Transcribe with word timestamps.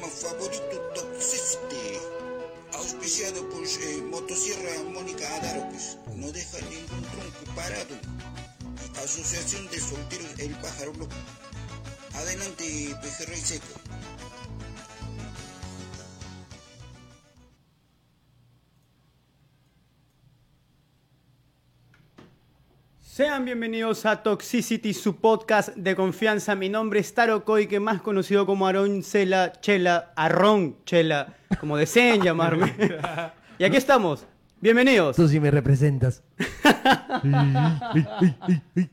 programa 0.00 0.08
favorito 0.08 0.80
Toxicity, 0.94 2.00
auspiciado 2.72 3.48
por 3.50 3.62
eh, 3.64 4.02
Motosierra 4.10 4.82
Mónica 4.90 5.26
Adaro, 5.36 5.68
pues, 5.70 5.98
no 6.16 6.32
deja 6.32 6.58
ningún 6.62 7.02
tronco 7.02 7.54
parado. 7.54 7.96
Asociación 9.04 9.68
de 9.68 9.80
Solteros 9.80 10.38
El 10.38 10.52
Pájaro 10.56 10.92
Loco. 10.94 11.14
Adelante, 12.14 12.96
Pejerrey 13.02 13.40
Seco. 13.40 13.89
Sean 23.20 23.44
bienvenidos 23.44 24.06
a 24.06 24.22
Toxicity, 24.22 24.94
su 24.94 25.16
podcast 25.16 25.76
de 25.76 25.94
confianza. 25.94 26.54
Mi 26.54 26.70
nombre 26.70 27.00
es 27.00 27.12
Taro 27.12 27.44
que 27.68 27.78
más 27.78 28.00
conocido 28.00 28.46
como 28.46 28.66
Aarón 28.66 29.02
Cela 29.02 29.52
Chela, 29.60 30.14
Arrón 30.16 30.76
Chela, 30.86 31.34
como 31.60 31.76
deseen 31.76 32.22
llamarme. 32.22 32.74
y 33.58 33.64
aquí 33.64 33.76
estamos. 33.76 34.24
Bienvenidos. 34.62 35.16
Tú 35.16 35.28
sí 35.28 35.38
me 35.38 35.50
representas. 35.50 36.22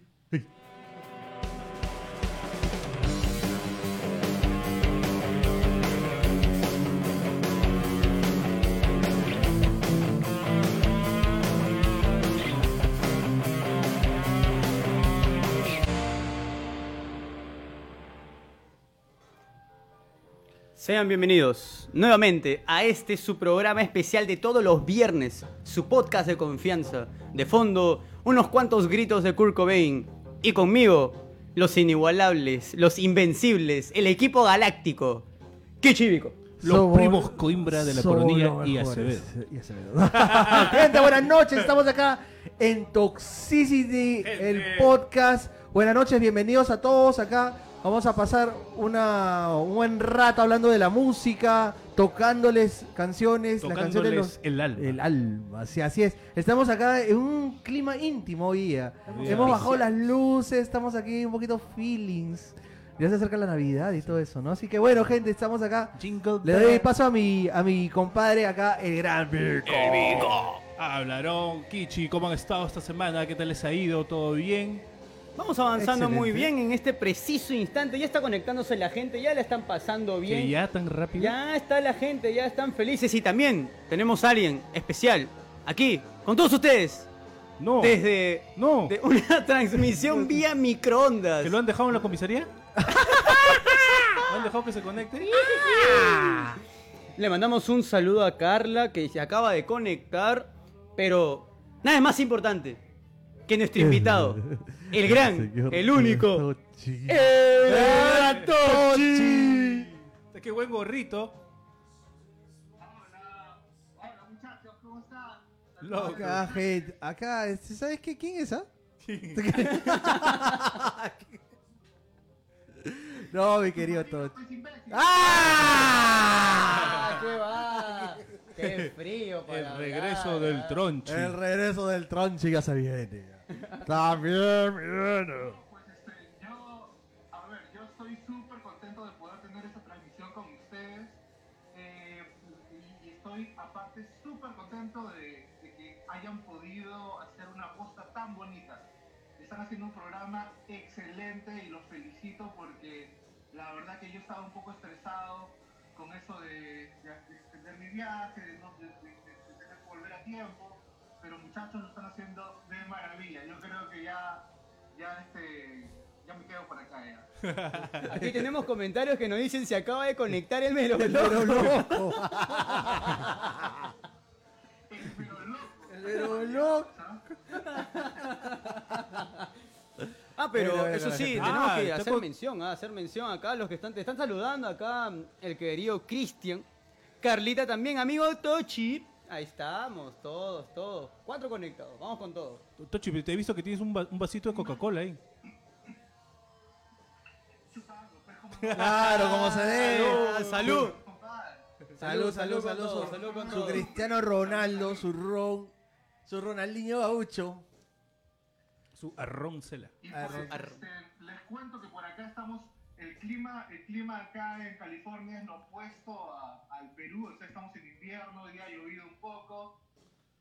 Sean 20.87 21.09
bienvenidos 21.09 21.89
nuevamente 21.91 22.63
a 22.65 22.85
este 22.85 23.17
su 23.17 23.37
programa 23.37 23.81
especial 23.81 24.25
de 24.25 24.37
todos 24.37 24.63
los 24.63 24.85
viernes, 24.85 25.45
su 25.63 25.89
podcast 25.89 26.25
de 26.27 26.37
confianza. 26.37 27.09
De 27.33 27.45
fondo, 27.45 28.05
unos 28.23 28.47
cuantos 28.47 28.87
gritos 28.87 29.21
de 29.21 29.35
Kurt 29.35 29.53
Cobain. 29.53 30.07
Y 30.41 30.53
conmigo, 30.53 31.11
los 31.55 31.75
inigualables, 31.75 32.73
los 32.75 32.99
invencibles, 32.99 33.91
el 33.95 34.07
equipo 34.07 34.43
galáctico. 34.43 35.23
¡Qué 35.81 35.93
chivico! 35.93 36.31
Los 36.61 36.77
Somos- 36.77 36.95
primos 36.97 37.29
Coimbra 37.31 37.83
de 37.83 37.93
la 37.93 38.01
Coronilla 38.01 38.65
y. 38.65 38.77
Acevedo. 38.77 39.19
Y 39.51 39.57
Acevedo. 39.59 40.09
Gente, 40.71 40.99
buenas 41.01 41.23
noches. 41.25 41.59
Estamos 41.59 41.85
acá 41.85 42.19
en 42.59 42.85
Toxicity, 42.93 44.23
el 44.25 44.63
podcast. 44.79 45.51
Buenas 45.73 45.93
noches, 45.93 46.17
bienvenidos 46.17 46.69
a 46.69 46.79
todos 46.79 47.19
acá. 47.19 47.57
Vamos 47.87 48.05
a 48.05 48.13
pasar 48.13 48.53
una, 48.75 49.55
un 49.55 49.73
buen 49.75 49.97
rato 50.01 50.41
hablando 50.41 50.67
de 50.69 50.77
la 50.77 50.89
música, 50.89 51.73
tocándoles 51.95 52.85
canciones, 52.93 53.63
las 53.63 53.77
canciones 53.77 54.11
de 54.11 54.17
los- 54.17 54.27
Tocándoles 54.33 54.39
el 54.43 54.59
alma. 54.59 54.89
El 54.89 54.99
alma, 54.99 55.65
sí, 55.65 55.79
así 55.79 56.03
es. 56.03 56.17
Estamos 56.35 56.67
acá 56.67 57.01
en 57.01 57.15
un 57.15 57.59
clima 57.59 57.95
íntimo 57.95 58.45
hoy 58.49 58.67
día. 58.67 58.91
Hemos 59.23 59.49
bajado 59.49 59.77
las 59.77 59.93
luces, 59.93 60.59
estamos 60.63 60.95
aquí 60.95 61.23
un 61.23 61.31
poquito 61.31 61.59
feelings. 61.77 62.53
Ya 62.99 63.07
se 63.07 63.15
acerca 63.15 63.37
la 63.37 63.45
Navidad 63.45 63.93
y 63.93 64.01
todo 64.01 64.19
eso, 64.19 64.41
¿no? 64.41 64.51
Así 64.51 64.67
que 64.67 64.79
bueno, 64.79 65.05
gente, 65.05 65.29
estamos 65.29 65.61
acá. 65.61 65.91
Jingle 65.97 66.39
Le 66.43 66.59
doy 66.59 66.79
paso 66.79 67.05
a 67.05 67.09
mi, 67.09 67.47
a 67.47 67.63
mi 67.63 67.87
compadre 67.87 68.47
acá, 68.47 68.79
el 68.81 68.97
gran 68.97 69.31
Virgo. 69.31 70.59
Hablaron, 70.77 71.63
Kichi, 71.69 72.09
¿cómo 72.09 72.27
han 72.27 72.33
estado 72.33 72.67
esta 72.67 72.81
semana? 72.81 73.25
¿Qué 73.25 73.33
tal 73.35 73.47
les 73.47 73.63
ha 73.63 73.71
ido? 73.71 74.05
¿Todo 74.05 74.33
bien? 74.33 74.81
Vamos 75.37 75.59
avanzando 75.59 76.09
muy 76.09 76.31
bien 76.31 76.57
en 76.57 76.71
este 76.71 76.93
preciso 76.93 77.53
instante. 77.53 77.99
Ya 77.99 78.05
está 78.05 78.21
conectándose 78.21 78.75
la 78.75 78.89
gente, 78.89 79.21
ya 79.21 79.33
la 79.35 79.41
están 79.41 79.61
pasando 79.67 80.19
bien. 80.19 80.41
¿Que 80.41 80.49
ya 80.49 80.67
tan 80.67 80.87
rápido? 80.89 81.23
Ya 81.23 81.55
está 81.55 81.79
la 81.79 81.93
gente, 81.93 82.33
ya 82.33 82.47
están 82.47 82.73
felices. 82.73 83.13
Y 83.13 83.21
también 83.21 83.69
tenemos 83.87 84.23
a 84.23 84.31
alguien 84.31 84.61
especial 84.73 85.27
aquí, 85.65 86.01
con 86.25 86.35
todos 86.35 86.51
ustedes. 86.53 87.07
No. 87.59 87.81
Desde 87.81 88.41
No. 88.55 88.87
de 88.89 88.99
una 89.03 89.45
transmisión 89.45 90.27
vía 90.27 90.55
microondas. 90.55 91.43
¿Que 91.43 91.49
lo 91.49 91.59
han 91.59 91.65
dejado 91.67 91.89
en 91.89 91.93
la 91.93 92.01
comisaría? 92.01 92.47
¿Han 94.35 94.43
dejado 94.43 94.65
que 94.65 94.71
se 94.73 94.81
conecte? 94.81 95.27
Le 97.15 97.29
mandamos 97.29 97.69
un 97.69 97.83
saludo 97.83 98.25
a 98.25 98.37
Carla 98.37 98.91
que 98.91 99.07
se 99.09 99.19
acaba 99.19 99.51
de 99.53 99.65
conectar, 99.65 100.51
pero 100.95 101.47
nada 101.83 101.97
es 101.97 102.03
más 102.03 102.19
importante 102.19 102.75
que 103.47 103.57
nuestro 103.57 103.81
invitado, 103.81 104.35
el 104.91 105.07
gran, 105.07 105.69
el 105.71 105.89
único, 105.89 106.55
el 106.85 108.45
Tochi. 108.45 109.87
¡Qué 110.41 110.51
buen 110.51 110.69
gorrito! 110.69 111.33
Loco. 115.81 116.25
Acá, 116.25 116.49
acá, 117.01 117.47
este, 117.47 117.75
¿sabes 117.75 117.99
qué? 117.99 118.17
¿Quién 118.17 118.41
es, 118.41 118.51
ah? 118.51 118.65
no, 123.31 123.59
mi 123.59 123.71
querido 123.71 124.03
Tochi. 124.05 124.63
¡Ah! 124.91 127.19
¡Qué 127.21 127.37
va! 127.37 128.17
¡Qué 128.55 128.91
frío 128.95 129.45
para 129.45 129.59
El 129.59 129.77
regreso 129.77 130.31
hablar, 130.31 130.41
del 130.41 130.57
ah. 130.57 130.67
tronchi. 130.67 131.13
El 131.13 131.33
regreso 131.33 131.87
del 131.87 132.07
tronchi 132.07 132.49
ya 132.51 132.61
se 132.61 132.73
viene. 132.73 133.36
También 133.85 134.75
viene. 134.75 135.53
Yo, 136.41 136.89
a 137.31 137.47
ver, 137.47 137.61
yo 137.73 137.83
estoy 137.83 138.17
súper 138.25 138.59
contento 138.61 139.05
de 139.05 139.11
poder 139.13 139.41
tener 139.41 139.65
esta 139.65 139.79
transmisión 139.81 140.33
con 140.33 140.45
ustedes. 140.53 141.07
eh, 141.75 142.23
y, 143.03 143.09
estoy 143.09 143.53
aparte 143.57 144.05
súper 144.23 144.51
contento 144.53 145.09
de, 145.09 145.45
que 145.61 145.99
hayan 146.09 146.37
podido 146.39 147.19
hacer 147.21 147.47
una 147.49 147.73
posta 147.75 148.11
tan 148.13 148.35
bonita. 148.35 148.81
Están 149.39 149.61
haciendo 149.61 149.85
un 149.87 149.91
programa 149.93 150.51
excelente 150.67 151.51
y 151.63 151.69
los 151.69 151.83
felicito 151.85 152.51
porque 152.55 153.09
la 153.53 153.73
verdad 153.73 153.99
que 153.99 154.11
yo 154.11 154.19
estaba 154.19 154.41
un 154.43 154.51
poco 154.51 154.71
estresado 154.71 155.49
con 155.95 156.11
eso 156.13 156.39
de, 156.41 156.49
de- 157.03 157.21
de 157.29 157.35
extender 157.35 157.77
mi 157.79 157.89
viaje, 157.89 158.41
de, 158.41 158.57
no- 158.59 158.73
de- 158.79 158.97
volver 159.87 160.13
a 160.13 160.23
tiempo. 160.23 160.76
Pero 161.27 161.39
muchachos 161.39 161.81
lo 161.81 161.87
están 161.89 162.05
haciendo 162.05 162.61
de 162.69 162.85
maravilla. 162.85 163.43
Yo 163.45 163.59
creo 163.59 163.89
que 163.89 164.01
ya, 164.03 164.43
ya 164.97 165.13
este, 165.27 165.89
ya 166.25 166.33
me 166.35 166.45
quedo 166.45 166.65
por 166.67 166.79
acá 166.79 167.03
ya. 167.05 168.09
Aquí 168.13 168.31
tenemos 168.31 168.63
comentarios 168.63 169.17
que 169.17 169.27
nos 169.27 169.37
dicen 169.39 169.65
se 169.65 169.75
acaba 169.75 170.05
de 170.05 170.15
conectar 170.15 170.63
el 170.63 170.73
melo. 170.73 170.97
Pero 170.97 171.43
loco. 171.45 172.13
Pero 174.89 175.45
loco. 175.45 175.67
Pero 176.03 176.43
loco. 176.45 176.87
Ah, 180.39 180.49
pero 180.51 180.87
eso 180.87 181.09
sí, 181.09 181.33
tenemos 181.33 181.69
Ah, 181.71 181.77
que 181.81 181.91
hacer 181.91 182.13
con- 182.13 182.21
mención, 182.21 182.61
ah, 182.61 182.71
hacer 182.71 182.91
mención 182.91 183.31
acá 183.31 183.55
los 183.55 183.67
que 183.67 183.73
están, 183.73 183.91
te 183.91 184.01
están 184.01 184.15
saludando 184.15 184.67
acá, 184.67 185.11
el 185.41 185.57
querido 185.57 186.05
Cristian, 186.05 186.63
Carlita 187.19 187.65
también, 187.65 187.97
amigo 187.97 188.23
Tochi. 188.37 189.03
Ahí 189.29 189.43
estamos, 189.43 190.21
todos, 190.21 190.73
todos. 190.73 191.09
Cuatro 191.25 191.49
conectados, 191.49 191.99
vamos 191.99 192.17
con 192.17 192.33
todo. 192.33 192.61
Tochi, 192.89 193.21
te 193.23 193.33
he 193.33 193.35
visto 193.35 193.53
que 193.53 193.61
tienes 193.61 193.81
un, 193.81 193.93
va- 193.95 194.07
un 194.09 194.17
vasito 194.17 194.49
de 194.49 194.55
Coca-Cola 194.55 195.01
ahí. 195.01 195.17
Claro, 198.61 199.29
como 199.29 199.51
se 199.51 199.61
debe. 199.61 200.43
Salud. 200.45 200.91
Salud, 201.97 202.31
salud, 202.31 202.31
salud 202.31 202.61
con 202.61 202.63
salud. 202.63 202.85
todo, 202.85 203.05
su- 203.05 203.11
salud 203.11 203.33
con 203.33 203.49
Su 203.49 203.55
todo. 203.55 203.67
Cristiano 203.67 204.21
Ronaldo, 204.21 204.95
su 204.95 205.11
Ron, 205.11 205.69
su 206.25 206.39
Ronaldinho 206.41 206.99
Gaucho. 206.99 207.63
Su 208.93 209.13
arroncela. 209.17 209.89
Y 210.01 210.07
este, 210.07 210.49
les 211.19 211.41
cuento 211.47 211.79
que 211.81 211.87
por 211.87 212.03
acá 212.05 212.27
estamos, 212.27 212.61
el 212.97 213.17
clima, 213.19 213.67
el 213.69 213.85
clima 213.85 214.17
acá 214.17 214.67
en 214.67 214.77
California 214.77 215.39
es 215.39 215.45
lo 215.45 215.55
opuesto 215.55 216.33
a- 216.33 216.65
al 216.71 216.91
Perú, 216.95 217.27
o 217.33 217.37
sea, 217.37 217.47
estamos 217.47 217.75
en 217.75 217.85
invierno, 217.87 218.41
hoy 218.43 218.53
día 218.53 218.65
ha 218.65 218.69
llovido 218.69 219.03
un 219.07 219.15
poco, 219.15 219.79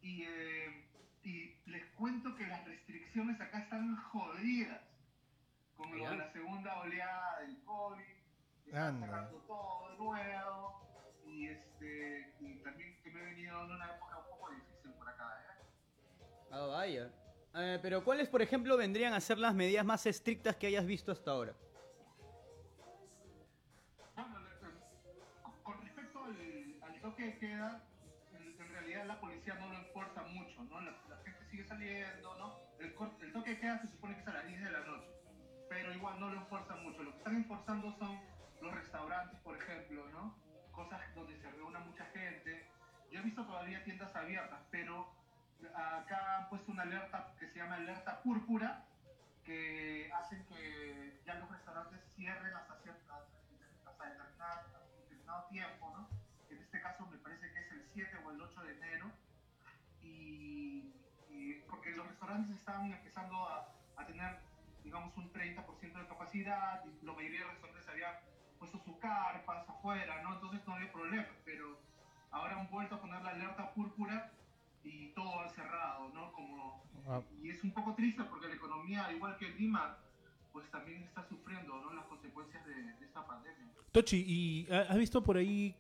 y, 0.01 0.23
eh, 0.23 0.85
y 1.23 1.55
les 1.67 1.85
cuento 1.97 2.35
que 2.37 2.47
las 2.47 2.65
restricciones 2.65 3.41
acá 3.41 3.59
están 3.61 3.97
jodidas, 3.97 4.81
con 5.77 5.99
lo 5.99 6.11
de 6.11 6.17
la 6.17 6.33
segunda 6.33 6.81
oleada 6.81 7.41
del 7.41 7.63
COVID, 7.65 8.05
están 8.67 9.01
sacando 9.01 9.39
todo 9.47 9.91
de 9.91 9.99
nuevo, 9.99 10.81
y, 11.27 11.49
este, 11.49 12.35
y 12.41 12.55
también 12.63 12.97
que 13.03 13.11
me 13.11 13.21
he 13.21 13.25
venido 13.25 13.65
en 13.65 13.71
una 13.73 13.87
época 13.97 14.19
un 14.19 14.25
poco 14.31 14.51
difícil 14.53 14.93
por 14.93 15.09
acá, 15.09 15.25
¿eh? 15.43 15.65
Ah, 16.51 16.67
vaya. 16.67 17.11
Eh, 17.59 17.79
pero 17.83 18.05
¿cuáles, 18.05 18.29
por 18.29 18.41
ejemplo, 18.43 18.77
vendrían 18.77 19.13
a 19.15 19.21
ser 19.21 19.39
las 19.39 19.55
medidas 19.55 19.85
más 19.85 20.07
estrictas 20.07 20.57
que 20.57 20.67
hayas 20.69 20.87
visto 20.87 21.11
hasta 21.13 21.31
ahora? 21.31 21.55
Al 27.07 27.13
toque 27.13 27.27
de 27.27 27.39
queda, 27.39 27.83
en, 28.33 28.69
realidad 28.73 29.07
la 29.07 29.21
policía 29.21 29.55
no 29.55 29.69
lo 29.69 29.79
enfuerza 29.79 30.23
mucho, 30.23 30.65
¿no? 30.65 30.81
La, 30.81 30.93
gente 31.25 31.45
sigue 31.51 31.65
saliendo, 31.65 32.35
¿no? 32.37 32.59
El, 32.81 32.93
toque 33.33 33.51
de 33.51 33.59
queda 33.61 33.79
se 33.81 33.87
supone 33.89 34.15
que 34.17 34.23
es 34.23 34.29
a 34.29 34.33
las 34.33 34.49
10 34.49 34.61
de 34.61 34.71
la 34.73 34.81
noche, 34.81 35.09
pero 35.69 35.95
igual 35.95 36.19
no 36.19 36.31
lo 36.31 36.41
enfuerzan 36.41 36.83
mucho. 36.83 37.05
Lo 37.05 37.13
que 37.13 37.19
están 37.19 37.37
enforzando 37.37 37.93
son 37.99 38.19
los 38.61 38.75
restaurantes, 38.75 39.39
por 39.41 39.57
ejemplo, 39.57 40.05
¿no? 40.11 40.35
visto 43.27 43.45
todavía 43.45 43.83
tiendas 43.83 44.15
abiertas, 44.15 44.61
pero 44.71 45.13
acá 45.75 46.39
han 46.39 46.49
puesto 46.49 46.71
una 46.71 46.83
alerta 46.83 47.35
que 47.39 47.49
se 47.49 47.59
llama 47.59 47.77
alerta 47.77 48.23
púrpura, 48.23 48.85
que 49.45 50.11
hacen 50.13 50.45
que 50.47 51.21
ya 51.25 51.35
los 51.35 51.51
restaurantes 51.51 52.01
cierren 52.15 52.55
hasta, 52.55 52.77
cierta, 52.83 53.27
hasta 53.85 54.05
determinado, 54.05 54.61
determinado 55.09 55.47
tiempo, 55.49 55.93
¿no? 55.97 56.16
En 56.77 56.83
este 56.83 56.89
caso 56.93 57.07
me 57.11 57.17
parece 57.17 57.51
que 57.53 57.59
es 57.61 57.73
el 57.73 57.83
7 57.95 58.19
o 58.23 58.31
el 58.33 58.39
8 58.43 58.63
de 58.65 58.73
enero, 58.77 59.11
y, 60.03 60.93
y 61.31 61.55
porque 61.71 61.91
los 61.93 62.07
restaurantes 62.07 62.55
están 62.55 62.93
empezando 62.93 63.35
a, 63.49 63.73
a 63.97 64.07
tener, 64.07 64.41
digamos, 64.85 65.17
un 65.17 65.33
30% 65.33 65.81
de 65.81 66.07
capacidad, 66.07 66.85
y 66.85 67.03
la 67.07 67.15
mayoría 67.15 67.41
de 67.41 67.47
restaurantes 67.53 67.89
habían 67.89 68.13
puesto 68.59 68.79
sus 68.85 68.99
carpas 68.99 69.67
afuera, 69.67 70.23
¿no? 70.23 70.35
Entonces 70.35 70.61
no 70.67 70.75
había 70.75 70.93
problema, 70.93 71.27
pero 71.47 71.81
ahora 72.31 72.61
han 72.61 72.69
vuelto 72.71 72.97
a 72.97 73.01
poner 73.01 73.23
la 73.23 73.31
alerta 73.31 73.73
púrpura 73.73 74.31
y 74.85 75.09
todo 75.15 75.41
ha 75.41 75.49
cerrado, 75.49 76.11
¿no? 76.11 76.31
Como, 76.33 76.85
Ah. 77.09 77.23
y 77.43 77.49
es 77.51 77.63
un 77.65 77.73
poco 77.73 77.95
triste 77.95 78.23
porque 78.25 78.49
la 78.49 78.55
economía, 78.57 79.11
igual 79.13 79.39
que 79.39 79.49
Lima, 79.51 79.97
pues 80.53 80.69
también 80.71 81.05
está 81.05 81.23
sufriendo, 81.27 81.81
¿no? 81.81 81.95
Las 81.95 82.05
consecuencias 82.05 82.67
de, 82.67 82.75
de 82.75 83.05
esta 83.07 83.25
pandemia. 83.27 83.67
Tochi, 83.93 84.25
¿y 84.27 84.71
ha- 84.73 84.83
has 84.91 84.99
visto 84.99 85.23
por 85.23 85.37
ahí 85.39 85.75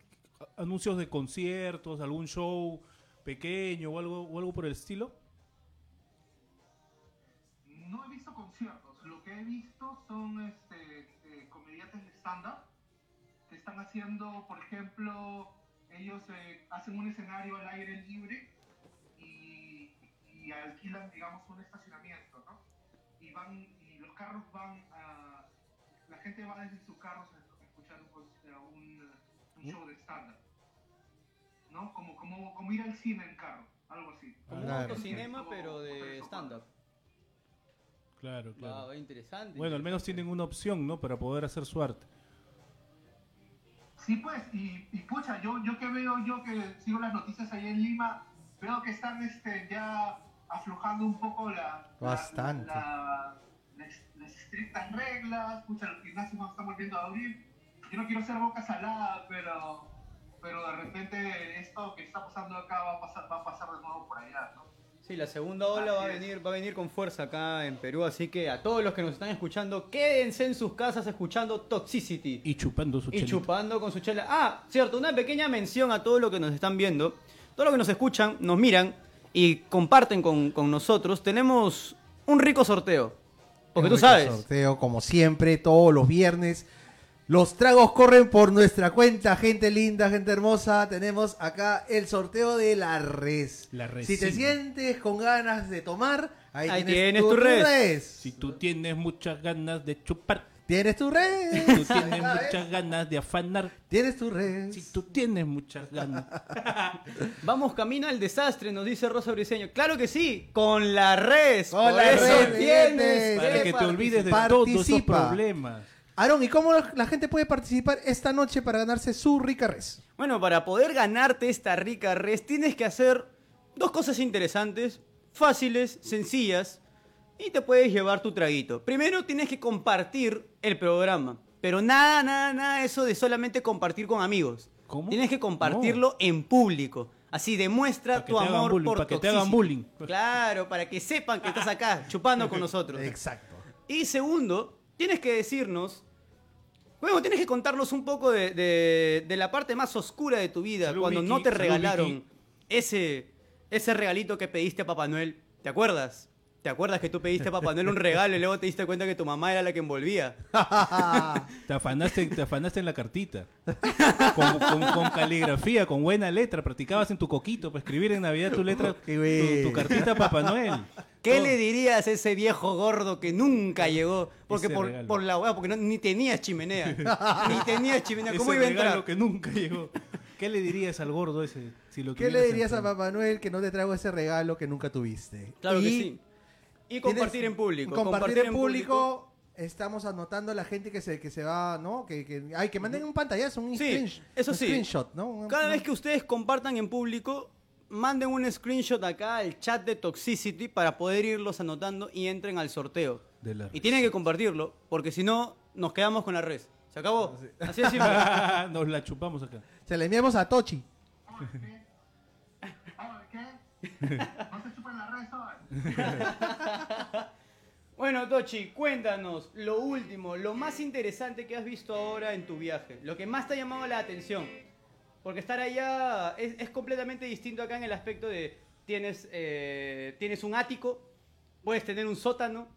anuncios 0.56 0.96
de 0.96 1.08
conciertos, 1.08 2.00
algún 2.00 2.26
show 2.26 2.82
pequeño 3.24 3.90
o 3.90 3.98
algo, 3.98 4.22
o 4.22 4.38
algo 4.38 4.52
por 4.52 4.66
el 4.66 4.72
estilo? 4.72 5.12
No 7.88 8.04
he 8.04 8.08
visto 8.10 8.32
conciertos, 8.34 8.96
lo 9.04 9.22
que 9.22 9.32
he 9.32 9.44
visto 9.44 10.02
son 10.08 10.46
este, 10.48 11.08
eh, 11.24 11.48
comediantes 11.48 12.04
de 12.04 12.10
stand-up 12.18 12.58
que 13.48 13.56
están 13.56 13.78
haciendo, 13.80 14.44
por 14.48 14.58
ejemplo, 14.58 15.50
ellos 15.90 16.22
eh, 16.30 16.66
hacen 16.70 16.98
un 16.98 17.08
escenario 17.08 17.56
al 17.56 17.68
aire 17.68 18.02
libre 18.02 18.48
y, 19.18 19.90
y 20.32 20.52
alquilan, 20.52 21.10
digamos, 21.10 21.42
un 21.48 21.60
estacionamiento, 21.60 22.42
¿no? 22.46 22.58
Y 23.20 23.30
van, 23.30 23.54
y 23.54 23.98
los 23.98 24.12
carros 24.14 24.42
van 24.52 24.84
a, 24.92 25.46
la 26.08 26.18
gente 26.18 26.44
va 26.44 26.60
desde 26.60 26.78
sus 26.84 26.96
carros 26.98 27.26
a 27.32 27.62
escuchar 27.64 28.00
un, 28.02 28.52
a 28.52 28.58
un, 28.58 29.10
un 29.56 29.70
show 29.70 29.86
de 29.86 29.94
stand-up, 29.96 30.36
¿no? 31.70 31.92
Como, 31.94 32.16
como, 32.16 32.54
como 32.54 32.72
ir 32.72 32.82
al 32.82 32.94
cine 32.94 33.24
en 33.28 33.36
carro, 33.36 33.64
algo 33.88 34.12
así. 34.12 34.34
Como 34.48 34.62
Claro. 34.62 34.84
un 34.84 34.90
autocinema, 34.90 35.38
Como- 35.38 35.50
pero 35.50 35.80
de 35.80 36.18
stand-up. 36.22 36.62
Claro, 38.20 38.54
Wow, 38.58 38.92
interesante. 38.94 39.58
Bueno, 39.58 39.76
al 39.76 39.82
menos 39.82 40.02
tienen 40.02 40.26
una 40.28 40.44
opción, 40.44 40.86
¿no? 40.86 40.98
Para 41.00 41.18
poder 41.18 41.44
hacer 41.44 41.64
su 41.66 41.82
arte. 41.82 42.04
Sí, 43.96 44.16
pues, 44.16 44.42
y, 44.54 44.88
y 44.92 44.98
pucha, 45.00 45.40
yo, 45.42 45.62
yo 45.64 45.78
que 45.78 45.86
veo, 45.88 46.24
yo 46.24 46.42
que 46.42 46.74
sigo 46.80 46.98
las 46.98 47.12
noticias 47.12 47.52
ahí 47.52 47.66
en 47.68 47.82
Lima, 47.82 48.26
veo 48.60 48.80
que 48.82 48.90
están 48.90 49.22
este, 49.22 49.66
ya 49.70 50.18
aflojando 50.48 51.04
un 51.06 51.18
poco 51.20 51.50
la, 51.50 51.56
la- 51.56 51.96
Bastante. 52.00 52.66
la- 52.66 53.36
las, 53.76 54.02
las 54.16 54.36
estrictas 54.36 54.92
reglas, 54.92 55.64
pucha, 55.64 55.86
los 55.86 56.02
gimnasios 56.02 56.34
no 56.34 56.50
están 56.50 56.66
volviendo 56.66 56.96
a 56.98 57.04
abrir. 57.06 57.44
Yo 57.92 57.98
no 57.98 58.06
quiero 58.06 58.24
ser 58.24 58.36
boca 58.36 58.62
salada, 58.66 59.26
pero, 59.28 59.88
pero 60.42 60.66
de 60.70 60.76
repente 60.76 61.60
esto 61.60 61.94
que 61.96 62.04
está 62.04 62.24
pasando 62.24 62.56
acá 62.56 62.82
va 62.82 62.92
a 62.94 63.00
pasar, 63.00 63.28
va 63.30 63.36
a 63.40 63.44
pasar 63.44 63.68
de 63.70 63.80
nuevo 63.80 64.06
por 64.08 64.18
allá, 64.18 64.52
¿no? 64.56 64.66
Sí, 65.02 65.14
la 65.14 65.28
segunda 65.28 65.68
ola 65.68 65.92
va 65.92 66.04
a 66.04 66.08
venir, 66.08 66.44
va 66.44 66.50
a 66.50 66.54
venir 66.54 66.74
con 66.74 66.90
fuerza 66.90 67.24
acá 67.24 67.64
en 67.66 67.76
Perú, 67.76 68.02
así 68.04 68.26
que 68.26 68.50
a 68.50 68.60
todos 68.60 68.82
los 68.82 68.92
que 68.92 69.02
nos 69.02 69.12
están 69.12 69.28
escuchando, 69.28 69.88
quédense 69.88 70.44
en 70.46 70.54
sus 70.56 70.72
casas 70.74 71.06
escuchando 71.06 71.60
Toxicity. 71.60 72.40
Y 72.42 72.56
chupando 72.56 73.00
su 73.00 73.10
Y 73.10 73.18
chelita. 73.18 73.28
chupando 73.30 73.78
con 73.80 73.92
su 73.92 74.00
chela. 74.00 74.26
Ah, 74.28 74.64
cierto, 74.68 74.98
una 74.98 75.14
pequeña 75.14 75.46
mención 75.46 75.92
a 75.92 76.02
todos 76.02 76.20
los 76.20 76.30
que 76.32 76.40
nos 76.40 76.52
están 76.52 76.76
viendo. 76.76 77.10
Todos 77.54 77.66
los 77.66 77.72
que 77.74 77.78
nos 77.78 77.88
escuchan, 77.88 78.36
nos 78.40 78.58
miran 78.58 78.96
y 79.32 79.56
comparten 79.68 80.22
con, 80.22 80.50
con 80.50 80.72
nosotros. 80.72 81.22
Tenemos 81.22 81.94
un 82.26 82.40
rico 82.40 82.64
sorteo. 82.64 83.14
Porque 83.72 83.86
Un 83.86 83.90
tú 83.90 83.96
rico 83.96 84.06
sabes. 84.08 84.26
Sorteo, 84.34 84.76
como 84.76 85.00
siempre, 85.00 85.56
todos 85.56 85.94
los 85.94 86.08
viernes. 86.08 86.66
Los 87.28 87.56
tragos 87.56 87.90
corren 87.92 88.30
por 88.30 88.52
nuestra 88.52 88.92
cuenta, 88.92 89.34
gente 89.34 89.68
linda, 89.70 90.08
gente 90.10 90.30
hermosa. 90.30 90.88
Tenemos 90.88 91.36
acá 91.40 91.84
el 91.88 92.06
sorteo 92.06 92.56
de 92.56 92.76
la 92.76 93.00
res. 93.00 93.68
La 93.72 93.88
res, 93.88 94.06
Si 94.06 94.16
te 94.16 94.30
sí. 94.30 94.36
sientes 94.38 94.98
con 94.98 95.18
ganas 95.18 95.68
de 95.68 95.82
tomar, 95.82 96.30
ahí, 96.52 96.68
Ahí 96.68 96.84
tienes, 96.84 97.02
tienes 97.02 97.22
tu, 97.22 97.30
tu 97.30 97.36
res. 97.36 97.62
res. 97.64 98.04
Si 98.04 98.32
tú 98.32 98.52
tienes 98.52 98.96
muchas 98.96 99.42
ganas 99.42 99.84
de 99.84 100.02
chupar, 100.04 100.54
Tienes 100.68 100.96
tu 100.96 101.10
res. 101.10 101.64
tú 101.64 101.84
tienes 101.84 102.10
¿ves? 102.10 102.22
muchas 102.44 102.70
ganas 102.70 103.08
de 103.10 103.18
afanar, 103.18 103.70
Tienes 103.88 104.16
tu 104.16 104.30
res. 104.30 104.74
si 104.74 104.82
tú 104.92 105.02
tienes 105.02 105.46
muchas 105.46 105.90
ganas. 105.92 106.24
Vamos 107.42 107.74
camino 107.74 108.08
al 108.08 108.18
desastre, 108.20 108.72
nos 108.72 108.84
dice 108.84 109.08
Rosa 109.08 109.30
Briseño. 109.32 109.68
Claro 109.72 109.96
que 109.96 110.06
sí, 110.08 110.48
con 110.52 110.92
la 110.94 111.14
res. 111.16 111.70
Con 111.70 111.84
Por 111.84 111.92
la 111.92 112.12
eso 112.12 112.24
res, 112.50 112.58
tienes. 112.58 113.38
Para 113.40 113.62
que 113.62 113.72
te 113.72 113.84
olvides 113.84 114.24
de 114.24 114.30
todos 114.48 114.68
esos 114.68 115.02
problemas. 115.02 115.82
Aaron, 116.18 116.42
¿y 116.42 116.48
cómo 116.48 116.72
la 116.72 117.06
gente 117.06 117.28
puede 117.28 117.44
participar 117.44 117.98
esta 118.04 118.32
noche 118.32 118.62
para 118.62 118.78
ganarse 118.78 119.12
su 119.12 119.38
rica 119.38 119.66
res? 119.66 120.02
Bueno, 120.16 120.40
para 120.40 120.64
poder 120.64 120.94
ganarte 120.94 121.50
esta 121.50 121.76
rica 121.76 122.14
res, 122.14 122.46
tienes 122.46 122.74
que 122.74 122.86
hacer 122.86 123.26
dos 123.74 123.90
cosas 123.90 124.18
interesantes, 124.18 125.02
fáciles, 125.32 125.98
sencillas, 126.00 126.80
y 127.38 127.50
te 127.50 127.60
puedes 127.60 127.92
llevar 127.92 128.22
tu 128.22 128.32
traguito. 128.32 128.82
Primero, 128.82 129.26
tienes 129.26 129.46
que 129.46 129.60
compartir 129.60 130.48
el 130.62 130.78
programa. 130.78 131.38
Pero 131.60 131.82
nada, 131.82 132.22
nada, 132.22 132.54
nada 132.54 132.82
eso 132.82 133.04
de 133.04 133.14
solamente 133.14 133.62
compartir 133.62 134.06
con 134.06 134.22
amigos. 134.22 134.70
¿Cómo? 134.86 135.10
Tienes 135.10 135.28
que 135.28 135.38
compartirlo 135.38 136.16
en 136.18 136.44
público. 136.44 137.10
Así 137.30 137.58
demuestra 137.58 138.24
tu 138.24 138.38
amor 138.38 138.70
bullying, 138.70 138.84
por 138.86 138.98
pa' 138.98 139.06
que 139.06 139.18
te 139.18 139.28
hagan 139.28 139.50
bullying. 139.50 139.82
Claro, 140.06 140.66
para 140.66 140.88
que 140.88 140.98
sepan 140.98 141.42
que 141.42 141.48
estás 141.48 141.66
acá 141.66 142.06
chupando 142.08 142.48
con 142.48 142.58
nosotros. 142.66 143.02
Exacto. 143.02 143.54
Y 143.86 144.06
segundo, 144.06 144.78
tienes 144.96 145.20
que 145.20 145.34
decirnos, 145.34 146.05
bueno, 147.12 147.20
tienes 147.22 147.40
que 147.40 147.46
contarnos 147.46 147.92
un 147.92 148.04
poco 148.04 148.30
de, 148.30 148.50
de- 148.50 149.24
de 149.26 149.36
la 149.36 149.50
parte 149.50 149.74
más 149.76 149.94
oscura 149.96 150.38
de 150.38 150.48
tu 150.48 150.62
vida, 150.62 150.88
Salud, 150.88 151.02
cuando 151.02 151.22
no 151.22 151.42
te 151.42 151.50
regalaron 151.50 152.24
ese, 152.68 153.26
ese 153.70 153.94
regalito 153.94 154.36
que 154.38 154.48
pediste 154.48 154.82
a 154.82 154.86
Papá 154.86 155.06
Noel. 155.08 155.40
¿Te 155.62 155.68
acuerdas? 155.68 156.28
¿Te 156.66 156.70
acuerdas 156.70 156.98
que 156.98 157.08
tú 157.08 157.20
pediste 157.22 157.48
a 157.48 157.52
Papá 157.52 157.74
Noel 157.74 157.88
un 157.90 157.94
regalo 157.94 158.34
y 158.34 158.40
luego 158.40 158.58
te 158.58 158.66
diste 158.66 158.84
cuenta 158.86 159.06
que 159.06 159.14
tu 159.14 159.24
mamá 159.24 159.52
era 159.52 159.62
la 159.62 159.72
que 159.72 159.78
envolvía? 159.78 160.34
Te 161.68 161.72
afanaste, 161.72 162.26
te 162.26 162.42
afanaste 162.42 162.80
en 162.80 162.86
la 162.86 162.92
cartita. 162.92 163.46
Con, 164.34 164.58
con- 164.58 164.92
con 164.92 165.10
caligrafía, 165.10 165.86
con 165.86 166.02
buena 166.02 166.28
letra. 166.32 166.64
Practicabas 166.64 167.08
en 167.12 167.18
tu 167.18 167.28
coquito 167.28 167.70
para 167.70 167.78
escribir 167.84 168.10
en 168.10 168.22
Navidad 168.22 168.50
tu 168.50 168.64
letra, 168.64 168.94
tu, 168.94 169.12
tu 169.62 169.72
cartita 169.72 170.10
a 170.10 170.14
Papá 170.16 170.42
Noel. 170.42 170.72
¿Qué 171.22 171.40
le 171.40 171.56
dirías 171.56 172.04
a 172.08 172.10
ese 172.10 172.34
viejo 172.34 172.74
gordo 172.74 173.20
que 173.20 173.32
nunca 173.32 173.86
llegó? 173.88 174.30
Porque 174.48 174.68
por, 174.68 175.22
la 175.22 175.38
hueá, 175.38 175.54
porque 175.54 175.68
no- 175.68 175.76
ni 175.76 175.98
tenías 175.98 176.40
chimenea. 176.40 176.96
ni 177.48 177.64
tenías 177.64 178.02
chimenea. 178.02 178.32
¿Cómo 178.36 178.52
Ese 178.52 178.58
iba 178.58 178.66
a 178.66 178.70
regalo 178.70 178.88
entrar? 178.88 179.04
que 179.04 179.14
nunca 179.14 179.50
llegó. 179.52 179.88
¿Qué 180.36 180.48
le 180.48 180.60
dirías 180.60 180.98
al 180.98 181.12
gordo 181.12 181.42
ese? 181.44 181.70
Si 181.90 182.02
lo 182.02 182.14
¿Qué 182.16 182.28
le 182.30 182.42
dirías 182.42 182.72
a? 182.72 182.82
Papá 182.82 183.12
Noel 183.12 183.38
que 183.40 183.50
no 183.52 183.60
te 183.60 183.70
traigo 183.70 183.94
ese 183.94 184.10
regalo 184.10 184.58
que 184.58 184.66
nunca 184.66 184.90
tuviste? 184.90 185.54
Claro 185.60 185.78
que 185.80 185.88
sí. 185.88 186.18
Y 186.88 187.00
compartir 187.00 187.30
tienes- 187.42 187.50
en 187.50 187.56
público. 187.56 187.94
Compartir, 187.94 188.38
en 188.38 188.52
público. 188.52 189.32
Estamos 189.56 190.04
anotando 190.04 190.52
a 190.52 190.54
la 190.54 190.64
gente 190.64 190.92
que 190.92 191.00
se, 191.00 191.18
que 191.18 191.30
se 191.30 191.42
va, 191.42 191.78
¿no? 191.78 192.04
Que, 192.04 192.24
que, 192.26 192.52
ay, 192.54 192.68
que 192.68 192.78
manden 192.78 193.02
un 193.04 193.14
pantallazo, 193.14 193.60
un, 193.62 193.76
Sí, 193.78 193.84
screensh- 193.84 194.22
eso 194.34 194.50
un 194.50 194.56
sí. 194.56 194.66
screenshot, 194.66 195.14
¿no? 195.14 195.46
Cada 195.48 195.68
vez 195.68 195.82
que 195.82 195.90
ustedes 195.90 196.22
compartan 196.24 196.76
en 196.76 196.90
público, 196.90 197.48
manden 197.88 198.28
un 198.28 198.50
screenshot 198.52 199.02
acá 199.02 199.36
al 199.38 199.58
chat 199.58 199.82
de 199.86 199.96
Toxicity 199.96 200.68
para 200.68 200.98
poder 200.98 201.24
irlos 201.24 201.58
anotando 201.60 202.10
y 202.12 202.26
entren 202.26 202.58
al 202.58 202.68
sorteo. 202.68 203.22
De 203.40 203.54
la 203.54 203.70
Y 203.72 203.80
tienen 203.80 204.02
que 204.02 204.10
compartirlo, 204.10 204.74
porque 204.90 205.10
si 205.10 205.24
no, 205.24 205.56
nos 205.74 205.94
quedamos 205.94 206.22
con 206.22 206.34
la 206.34 206.42
red. 206.42 206.60
¿Se 206.90 207.00
acabó? 207.00 207.38
Así 207.60 207.80
es 207.82 207.90
simple. 207.90 208.08
Nos 208.72 208.88
la 208.88 209.04
chupamos 209.04 209.42
acá. 209.42 209.62
Se 209.86 209.96
le 209.98 210.04
enviamos 210.06 210.34
a 210.34 210.48
Tochi. 210.48 210.82
Oye, 211.38 211.48
¿qué? 211.52 211.58
Oye, 212.62 213.26
¿qué? 213.30 213.38
¿No 213.82 214.62
se 214.62 214.74
chupan 214.74 214.98
la 214.98 215.06
red 215.06 215.28
hoy? 215.32 217.24
Bueno, 217.96 218.28
Tochi, 218.28 218.72
cuéntanos 218.74 219.50
lo 219.54 219.80
último, 219.80 220.36
lo 220.36 220.52
más 220.52 220.80
interesante 220.80 221.46
que 221.46 221.56
has 221.56 221.64
visto 221.64 221.94
ahora 221.94 222.34
en 222.34 222.44
tu 222.44 222.58
viaje, 222.58 222.98
lo 223.02 223.16
que 223.16 223.24
más 223.24 223.48
te 223.48 223.54
ha 223.54 223.56
llamado 223.56 223.86
la 223.86 223.96
atención. 223.96 224.46
Porque 225.22 225.40
estar 225.40 225.58
allá 225.58 226.34
es, 226.36 226.56
es 226.58 226.68
completamente 226.68 227.24
distinto 227.24 227.62
acá 227.62 227.78
en 227.78 227.84
el 227.84 227.92
aspecto 227.92 228.28
de 228.28 228.58
tienes, 228.84 229.26
eh, 229.32 230.14
tienes 230.18 230.44
un 230.44 230.54
ático, 230.54 231.00
puedes 231.64 231.84
tener 231.84 232.06
un 232.06 232.16
sótano, 232.16 232.68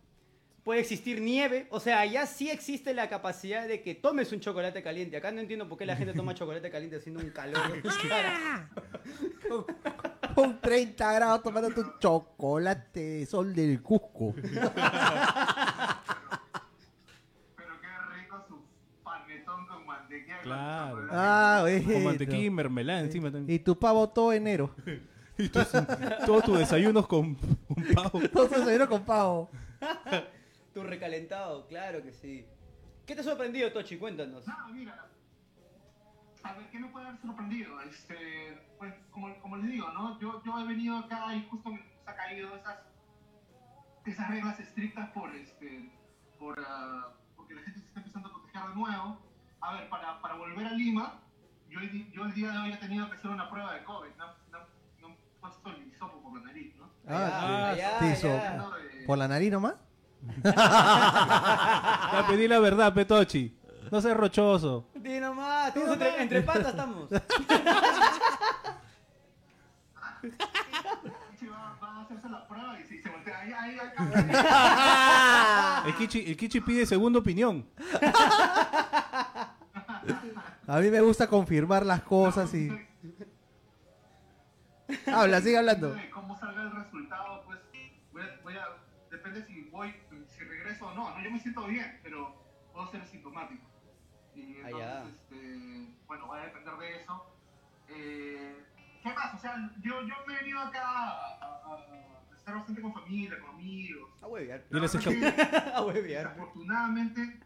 puede 0.63 0.79
existir 0.79 1.19
nieve, 1.19 1.67
o 1.69 1.81
sea, 1.81 1.99
allá 1.99 2.25
sí 2.25 2.49
existe 2.49 2.93
la 2.93 3.09
capacidad 3.09 3.67
de 3.67 3.81
que 3.81 3.95
tomes 3.95 4.31
un 4.31 4.39
chocolate 4.39 4.81
caliente. 4.81 5.17
Acá 5.17 5.31
no 5.31 5.41
entiendo 5.41 5.67
por 5.67 5.77
qué 5.77 5.85
la 5.85 5.97
gente 5.97 6.13
toma 6.13 6.33
chocolate 6.33 6.71
caliente 6.71 6.95
haciendo 6.95 7.21
un 7.21 7.31
calor. 7.31 7.83
Con 10.35 10.59
30 10.61 11.13
grados 11.13 11.43
tomando 11.43 11.69
tu 11.71 11.83
chocolate 11.99 12.99
de 12.99 13.25
sol 13.25 13.53
del 13.53 13.81
Cusco. 13.81 14.33
Pero 17.55 17.81
qué 17.81 17.87
rico 18.15 18.43
su 18.47 18.61
panetón 19.03 19.65
con 19.67 19.85
mantequilla 19.85 20.41
Claro. 20.41 21.07
Ah, 21.11 21.65
Con 21.85 22.03
mantequilla 22.03 22.45
y 22.45 22.49
mermelada 22.49 23.01
encima 23.01 23.31
también. 23.31 23.55
Y 23.55 23.59
tu 23.63 23.77
pavo 23.77 24.09
todo 24.09 24.33
enero. 24.33 24.73
Y 25.41 25.47
tus- 25.47 25.69
todos 26.25 26.43
tus 26.43 26.59
desayunos 26.59 27.07
con, 27.07 27.35
con 27.35 27.83
pavo. 27.95 28.19
Todo 28.33 28.49
se 28.49 28.59
desayuno 28.59 28.89
con 28.89 29.05
pavo. 29.05 29.49
Tu 30.73 30.83
recalentado, 30.83 31.65
claro 31.65 32.03
que 32.03 32.11
sí. 32.11 32.45
¿Qué 33.05 33.15
te 33.15 33.21
ha 33.21 33.23
sorprendido, 33.23 33.71
Tochi? 33.71 33.95
Cuéntanos. 33.95 34.43
Mira. 34.73 35.07
A 36.43 36.53
ver, 36.53 36.69
¿qué 36.71 36.79
me 36.79 36.87
puede 36.87 37.07
haber 37.07 37.21
sorprendido? 37.21 37.81
Este, 37.81 38.61
pues, 38.77 38.93
como, 39.11 39.33
como 39.41 39.57
les 39.57 39.67
digo, 39.71 39.89
¿no? 39.91 40.19
Yo, 40.19 40.41
yo 40.43 40.59
he 40.59 40.65
venido 40.67 40.97
acá 40.97 41.33
y 41.35 41.45
justo 41.49 41.69
me 41.71 41.83
ha 42.05 42.15
caído 42.15 42.55
esas, 42.55 42.77
esas 44.05 44.27
reglas 44.29 44.59
estrictas 44.59 45.09
por, 45.09 45.35
este, 45.35 45.91
por, 46.39 46.57
ah, 46.67 47.09
porque 47.35 47.55
la 47.55 47.61
gente 47.61 47.79
se 47.81 47.85
está 47.87 47.99
empezando 47.99 48.29
a 48.29 48.33
proteger 48.33 48.61
de 48.69 48.75
nuevo. 48.75 49.17
A 49.61 49.73
ver, 49.73 49.89
para, 49.89 50.21
para 50.21 50.35
volver 50.35 50.65
a 50.65 50.71
Lima, 50.71 51.19
yo, 51.69 51.79
yo 51.81 52.23
el 52.25 52.33
día 52.33 52.51
de 52.51 52.57
hoy 52.59 52.71
he 52.73 52.77
tenido 52.77 53.09
que 53.09 53.17
hacer 53.17 53.29
una 53.31 53.49
prueba 53.49 53.73
de 53.73 53.83
COVID, 53.83 54.09
¿no? 54.17 54.25
No, 54.51 54.59
no 55.01 55.09
he 55.13 55.17
puesto 55.41 55.69
el 55.71 55.87
hisopo 55.87 56.21
por 56.23 56.39
la 56.39 56.45
nariz, 56.47 56.73
¿no? 56.77 56.89
Ah, 57.07 57.73
ya. 57.77 57.99
Hablando 57.99 58.71
de- 58.77 59.05
¿Por 59.05 59.17
la 59.17 59.27
nariz 59.27 59.51
nomás? 59.51 59.75
Ya 60.43 62.25
pedí 62.27 62.47
la 62.47 62.59
verdad, 62.59 62.93
Petochi. 62.93 63.55
No 63.91 64.01
seas 64.01 64.17
rochoso. 64.17 64.85
Di 64.95 65.19
nomás, 65.19 65.73
tienes 65.73 65.91
entre, 65.93 66.21
entre 66.23 66.41
patas 66.41 66.67
estamos. 66.67 67.09
Va, 71.51 71.77
va 71.81 71.87
a 71.97 72.01
hacerse 72.01 72.29
la 72.29 72.47
prueba 72.47 72.79
y 72.79 72.83
si 72.83 73.01
se 73.01 73.09
voltea 73.09 73.39
ahí, 73.39 73.51
ahí, 73.53 73.79
acá. 73.79 74.03
El 75.87 75.95
Kichi, 75.95 76.23
el 76.31 76.37
Kichi 76.37 76.59
pide 76.61 76.85
segunda 76.85 77.19
opinión. 77.19 77.65
A 80.67 80.79
mí 80.79 80.89
me 80.91 81.01
gusta 81.01 81.27
confirmar 81.27 81.85
las 81.85 82.01
cosas 82.03 82.53
y... 82.53 82.69
Habla, 85.07 85.41
sigue 85.41 85.57
hablando. 85.57 85.93
de 85.93 86.09
cómo 86.09 86.37
salga 86.39 86.61
el 86.63 86.71
resultado, 86.71 87.43
pues 87.45 87.59
voy 88.11 88.21
a, 88.23 88.39
voy 88.43 88.55
a- 88.57 88.67
depende 89.11 89.45
si 89.45 89.61
voy, 89.69 89.93
si 90.27 90.43
regreso 90.43 90.87
o 90.87 90.93
no. 90.93 91.09
no. 91.15 91.23
Yo 91.23 91.31
me 91.31 91.39
siento 91.39 91.65
bien, 91.65 91.99
pero 92.03 92.35
puedo 92.73 92.87
ser 92.91 93.05
sintomático. 93.05 93.68
Entonces, 94.65 95.21
este, 95.21 95.95
bueno, 96.07 96.27
va 96.27 96.37
a 96.41 96.45
depender 96.45 96.73
de 96.77 97.01
eso. 97.01 97.25
Eh, 97.89 98.65
¿Qué 99.03 99.13
más? 99.13 99.33
O 99.33 99.37
sea, 99.39 99.55
yo, 99.81 100.01
yo 100.01 100.15
me 100.27 100.33
he 100.33 100.37
venido 100.37 100.59
acá 100.59 100.81
a, 100.83 101.35
a- 101.41 101.75
a 102.31 102.35
estar 102.35 102.55
bastante 102.55 102.81
con 102.81 102.93
familia, 102.93 103.39
con 103.39 103.49
amigos. 103.51 104.11
A 104.21 104.27
huevear. 104.27 104.63
Y 104.69 104.79
les 104.79 104.95
es 104.95 105.03
que 105.05 105.27
A 105.75 105.81
huevear. 105.83 106.23
Desafortunadamente, 106.29 107.39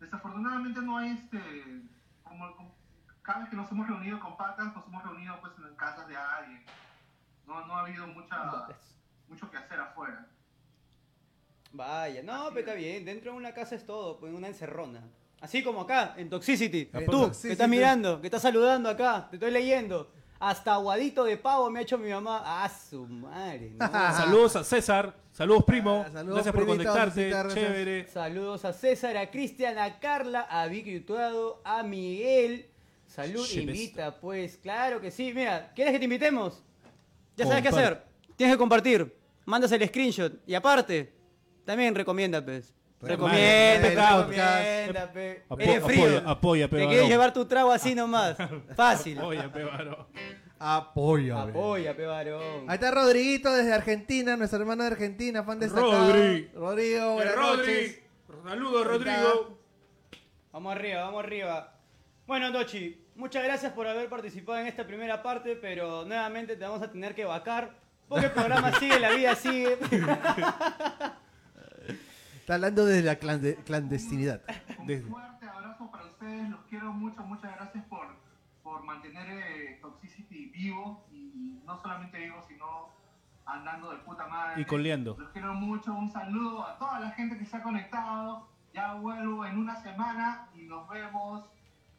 desafortunadamente 0.00 0.80
no 0.82 0.98
hay 0.98 1.10
este, 1.10 1.82
como, 2.22 2.54
como- 2.56 2.74
cada 3.22 3.40
vez 3.40 3.50
que 3.50 3.56
nos 3.56 3.70
hemos 3.70 3.86
reunido 3.88 4.18
con 4.20 4.36
patas, 4.36 4.74
nos 4.74 4.86
hemos 4.86 5.02
reunido 5.04 5.40
pues 5.40 5.52
en 5.58 5.74
casas 5.76 6.06
de 6.08 6.16
alguien. 6.16 6.64
No, 7.46 7.66
no 7.66 7.74
ha 7.76 7.80
habido 7.80 8.06
mucha, 8.06 8.68
mucho 9.28 9.50
que 9.50 9.56
hacer 9.56 9.78
afuera. 9.80 10.26
Vaya, 11.72 12.22
no, 12.22 12.48
pero 12.48 12.60
está 12.60 12.74
bien. 12.74 13.04
Dentro 13.04 13.32
de 13.32 13.36
una 13.38 13.52
casa 13.54 13.74
es 13.74 13.84
todo, 13.86 14.18
pues 14.18 14.32
una 14.32 14.48
encerrona. 14.48 15.02
Así 15.40 15.62
como 15.62 15.80
acá, 15.82 16.14
en 16.16 16.28
Toxicity. 16.28 16.90
En 16.92 17.06
Tú, 17.06 17.12
Toxicity. 17.12 17.48
que 17.48 17.52
estás 17.52 17.68
mirando, 17.68 18.20
que 18.20 18.26
estás 18.26 18.42
saludando 18.42 18.88
acá, 18.90 19.26
te 19.30 19.36
estoy 19.36 19.50
leyendo. 19.50 20.10
Hasta 20.38 20.74
aguadito 20.74 21.24
de 21.24 21.36
pavo 21.36 21.70
me 21.70 21.80
ha 21.80 21.82
hecho 21.82 21.98
mi 21.98 22.10
mamá. 22.10 22.42
Ah, 22.44 22.68
su 22.68 23.06
madre. 23.06 23.72
no. 23.78 23.86
Saludos 23.90 24.56
a 24.56 24.64
César. 24.64 25.14
Saludos, 25.32 25.64
primo. 25.64 26.04
Ah, 26.06 26.10
saludos, 26.10 26.34
gracias 26.36 26.54
por 26.54 26.66
conectarte. 26.66 27.30
Chévere. 27.54 28.06
Saludos 28.08 28.64
a 28.64 28.72
César, 28.72 29.16
a 29.16 29.30
Cristian, 29.30 29.78
a 29.78 29.98
Carla, 29.98 30.42
a 30.42 30.66
Vicky 30.66 30.96
Utuado, 30.96 31.60
a 31.64 31.82
Miguel. 31.82 32.66
Salud, 33.06 33.46
invita, 33.52 34.18
pues, 34.20 34.56
claro 34.56 35.00
que 35.00 35.10
sí. 35.10 35.32
Mira, 35.34 35.72
¿quieres 35.74 35.92
que 35.92 35.98
te 35.98 36.04
invitemos? 36.04 36.62
Ya 37.36 37.46
sabes 37.46 37.62
qué 37.62 37.68
hacer. 37.68 38.04
Tienes 38.36 38.54
que 38.54 38.58
compartir. 38.58 39.14
Mandas 39.44 39.72
el 39.72 39.86
screenshot. 39.88 40.32
Y 40.46 40.54
aparte, 40.54 41.12
también 41.64 41.94
recomienda, 41.94 42.44
pues. 42.44 42.72
Recomienda, 43.02 43.88
Recomienda, 43.88 44.58
recomienda, 44.60 45.12
pe. 45.12 45.44
Apo- 45.48 45.60
Eres 45.62 45.84
frío. 45.84 46.04
apoya, 46.04 46.30
apoya, 46.30 46.68
pe, 46.68 46.76
Te 46.76 46.76
varón. 46.82 46.90
quieres 46.90 47.08
llevar 47.08 47.32
tu 47.32 47.44
trago 47.46 47.72
así 47.72 47.94
nomás. 47.94 48.36
Fácil. 48.76 49.18
Oye, 49.20 49.48
pebaro. 49.48 50.08
Apoya. 50.58 51.42
Apoya, 51.42 51.96
pe 51.96 52.04
varón. 52.04 52.68
Ahí 52.68 52.74
está 52.74 52.90
Rodriguito 52.90 53.50
desde 53.54 53.72
Argentina, 53.72 54.36
nuestra 54.36 54.58
hermana 54.58 54.84
de 54.84 54.90
Argentina, 54.90 55.42
fan 55.42 55.58
destacado. 55.58 55.90
Rodri. 56.12 56.50
Rodrigo, 56.54 57.12
buenas 57.14 57.36
noches. 57.36 58.00
Saludos. 58.44 58.86
Rodrigo. 58.86 59.58
Vamos 60.52 60.76
arriba, 60.76 61.02
vamos 61.02 61.24
arriba. 61.24 61.72
Bueno, 62.26 62.50
Dochi, 62.52 63.02
muchas 63.14 63.42
gracias 63.44 63.72
por 63.72 63.86
haber 63.86 64.08
participado 64.10 64.58
en 64.58 64.66
esta 64.66 64.86
primera 64.86 65.22
parte, 65.22 65.56
pero 65.56 66.04
nuevamente 66.04 66.54
te 66.56 66.64
vamos 66.64 66.82
a 66.82 66.90
tener 66.90 67.14
que 67.14 67.24
vacar. 67.24 67.70
Porque 68.08 68.26
el 68.26 68.32
programa 68.32 68.72
sigue, 68.78 69.00
la 69.00 69.10
vida 69.12 69.34
sigue. 69.36 69.78
Está 72.50 72.56
hablando 72.56 72.84
de 72.84 73.00
la 73.02 73.14
clande- 73.14 73.54
clandestinidad. 73.64 74.42
Un 74.80 74.86
Desde- 74.88 75.08
fuerte 75.08 75.46
abrazo 75.46 75.88
para 75.88 76.04
ustedes, 76.06 76.50
los 76.50 76.58
quiero 76.68 76.92
mucho, 76.92 77.22
muchas 77.22 77.54
gracias 77.54 77.84
por, 77.84 78.08
por 78.64 78.82
mantener 78.82 79.24
eh, 79.30 79.78
Toxicity 79.80 80.46
vivo 80.46 81.06
y 81.12 81.60
no 81.64 81.80
solamente 81.80 82.18
vivo, 82.18 82.42
sino 82.48 82.88
andando 83.46 83.92
de 83.92 83.98
puta 83.98 84.26
madre. 84.26 84.62
Y 84.62 84.64
coleando. 84.64 85.14
Los 85.16 85.30
quiero 85.30 85.54
mucho, 85.54 85.94
un 85.94 86.10
saludo 86.10 86.66
a 86.66 86.76
toda 86.76 86.98
la 86.98 87.12
gente 87.12 87.38
que 87.38 87.46
se 87.46 87.56
ha 87.56 87.62
conectado. 87.62 88.48
Ya 88.74 88.94
vuelvo 88.94 89.46
en 89.46 89.56
una 89.56 89.76
semana 89.80 90.48
y 90.56 90.62
nos 90.62 90.88
vemos. 90.88 91.48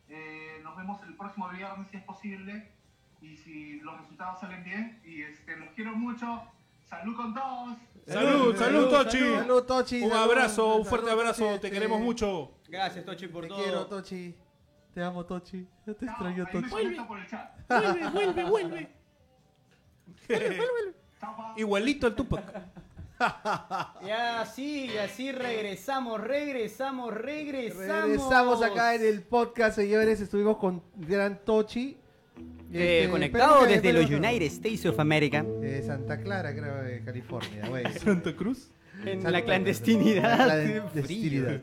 eh, 0.09 0.59
nos 0.63 0.75
vemos 0.75 1.01
el 1.03 1.15
próximo 1.15 1.47
viernes 1.47 1.87
si 1.91 1.95
es 1.95 2.03
posible. 2.03 2.73
Y 3.21 3.37
si 3.37 3.79
los 3.79 3.97
resultados 4.01 4.41
salen 4.41 4.65
bien. 4.65 4.99
Y 5.05 5.21
este, 5.21 5.55
los 5.55 5.69
quiero 5.75 5.95
mucho. 5.95 6.43
Salud 6.91 7.15
con 7.15 7.33
todos. 7.33 7.77
Salud, 8.05 8.55
salud, 8.55 8.89
Tochi. 8.89 9.19
Salud, 9.19 9.63
Tochi. 9.63 10.01
Un 10.03 10.09
salud, 10.11 10.23
abrazo, 10.23 10.65
un 10.67 10.71
salud, 10.73 10.85
fuerte 10.85 11.09
abrazo. 11.11 11.45
Tochi, 11.45 11.59
Te 11.61 11.71
queremos 11.71 11.99
mucho. 12.01 12.51
Gracias, 12.67 13.05
Tochi, 13.05 13.27
por 13.27 13.43
Te 13.43 13.47
todo. 13.49 13.63
quiero, 13.63 13.85
Tochi. 13.87 14.35
Te 14.93 15.01
amo, 15.01 15.25
Tochi. 15.25 15.67
Yo 15.87 15.95
te 15.95 16.05
Chao, 16.05 16.13
extraño, 16.15 16.45
Tochi. 16.51 16.65
el. 16.65 16.69
Vuelve, 17.71 18.09
vuelve, 18.11 18.43
vuelve. 18.43 18.95
Chao, 21.19 21.35
pa. 21.37 21.53
Igualito 21.57 22.07
al 22.07 22.15
Tupac. 22.15 22.43
Y 24.03 24.09
así, 24.09 24.85
y 24.87 24.97
así 24.97 25.31
regresamos, 25.31 26.19
regresamos, 26.19 27.13
regresamos. 27.13 28.03
Regresamos 28.03 28.63
acá 28.63 28.95
en 28.95 29.05
el 29.05 29.21
podcast, 29.21 29.75
señores. 29.75 30.19
Estuvimos 30.21 30.57
con 30.57 30.83
Gran 30.95 31.45
Tochi. 31.45 32.00
Eh, 32.73 32.99
Este, 33.01 33.09
conectado 33.11 33.65
desde 33.65 33.91
los 33.93 34.05
United 34.09 34.43
States 34.43 34.85
of 34.85 34.99
America. 34.99 35.43
De 35.43 35.81
Santa 35.83 36.19
Clara, 36.21 36.53
creo, 36.55 36.83
de 36.83 37.03
California. 37.03 37.67
güey. 37.67 37.83
Santa 37.99 38.35
Cruz. 38.35 38.71
En 39.03 39.13
Santa- 39.21 39.31
la 39.31 39.43
clandestinidad. 39.43 40.47
La 40.47 40.63
Frío. 40.63 40.81
clandestinidad. 40.83 41.61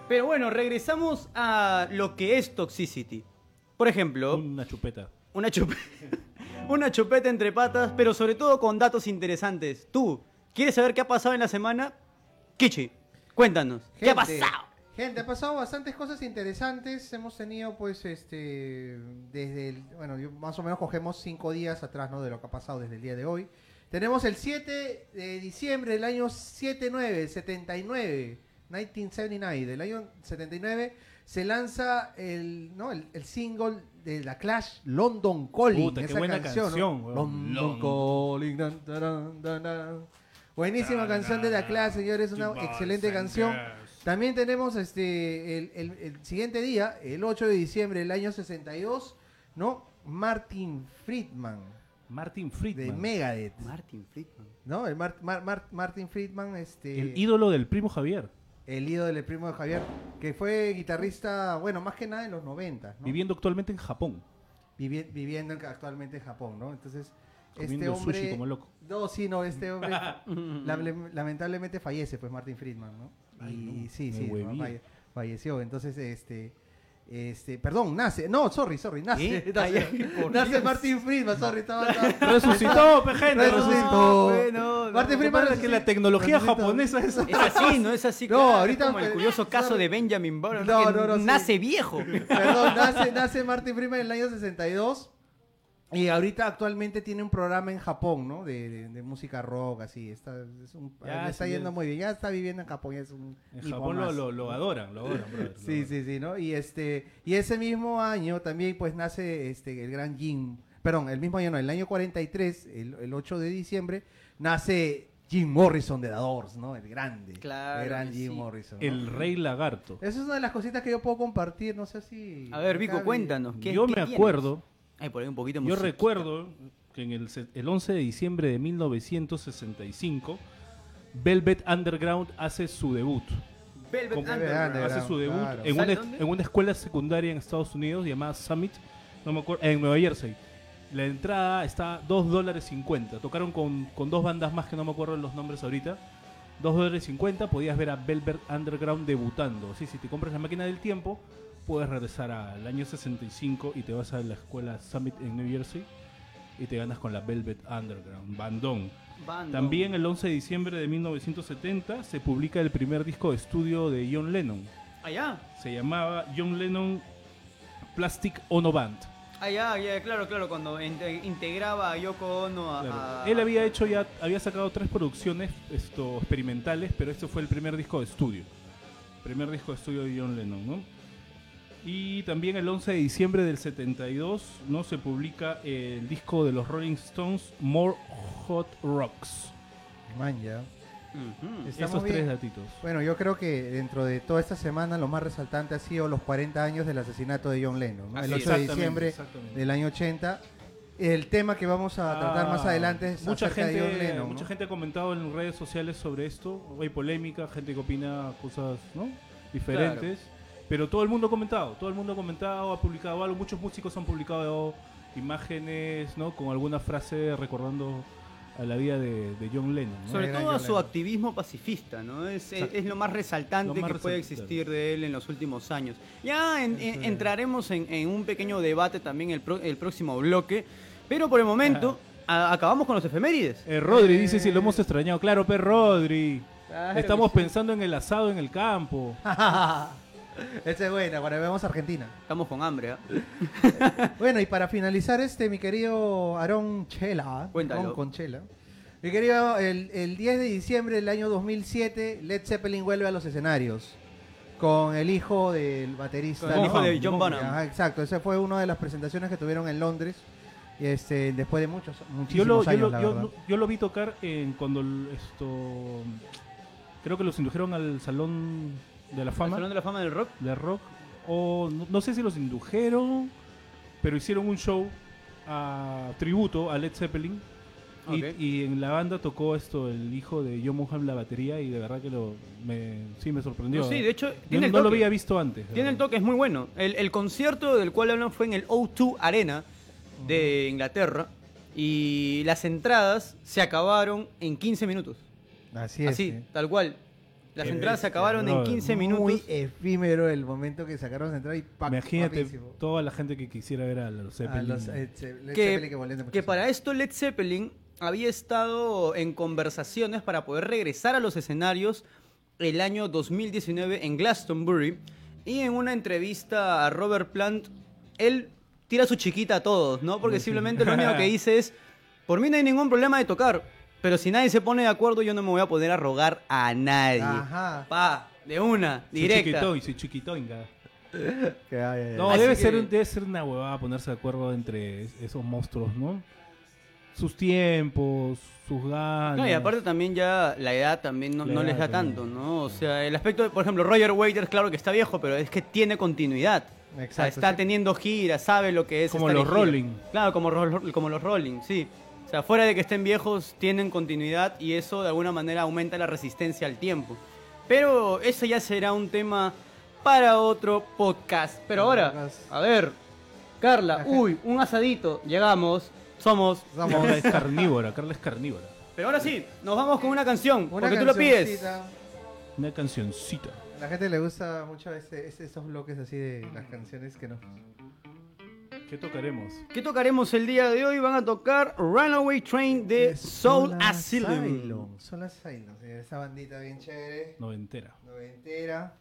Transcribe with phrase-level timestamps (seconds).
[0.08, 3.24] Pero bueno, regresamos a lo que es Toxicity.
[3.76, 5.08] Por ejemplo, Una chupeta.
[5.32, 5.80] una chupeta.
[6.68, 9.88] una chupeta entre patas, pero sobre todo con datos interesantes.
[9.90, 10.22] Tú,
[10.54, 11.94] ¿quieres saber qué ha pasado en la semana?
[12.58, 12.90] Kichi,
[13.34, 13.80] cuéntanos.
[13.98, 14.40] ¿Qué ha pasado?
[15.00, 17.10] Gente, ha pasado bastantes cosas interesantes.
[17.14, 18.98] Hemos tenido, pues, este,
[19.32, 22.20] desde el, bueno, yo- más o menos cogemos cinco días atrás, ¿no?
[22.20, 23.48] De lo que ha pasado desde el día de hoy.
[23.88, 28.38] Tenemos el 7 de diciembre del año 79, 79,
[28.68, 32.92] 1979, del año 79, se lanza el, ¿no?
[32.92, 35.88] el, el single de la Clash, London Calling.
[35.88, 36.42] Puta, qué esa buena ¿no?
[36.42, 37.14] canción, weón.
[37.14, 38.38] London, London.
[38.38, 38.56] Calling.
[38.58, 40.06] dan, taran, dan, dan.
[40.54, 43.56] Buenísima canción de la Clash, señores, una excelente canción.
[44.04, 49.16] También tenemos este el, el- el siguiente día, el 8 de diciembre del año 62,
[49.56, 49.90] ¿no?
[50.04, 51.60] Martin Friedman
[52.08, 53.00] Martin de Friedman.
[53.00, 54.46] Megadeth, Martin Friedman.
[54.64, 54.86] ¿no?
[54.88, 58.28] El Mar- Mar- Mar- Martin Friedman, este El ídolo del primo Javier.
[58.66, 59.82] el ídolo del primo de Javier,
[60.20, 63.04] que fue guitarrista, bueno, más que nada en los 90, ¿no?
[63.04, 64.22] Viviendo actualmente en Japón.
[64.78, 66.72] Vivi- viviendo en- actualmente en Japón, ¿no?
[66.72, 67.12] Entonces,
[67.54, 68.68] este Comiendo hombre sushi como loco.
[68.88, 69.90] No, sí, no, este hombre
[70.26, 73.10] lame- lamentablemente fallece, pues Martin Friedman, ¿no?
[73.40, 74.80] Ay, y no, sí, sí, falle-
[75.14, 75.60] falleció.
[75.60, 76.52] Entonces, este
[77.10, 80.60] Este, perdón, nace, no, sorry, sorry, nace, nace, Ay, nace.
[80.60, 83.50] Martin Friedman, sorry, estaba, estaba- Resucitó, gente.
[83.50, 84.28] Resucitó.
[84.28, 85.18] bueno, Martin no.
[85.18, 86.54] Friedman Recuerda que la tecnología resucitó.
[86.62, 87.16] japonesa es...
[87.16, 88.28] Es así, no es así.
[88.28, 89.82] No, claro, es ahorita, como el curioso caso sorry.
[89.82, 91.22] de Benjamin Button, No, que no, no, sí.
[91.24, 91.98] nace viejo.
[92.28, 95.10] Perdón, nace, nace Martin Freeman en el año 62.
[95.92, 98.44] Y ahorita actualmente tiene un programa en Japón, ¿no?
[98.44, 100.08] De, de- de música rock, así.
[100.10, 100.32] Está,
[100.62, 101.98] es un- Ya, le está sí, yendo muy bien.
[101.98, 105.06] Ya está viviendo en Japón, ya es un En Japón lo, lo, lo adoran, lo
[105.06, 105.48] adoran, brother.
[105.52, 105.88] lo Sí, adoran.
[105.88, 106.38] sí, sí, ¿no?
[106.38, 111.18] Y este y ese mismo año también pues nace este el gran Jim, perdón, el
[111.18, 114.04] mismo año no, el año 43, el, el 8 de diciembre,
[114.38, 116.74] nace Jim Morrison de The Doors, ¿no?
[116.76, 117.32] El grande.
[117.34, 118.36] Claro El gran Jim sí.
[118.38, 118.78] Morrison.
[118.80, 118.86] ¿no?
[118.86, 119.98] El rey lagarto.
[120.00, 122.48] Esa es una de las cositas que yo puedo compartir, no sé si...
[122.52, 123.56] A ver, Vico, cuéntanos.
[123.60, 124.14] ¿qué- Yo qué me tienes?
[124.14, 124.62] acuerdo,
[125.00, 126.48] Ay, por ahí un poquito yo recuerdo
[126.92, 130.38] que en el, el 11 de diciembre de 1965,
[131.14, 133.22] Velvet Underground hace su debut.
[133.90, 134.76] Velvet Como- Underground.
[134.76, 135.62] Hace su debut claro.
[135.64, 138.72] en, ¿Sale una, en una escuela secundaria en Estados Unidos llamada Summit,
[139.24, 140.36] no me acuerdo, en Nueva Jersey.
[140.92, 143.18] La entrada está 2 dólares 50.
[143.20, 145.96] Tocaron con, con dos bandas más que no me acuerdo los nombres ahorita.
[146.62, 149.72] 2 dólares 50 podías ver a Velvet Underground debutando.
[149.76, 151.20] Sí, si te compras la máquina del tiempo,
[151.66, 155.84] puedes regresar al año 65 y te vas a la escuela Summit en New Jersey
[156.58, 158.90] y te ganas con la Velvet Underground, bandón.
[159.52, 164.08] También el 11 de diciembre de 1970 se publica el primer disco de estudio de
[164.10, 164.62] John Lennon.
[165.02, 165.38] Allá.
[165.62, 167.02] Se llamaba John Lennon
[167.94, 168.96] Plastic Ono Band.
[169.40, 172.82] Allá, ya, claro, claro, cuando inte- integraba a Yoko Ono a...
[172.82, 172.96] Claro.
[172.96, 177.48] a- Él había hecho ya, había sacado tres producciones esto, experimentales, pero este fue el
[177.48, 178.42] primer disco de estudio.
[179.24, 180.80] Primer disco de estudio de John Lennon, ¿no?
[181.84, 184.84] Y también el 11 de diciembre del 72, ¿no?
[184.84, 187.94] Se publica el disco de los Rolling Stones, More
[188.46, 189.50] Hot Rocks.
[190.18, 190.62] Man, ya.
[191.66, 192.62] Estamos Esos tres datitos.
[192.82, 196.22] Bueno, yo creo que dentro de toda esta semana lo más resaltante ha sido los
[196.22, 198.46] 40 años del asesinato de John Lennon, el es.
[198.46, 199.14] 8 de diciembre
[199.54, 200.40] del año 80.
[200.98, 203.98] El tema que vamos a tratar más Ah, adelante es mucha acerca gente, de John
[203.98, 204.28] Lennon.
[204.28, 204.46] mucha ¿no?
[204.48, 206.76] gente ha comentado en redes sociales sobre esto.
[206.80, 209.08] Hay polémica, gente que opina cosas ¿no?
[209.52, 210.20] diferentes.
[210.70, 213.36] Pero todo el mundo ha comentado, todo el mundo ha comentado, ha publicado algo.
[213.36, 214.72] Muchos músicos han publicado
[215.16, 216.34] imágenes, ¿no?
[216.34, 218.02] Con alguna frase recordando
[218.58, 219.96] a la vida de, de John Lennon.
[220.06, 220.10] ¿no?
[220.12, 220.84] Sobre todo a su Lennon.
[220.84, 222.28] activismo pacifista, ¿no?
[222.28, 224.42] Es, es, es lo más resaltante Lo más que puede resaltante.
[224.44, 225.96] existir de él en los últimos años.
[226.22, 227.06] Ya en- en- Sí.
[227.06, 230.64] entraremos en, en un pequeño debate también el, pro- el próximo bloque,
[231.08, 233.64] pero por el momento a- acabamos con los efemérides.
[233.66, 235.18] Eh, Rodri dice si lo hemos extrañado.
[235.18, 236.40] Claro, pe Rodri.
[236.68, 237.38] Claro Estamos sí.
[237.38, 239.16] pensando en el asado en el campo.
[240.64, 242.06] Esa es buena, cuando vemos a Argentina.
[242.22, 242.98] Estamos con hambre, ¿ah?
[244.18, 247.80] Bueno, y para finalizar este, mi querido Aarón Chela, Cuéntalo.
[247.80, 248.40] Aarón con Chela.
[249.02, 253.24] Mi querido, el, el 10 de diciembre del año 2007, Led Zeppelin vuelve a los
[253.24, 253.94] escenarios
[254.58, 256.48] con el hijo del baterista.
[256.48, 256.84] Con el hijo ¿no?
[256.84, 257.44] de John Bonham.
[257.44, 260.16] Ajá, exacto, esa fue una de las presentaciones que tuvieron en Londres.
[260.78, 263.22] y Este, después de muchos, Yo muchísimos yo, años, lo, la yo, verdad.
[263.22, 264.82] lo- yo lo vi tocar en cuando
[265.14, 266.02] esto
[267.02, 268.72] creo que los indujeron al salón
[269.12, 270.28] de la ¿El fama Salón de la Fama del Rock?
[270.40, 270.80] de rock
[271.26, 273.30] o no, no sé si los indujeron
[274.02, 274.88] pero hicieron un show
[275.46, 277.40] a tributo a Led Zeppelin
[278.12, 281.78] y, en la banda tocó esto el hijo de John Bonham la batería y de
[281.78, 285.08] verdad que lo me, sí me sorprendió No, sí, de hecho, el no lo había
[285.08, 286.68] visto antes Tiene el toque, es muy bueno.
[286.76, 289.64] El, el concierto del cual hablan fue en el O2 Arena
[290.26, 291.28] de Inglaterra
[291.76, 295.16] y las entradas se acabaron en 15 minutos.
[295.74, 296.10] Así es.
[296.10, 296.38] Así, sí.
[296.52, 296.96] tal cual.
[297.60, 298.72] Las entradas se acabaron en brother.
[298.72, 299.42] 15 Muy minutos.
[299.48, 301.92] efímero el momento que sacaron la entrada y ¡pac!
[301.92, 302.44] Imagínate
[302.78, 304.68] toda la gente que quisiera ver a los A Zeppelin.
[304.68, 305.10] los, eh,
[305.44, 310.68] Led que, Zeppelin que que para esto Led Zeppelin había estado en conversaciones para poder
[310.68, 312.04] regresar a los escenarios
[312.58, 314.98] el año 2019 en Glastonbury
[315.44, 317.68] y en una entrevista a Robert Plant
[318.18, 318.48] él
[318.88, 320.20] tira su chiquita a todos, ¿no?
[320.20, 321.72] Porque simplemente lo único que dice es
[322.26, 323.62] por mí no hay ningún problema de tocar,
[324.02, 326.42] pero si nadie se pone de acuerdo yo no me voy a poder a rogar
[326.48, 327.22] a nadie.
[327.22, 327.86] Ajá.
[327.88, 329.44] Pa, de una, Soy directa.
[329.44, 330.64] chiquitoy, soy chiquitoinga.
[331.12, 332.14] Que, ay, ay, ay.
[332.16, 335.42] No, Así debe, que- ser, debe ser una huevada ponerse de acuerdo entre es- esos
[335.44, 336.22] monstruos, ¿no?
[337.14, 339.36] Sus tiempos, sus ganas.
[339.36, 342.14] No, y aparte también ya la edad también no, La no les da también.
[342.16, 342.62] tanto, ¿no?
[342.62, 345.50] O sea, el aspecto de, por ejemplo, Roger Waters, claro que está viejo, pero es
[345.50, 346.64] que tiene continuidad.
[346.92, 347.56] o sea, Exacto, está sí.
[347.56, 349.10] teniendo giras, sabe lo que es.
[349.12, 349.64] Como estar los en gira.
[349.66, 349.90] Rolling.
[350.12, 351.86] Claro, como, ro- como los Rolling, sí.
[352.30, 355.98] O sea, fuera de que estén viejos, tienen continuidad y eso de alguna manera aumenta
[355.98, 357.16] la resistencia al tiempo.
[357.66, 359.52] Pero eso ya será un tema
[360.04, 361.58] para otro podcast.
[361.66, 362.92] Pero ahora, a ver,
[363.60, 366.62] Carla, uy, un asadito, llegamos, somos...
[366.76, 368.64] Carla es carnívora, Carla es carnívora.
[368.94, 371.58] Pero ahora sí, nos vamos con una canción, Una porque tú lo pides.
[371.60, 371.90] cancioncita.
[372.58, 373.48] Una cancioncita.
[373.80, 377.40] la gente le gusta mucho estos bloques así de las canciones que no.
[378.90, 379.52] ¿Qué tocaremos?
[379.72, 380.98] ¿Qué tocaremos el día de hoy?
[380.98, 384.30] Van a tocar Runaway Train de Soul Asylum.
[384.32, 384.98] Asylum.
[384.98, 387.96] Soul Asylum, esa bandita bien chévere, Noventera.
[388.04, 388.98] noventera.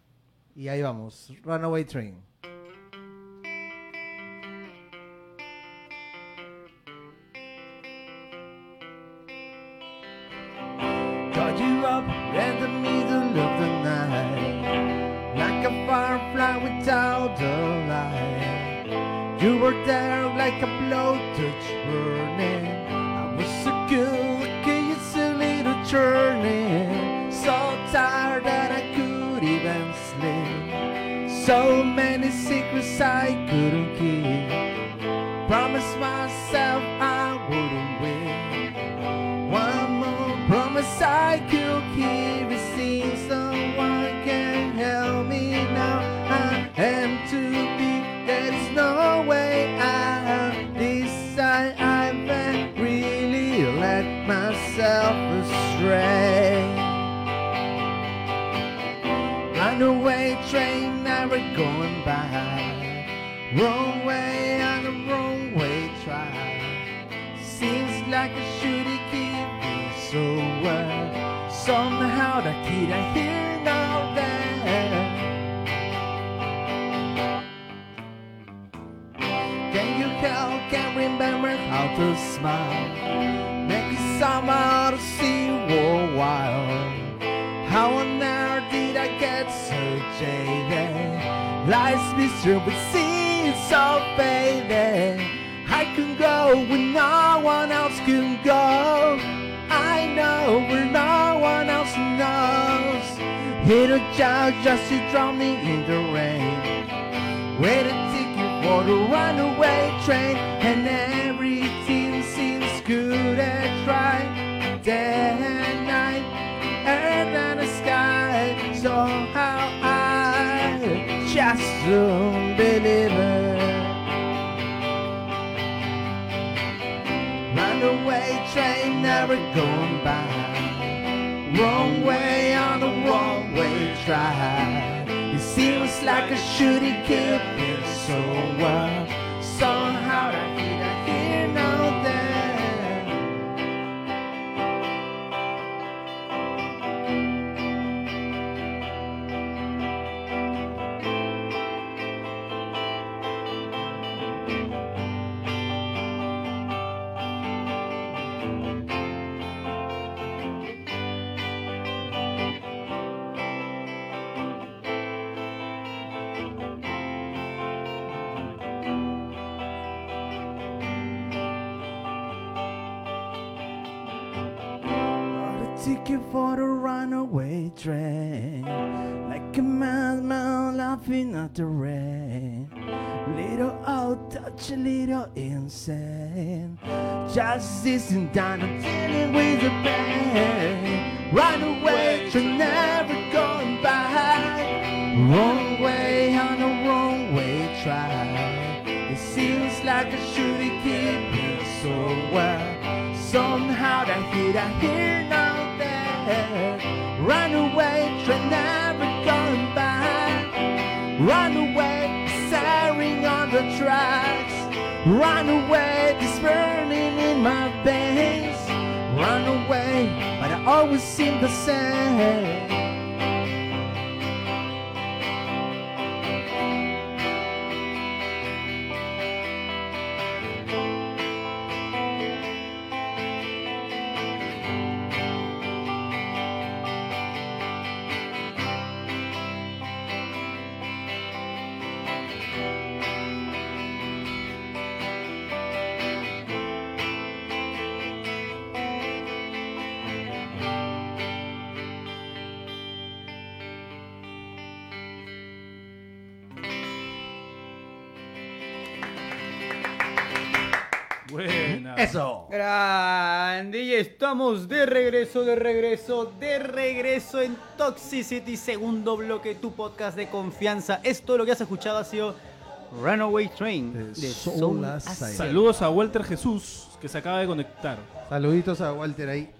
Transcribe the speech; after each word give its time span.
Y 0.55 0.67
ahí 0.67 0.83
vamos, 0.83 1.33
Runaway 1.41 1.85
Train. 1.85 2.15
You 19.41 19.57
were 19.57 19.85
there 19.85 20.25
like 20.35 20.61
a 20.61 20.65
blowtorch 20.65 21.67
burning. 21.85 22.67
I 22.67 23.33
was 23.37 23.47
so 23.63 23.71
good, 23.87 24.49
it's 24.67 25.15
a 25.15 25.33
little 25.33 25.81
journey. 25.85 27.31
So 27.31 27.55
tired 27.93 28.43
that 28.43 28.69
I 28.73 28.81
could 28.93 29.41
even 29.41 29.93
sleep. 30.09 31.45
So 31.45 31.81
many 31.85 32.31
secrets 32.31 32.99
I 32.99 33.27
couldn't 33.49 33.95
keep. 33.95 35.47
Promise 35.47 35.95
myself 35.95 36.68
going 61.55 62.03
by. 62.03 62.89
Wrong 63.55 64.05
way 64.05 64.61
on 64.61 64.83
the 64.83 64.91
wrong 65.11 65.55
way 65.55 65.89
track. 66.03 66.33
Seems 67.41 68.07
like 68.07 68.31
I 68.31 68.45
should 68.59 68.85
keep 69.11 69.63
it 69.63 69.91
so 70.11 70.23
well. 70.63 71.49
Somehow 71.49 72.41
the 72.41 72.53
kid 72.67 72.91
I 72.91 73.01
hear 73.13 73.63
now 73.63 74.13
there. 74.15 75.09
Can 79.73 79.89
you 79.99 80.09
help? 80.25 80.61
Can't 80.71 80.95
remember 80.95 81.55
how 81.71 81.87
to 81.97 82.17
smile. 82.33 83.67
Maybe 83.67 83.97
somehow 84.19 84.91
to 84.91 84.99
see 84.99 85.49
worldwide. 85.69 86.99
How 87.67 87.89
on 87.93 88.21
earth 88.21 88.71
did 88.71 88.95
I 88.95 89.07
get 89.19 89.47
so 89.49 89.79
jaded? 90.19 90.88
Life's 91.69 92.17
miserable 92.17 92.71
seems 92.91 93.55
so 93.69 94.01
faded. 94.17 95.21
I 95.67 95.85
can 95.95 96.17
go 96.17 96.65
where 96.67 96.79
no 96.79 97.41
one 97.43 97.71
else 97.71 97.95
can 97.99 98.43
go. 98.43 99.19
I 99.69 100.11
know 100.15 100.65
where 100.67 100.85
no 100.85 101.37
one 101.37 101.69
else 101.69 101.95
knows. 102.17 103.05
Hit 103.67 103.91
a 103.91 103.99
child 104.17 104.55
just 104.63 104.89
to 104.89 105.11
drown 105.11 105.37
me 105.37 105.61
in 105.61 105.85
the 105.85 105.99
rain. 106.11 106.57
Wait 107.61 107.85
a 107.85 107.95
ticket 108.13 108.63
for 108.63 108.83
the 108.83 108.97
runaway 109.13 109.93
train, 110.05 110.37
and 110.37 110.87
everything 110.87 112.23
seems 112.23 112.81
good 112.81 113.37
and 113.37 113.87
right. 113.87 114.49
I 121.51 121.55
believe 122.57 122.85
it. 122.85 123.59
Runaway 127.57 128.47
train 128.53 129.01
never 129.01 129.35
going 129.55 130.03
by. 130.03 130.27
Wrong 131.57 132.03
way 132.05 132.53
on 132.53 132.81
the 132.81 132.91
wrong 133.03 133.53
way 133.53 133.95
track. 134.05 135.09
It 135.09 135.41
seems 135.41 136.03
like 136.03 136.31
I 136.31 136.35
should 136.35 136.83
keep 137.07 137.41
it 137.71 137.83
so 138.05 138.19
well. 138.59 139.07
Somehow 139.41 140.29
I 140.29 140.58
runaway 177.09 177.71
train, 177.75 178.61
like 179.29 179.57
a 179.57 179.61
madman 179.63 180.77
laughing 180.77 181.35
at 181.35 181.55
the 181.55 181.65
rain. 181.65 182.69
Little 183.35 183.71
out 183.87 184.29
touch, 184.29 184.69
a 184.69 184.75
little 184.75 185.27
insane. 185.35 186.77
Justice 187.33 188.11
and 188.11 188.31
done, 188.31 188.61
I'm 188.61 188.79
dealing 188.79 189.33
with 189.33 189.61
the 189.61 189.69
pain. 189.81 191.33
Runaway 191.33 192.29
train, 192.29 192.59
never 192.59 193.15
going 193.31 193.81
back. 193.81 194.59
Wrong 195.17 195.81
way 195.81 196.37
on 196.37 196.59
the 196.59 196.87
wrong 196.87 197.35
way 197.35 197.81
track. 197.81 198.85
It 198.85 199.17
seems 199.17 199.83
like 199.83 200.13
I 200.13 200.19
should 200.31 200.59
keep 200.83 201.33
it 201.41 201.81
so 201.81 201.89
well. 202.31 203.15
Somehow 203.15 204.05
I 204.05 204.21
hear, 204.31 204.57
I 204.57 204.69
hear 204.79 205.08
Runaway, 215.19 216.15
this 216.21 216.39
burning 216.39 217.19
in 217.19 217.43
my 217.43 217.67
veins. 217.83 218.57
Run 219.19 219.65
away, 219.65 220.07
but 220.39 220.49
I 220.49 220.63
always 220.65 221.03
seem 221.03 221.41
the 221.41 221.49
same. 221.49 222.78
Grande, 262.49 263.83
y 263.83 263.93
estamos 263.93 264.67
de 264.67 264.87
regreso, 264.87 265.43
de 265.43 265.55
regreso, 265.55 266.33
de 266.39 266.57
regreso 266.57 267.41
en 267.41 267.55
Toxicity, 267.77 268.57
segundo 268.57 269.15
bloque, 269.17 269.53
tu 269.53 269.71
podcast 269.71 270.17
de 270.17 270.29
confianza. 270.29 270.99
Esto 271.03 271.37
lo 271.37 271.45
que 271.45 271.51
has 271.51 271.61
escuchado 271.61 271.99
ha 271.99 272.03
sido 272.03 272.33
Runaway 273.03 273.49
Train 273.49 273.93
De 273.93 274.05
de 274.05 274.13
Soul 274.29 274.57
Soul 274.57 274.85
Asylum. 274.85 275.11
Asylum. 275.11 275.37
Saludos 275.37 275.81
a 275.83 275.89
Walter 275.91 276.23
Jesús, 276.23 276.87
que 276.99 277.07
se 277.07 277.19
acaba 277.19 277.39
de 277.39 277.45
conectar. 277.45 277.99
Saluditos 278.29 278.81
a 278.81 278.93
Walter 278.93 279.29
ahí. 279.29 279.51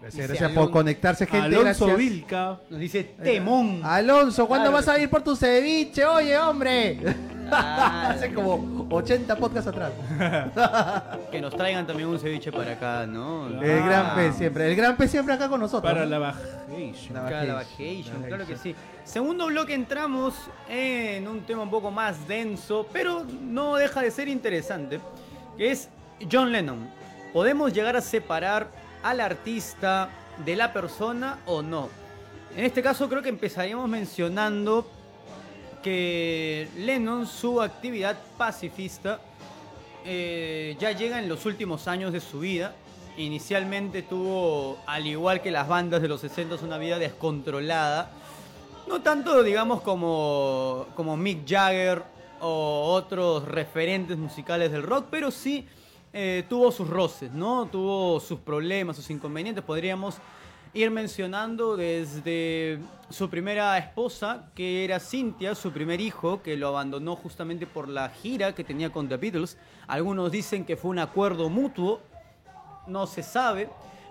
Gracias, 0.00 0.52
por 0.52 0.70
conectarse, 0.70 1.26
gente. 1.26 1.46
Alonso 1.46 1.86
gracias. 1.86 1.96
Vilca. 1.96 2.58
Nos 2.70 2.80
dice 2.80 3.04
Temón. 3.22 3.80
Alonso, 3.84 4.46
¿cuándo 4.46 4.70
Claro. 4.70 4.86
vas 4.86 4.88
a 4.88 4.98
ir 4.98 5.10
por 5.10 5.22
tu 5.22 5.36
ceviche? 5.36 6.04
Oye, 6.06 6.38
hombre. 6.38 6.98
Ah, 7.52 8.10
Hace 8.14 8.32
como 8.32 8.86
80 8.90 9.36
podcasts 9.36 9.68
atrás. 9.68 9.92
que 11.30 11.40
nos 11.40 11.54
traigan 11.54 11.86
también 11.86 12.08
un 12.08 12.18
ceviche 12.18 12.50
para 12.50 12.72
acá, 12.72 13.06
¿no? 13.06 13.48
El 13.48 13.82
gran 13.84 14.14
pez 14.14 14.36
siempre. 14.36 14.68
El 14.68 14.76
gran 14.76 14.96
pez 14.96 15.10
siempre 15.10 15.34
acá 15.34 15.48
con 15.48 15.60
nosotros. 15.60 15.92
Para 15.92 16.06
la 16.06 16.18
bajation. 16.18 17.14
La 17.14 17.22
la 17.22 17.54
Vacation, 17.54 17.54
vacation, 17.56 18.22
la 18.22 18.28
claro 18.28 18.46
que 18.46 18.52
vacation. 18.54 18.58
sí. 18.62 18.74
Segundo 19.04 19.46
bloque 19.46 19.74
entramos 19.74 20.34
en 20.68 21.26
un 21.28 21.40
tema 21.40 21.62
un 21.64 21.70
poco 21.70 21.90
más 21.90 22.26
denso, 22.28 22.86
pero 22.92 23.24
no 23.42 23.76
deja 23.76 24.00
de 24.02 24.10
ser 24.10 24.28
interesante, 24.28 25.00
que 25.58 25.72
es 25.72 25.88
John 26.30 26.52
Lennon. 26.52 26.88
¿Podemos 27.32 27.72
llegar 27.72 27.96
a 27.96 28.00
separar 28.00 28.68
al 29.02 29.20
artista 29.20 30.10
de 30.44 30.56
la 30.56 30.72
persona 30.72 31.38
o 31.46 31.62
no? 31.62 31.88
En 32.56 32.64
este 32.64 32.82
caso 32.82 33.08
creo 33.08 33.22
que 33.22 33.28
empezaríamos 33.28 33.88
mencionando 33.88 34.86
que 35.82 36.68
Lennon, 36.76 37.26
su 37.26 37.60
actividad 37.60 38.18
pacifista, 38.36 39.20
eh, 40.04 40.76
ya 40.78 40.92
llega 40.92 41.18
en 41.18 41.28
los 41.28 41.46
últimos 41.46 41.88
años 41.88 42.12
de 42.12 42.20
su 42.20 42.40
vida. 42.40 42.74
Inicialmente 43.16 44.02
tuvo, 44.02 44.78
al 44.86 45.06
igual 45.06 45.42
que 45.42 45.50
las 45.50 45.68
bandas 45.68 46.02
de 46.02 46.08
los 46.08 46.20
60, 46.20 46.56
una 46.62 46.78
vida 46.78 46.98
descontrolada. 46.98 48.10
No 48.88 49.02
tanto, 49.02 49.42
digamos, 49.42 49.82
como, 49.82 50.86
como 50.96 51.16
Mick 51.16 51.48
Jagger 51.48 52.02
o 52.40 52.92
otros 52.92 53.44
referentes 53.44 54.16
musicales 54.16 54.72
del 54.72 54.82
rock, 54.82 55.06
pero 55.10 55.30
sí 55.30 55.66
eh, 56.12 56.44
tuvo 56.48 56.72
sus 56.72 56.88
roces, 56.88 57.32
¿no? 57.32 57.66
Tuvo 57.66 58.18
sus 58.20 58.40
problemas, 58.40 58.96
sus 58.96 59.10
inconvenientes. 59.10 59.62
Podríamos 59.64 60.18
ir 60.72 60.90
mencionando 60.90 61.76
desde 61.76 62.78
su 63.10 63.28
primera 63.28 63.76
esposa, 63.78 64.50
que 64.54 64.84
era 64.84 65.00
Cynthia, 65.00 65.54
su 65.54 65.72
primer 65.72 66.00
hijo, 66.00 66.42
que 66.42 66.56
lo 66.56 66.68
abandonó 66.68 67.16
justamente 67.16 67.66
por 67.66 67.88
la 67.88 68.08
gira 68.08 68.54
que 68.54 68.64
tenía 68.64 68.90
con 68.90 69.08
The 69.08 69.16
Beatles. 69.16 69.56
Algunos 69.86 70.30
dicen 70.30 70.64
que 70.64 70.76
fue 70.76 70.90
un 70.90 70.98
acuerdo 70.98 71.48
mutuo, 71.48 72.00
no 72.86 73.06
se 73.06 73.22
sabe, 73.22 73.68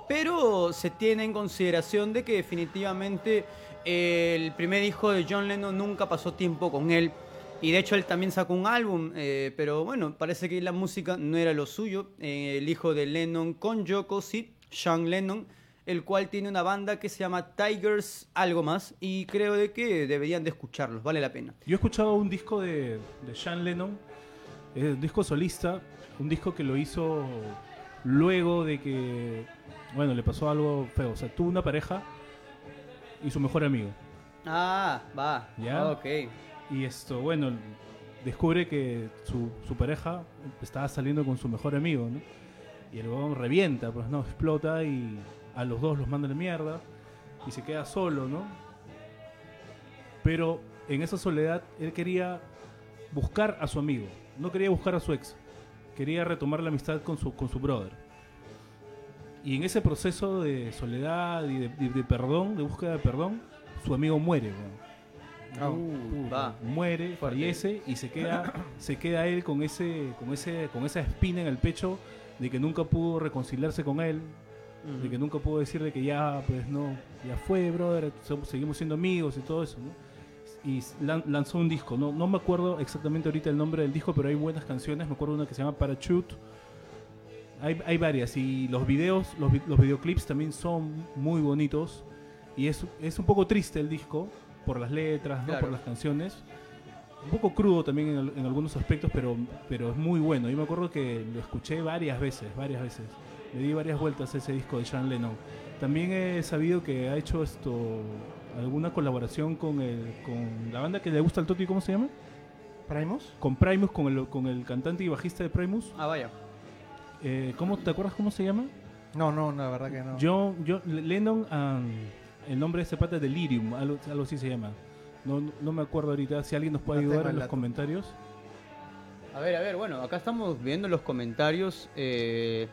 pero 0.07 0.73
se 0.73 0.89
tiene 0.89 1.23
en 1.23 1.33
consideración 1.33 2.13
de 2.13 2.23
que 2.23 2.33
definitivamente 2.33 3.45
el 3.85 4.51
primer 4.53 4.83
hijo 4.83 5.11
de 5.11 5.25
John 5.29 5.47
Lennon 5.47 5.77
nunca 5.77 6.09
pasó 6.09 6.33
tiempo 6.33 6.71
con 6.71 6.91
él. 6.91 7.11
Y 7.61 7.71
de 7.71 7.79
hecho 7.79 7.95
él 7.95 8.05
también 8.05 8.31
sacó 8.31 8.53
un 8.53 8.65
álbum, 8.67 9.11
eh, 9.15 9.53
pero 9.57 9.83
bueno, 9.83 10.17
parece 10.17 10.47
que 10.47 10.61
la 10.61 10.71
música 10.71 11.17
no 11.17 11.35
era 11.37 11.53
lo 11.53 11.65
suyo. 11.65 12.11
Eh, 12.19 12.57
el 12.57 12.69
hijo 12.69 12.93
de 12.93 13.05
Lennon 13.05 13.53
con 13.53 13.85
Yoko, 13.85 14.21
sí, 14.21 14.53
Sean 14.71 15.09
Lennon, 15.09 15.45
el 15.85 16.03
cual 16.05 16.29
tiene 16.29 16.47
una 16.47 16.61
banda 16.61 16.99
que 16.99 17.09
se 17.09 17.19
llama 17.19 17.55
Tigers 17.55 18.29
algo 18.33 18.63
más 18.63 18.95
y 19.01 19.25
creo 19.25 19.55
de 19.55 19.71
que 19.73 20.07
deberían 20.07 20.43
de 20.43 20.51
escucharlos, 20.51 21.03
vale 21.03 21.19
la 21.19 21.33
pena. 21.33 21.53
Yo 21.65 21.73
he 21.73 21.75
escuchado 21.75 22.13
un 22.13 22.29
disco 22.29 22.61
de, 22.61 22.99
de 23.27 23.35
Sean 23.35 23.63
Lennon, 23.65 23.97
eh, 24.75 24.91
un 24.93 25.01
disco 25.01 25.21
solista, 25.23 25.81
un 26.17 26.29
disco 26.29 26.55
que 26.55 26.63
lo 26.63 26.77
hizo 26.77 27.25
luego 28.05 28.63
de 28.63 28.79
que, 28.79 29.45
bueno, 29.95 30.13
le 30.13 30.23
pasó 30.23 30.49
algo 30.49 30.87
feo. 30.95 31.11
O 31.11 31.15
sea, 31.17 31.27
tuvo 31.35 31.49
una 31.49 31.61
pareja 31.63 32.03
y 33.21 33.29
su 33.31 33.39
mejor 33.41 33.65
amigo. 33.65 33.89
Ah, 34.45 35.01
va, 35.17 35.49
Ya. 35.57 35.91
ok. 35.91 36.05
Y 36.71 36.83
esto, 36.85 37.19
bueno, 37.21 37.51
descubre 38.23 38.67
que 38.67 39.09
su, 39.23 39.49
su 39.67 39.75
pareja 39.75 40.23
estaba 40.61 40.87
saliendo 40.87 41.23
con 41.25 41.37
su 41.37 41.47
mejor 41.49 41.75
amigo, 41.75 42.09
¿no? 42.09 42.19
Y 42.91 42.99
el 42.99 43.07
huevón 43.07 43.35
revienta, 43.35 43.91
pues 43.91 44.07
no, 44.09 44.21
explota 44.21 44.83
y 44.83 45.19
a 45.55 45.63
los 45.65 45.79
dos 45.81 45.97
los 45.97 46.07
manda 46.07 46.27
la 46.27 46.35
mierda 46.35 46.79
y 47.47 47.51
se 47.51 47.63
queda 47.63 47.85
solo, 47.85 48.27
¿no? 48.27 48.43
Pero 50.23 50.59
en 50.87 51.01
esa 51.01 51.17
soledad 51.17 51.63
él 51.79 51.93
quería 51.93 52.39
buscar 53.11 53.57
a 53.61 53.67
su 53.67 53.79
amigo, 53.79 54.07
no 54.37 54.51
quería 54.51 54.69
buscar 54.69 54.95
a 54.95 54.99
su 54.99 55.13
ex, 55.13 55.35
quería 55.95 56.23
retomar 56.23 56.61
la 56.61 56.69
amistad 56.69 57.01
con 57.01 57.17
su, 57.17 57.33
con 57.33 57.49
su 57.49 57.59
brother. 57.59 57.91
Y 59.43 59.55
en 59.55 59.63
ese 59.63 59.81
proceso 59.81 60.41
de 60.41 60.71
soledad 60.73 61.47
y 61.47 61.59
de, 61.59 61.69
de- 61.69 62.03
perdón, 62.03 62.57
de 62.57 62.63
búsqueda 62.63 62.91
de 62.93 62.99
perdón, 62.99 63.41
su 63.85 63.93
amigo 63.93 64.19
muere, 64.19 64.51
Uh, 65.61 66.29
va. 66.31 66.55
muere, 66.63 67.15
fallece 67.17 67.81
y 67.87 67.95
se 67.95 68.09
queda, 68.09 68.53
se 68.77 68.97
queda 68.97 69.27
él 69.27 69.43
con 69.43 69.63
ese, 69.63 70.13
con 70.19 70.31
ese, 70.33 70.69
con 70.71 70.85
esa 70.85 70.99
espina 71.01 71.41
en 71.41 71.47
el 71.47 71.57
pecho 71.57 71.97
de 72.37 72.49
que 72.49 72.59
nunca 72.59 72.83
pudo 72.83 73.19
reconciliarse 73.19 73.83
con 73.83 73.99
él, 73.99 74.21
de 75.01 75.09
que 75.09 75.17
nunca 75.17 75.39
pudo 75.39 75.59
decirle 75.59 75.91
que 75.91 76.01
ya, 76.03 76.41
pues 76.47 76.67
no, 76.69 76.95
ya 77.27 77.35
fue, 77.35 77.69
brother, 77.71 78.13
seguimos 78.43 78.77
siendo 78.77 78.95
amigos 78.95 79.35
y 79.37 79.41
todo 79.41 79.63
eso, 79.63 79.77
¿no? 79.79 79.89
Y 80.63 80.79
lan- 81.03 81.23
lanzó 81.25 81.57
un 81.57 81.67
disco, 81.67 81.97
no, 81.97 82.11
no 82.13 82.27
me 82.27 82.37
acuerdo 82.37 82.79
exactamente 82.79 83.27
ahorita 83.27 83.49
el 83.49 83.57
nombre 83.57 83.81
del 83.81 83.91
disco, 83.91 84.13
pero 84.13 84.29
hay 84.29 84.35
buenas 84.35 84.63
canciones, 84.65 85.07
me 85.07 85.13
acuerdo 85.13 85.33
una 85.35 85.45
que 85.45 85.53
se 85.53 85.61
llama 85.63 85.77
Parachute. 85.77 86.35
Hay, 87.61 87.81
hay 87.85 87.97
varias 87.97 88.37
y 88.37 88.69
los 88.69 88.87
videos, 88.87 89.27
los, 89.37 89.51
los 89.67 89.77
videoclips 89.77 90.25
también 90.25 90.53
son 90.53 90.93
muy 91.17 91.41
bonitos 91.41 92.05
y 92.55 92.67
es, 92.67 92.85
es 93.01 93.19
un 93.19 93.25
poco 93.25 93.45
triste 93.47 93.81
el 93.81 93.89
disco 93.89 94.29
por 94.69 94.79
las 94.79 94.91
letras, 94.91 95.39
¿no? 95.39 95.45
Claro. 95.47 95.61
por 95.61 95.71
las 95.71 95.81
canciones. 95.81 96.37
Un 97.23 97.31
poco 97.31 97.55
crudo 97.55 97.83
también 97.83 98.09
en, 98.09 98.31
en 98.37 98.45
algunos 98.45 98.77
aspectos, 98.77 99.09
pero, 99.11 99.35
pero 99.67 99.89
es 99.89 99.97
muy 99.97 100.19
bueno. 100.19 100.47
Yo 100.47 100.55
me 100.55 100.61
acuerdo 100.61 100.91
que 100.91 101.25
lo 101.33 101.39
escuché 101.39 101.81
varias 101.81 102.19
veces, 102.19 102.55
varias 102.55 102.79
veces. 102.83 103.03
Le 103.55 103.61
di 103.61 103.73
varias 103.73 103.99
vueltas 103.99 104.35
a 104.35 104.37
ese 104.37 104.53
disco 104.53 104.77
de 104.77 104.85
Sean 104.85 105.09
Lennon. 105.09 105.31
También 105.79 106.11
he 106.13 106.43
sabido 106.43 106.83
que 106.83 107.09
ha 107.09 107.17
hecho 107.17 107.41
esto 107.41 108.01
alguna 108.59 108.93
colaboración 108.93 109.55
con, 109.55 109.81
el, 109.81 110.13
con 110.23 110.71
la 110.71 110.81
banda 110.81 111.01
que 111.01 111.09
le 111.09 111.19
gusta 111.19 111.41
al 111.41 111.47
Toti, 111.47 111.65
¿cómo 111.65 111.81
se 111.81 111.93
llama? 111.93 112.09
¿Primus? 112.87 113.33
Con 113.39 113.55
Primus, 113.55 113.89
con 113.89 114.05
el, 114.07 114.27
con 114.27 114.45
el 114.45 114.63
cantante 114.65 115.03
y 115.03 115.07
bajista 115.07 115.43
de 115.43 115.49
Primus. 115.49 115.91
Ah, 115.97 116.05
vaya. 116.05 116.29
Eh, 117.23 117.55
¿cómo, 117.57 117.75
¿Te 117.77 117.89
acuerdas 117.89 118.13
cómo 118.13 118.29
se 118.29 118.43
llama? 118.43 118.65
No, 119.15 119.31
no, 119.31 119.51
la 119.51 119.67
verdad 119.69 119.91
que 119.91 120.01
no. 120.03 120.17
John, 120.21 120.57
John- 120.67 120.83
Lennon, 120.85 121.47
and- 121.49 122.18
el 122.49 122.59
nombre 122.59 122.79
de 122.79 122.83
ese 122.83 122.97
pata 122.97 123.17
es 123.17 123.21
Delirium, 123.21 123.75
algo, 123.75 123.99
algo 124.09 124.23
así 124.23 124.37
se 124.37 124.49
llama. 124.49 124.71
No, 125.23 125.51
no 125.61 125.71
me 125.71 125.83
acuerdo 125.83 126.09
ahorita, 126.09 126.43
si 126.43 126.55
alguien 126.55 126.73
nos 126.73 126.81
puede 126.81 127.01
No 127.03 127.11
ayudar 127.11 127.29
en 127.29 127.37
los 127.37 127.47
comentarios. 127.47 128.13
A 129.35 129.39
ver, 129.39 129.55
a 129.55 129.59
ver, 129.61 129.75
bueno, 129.75 130.01
acá 130.01 130.17
estamos 130.17 130.61
viendo 130.61 130.87
los 130.87 131.01
comentarios. 131.01 131.89
Eh, 131.95 132.67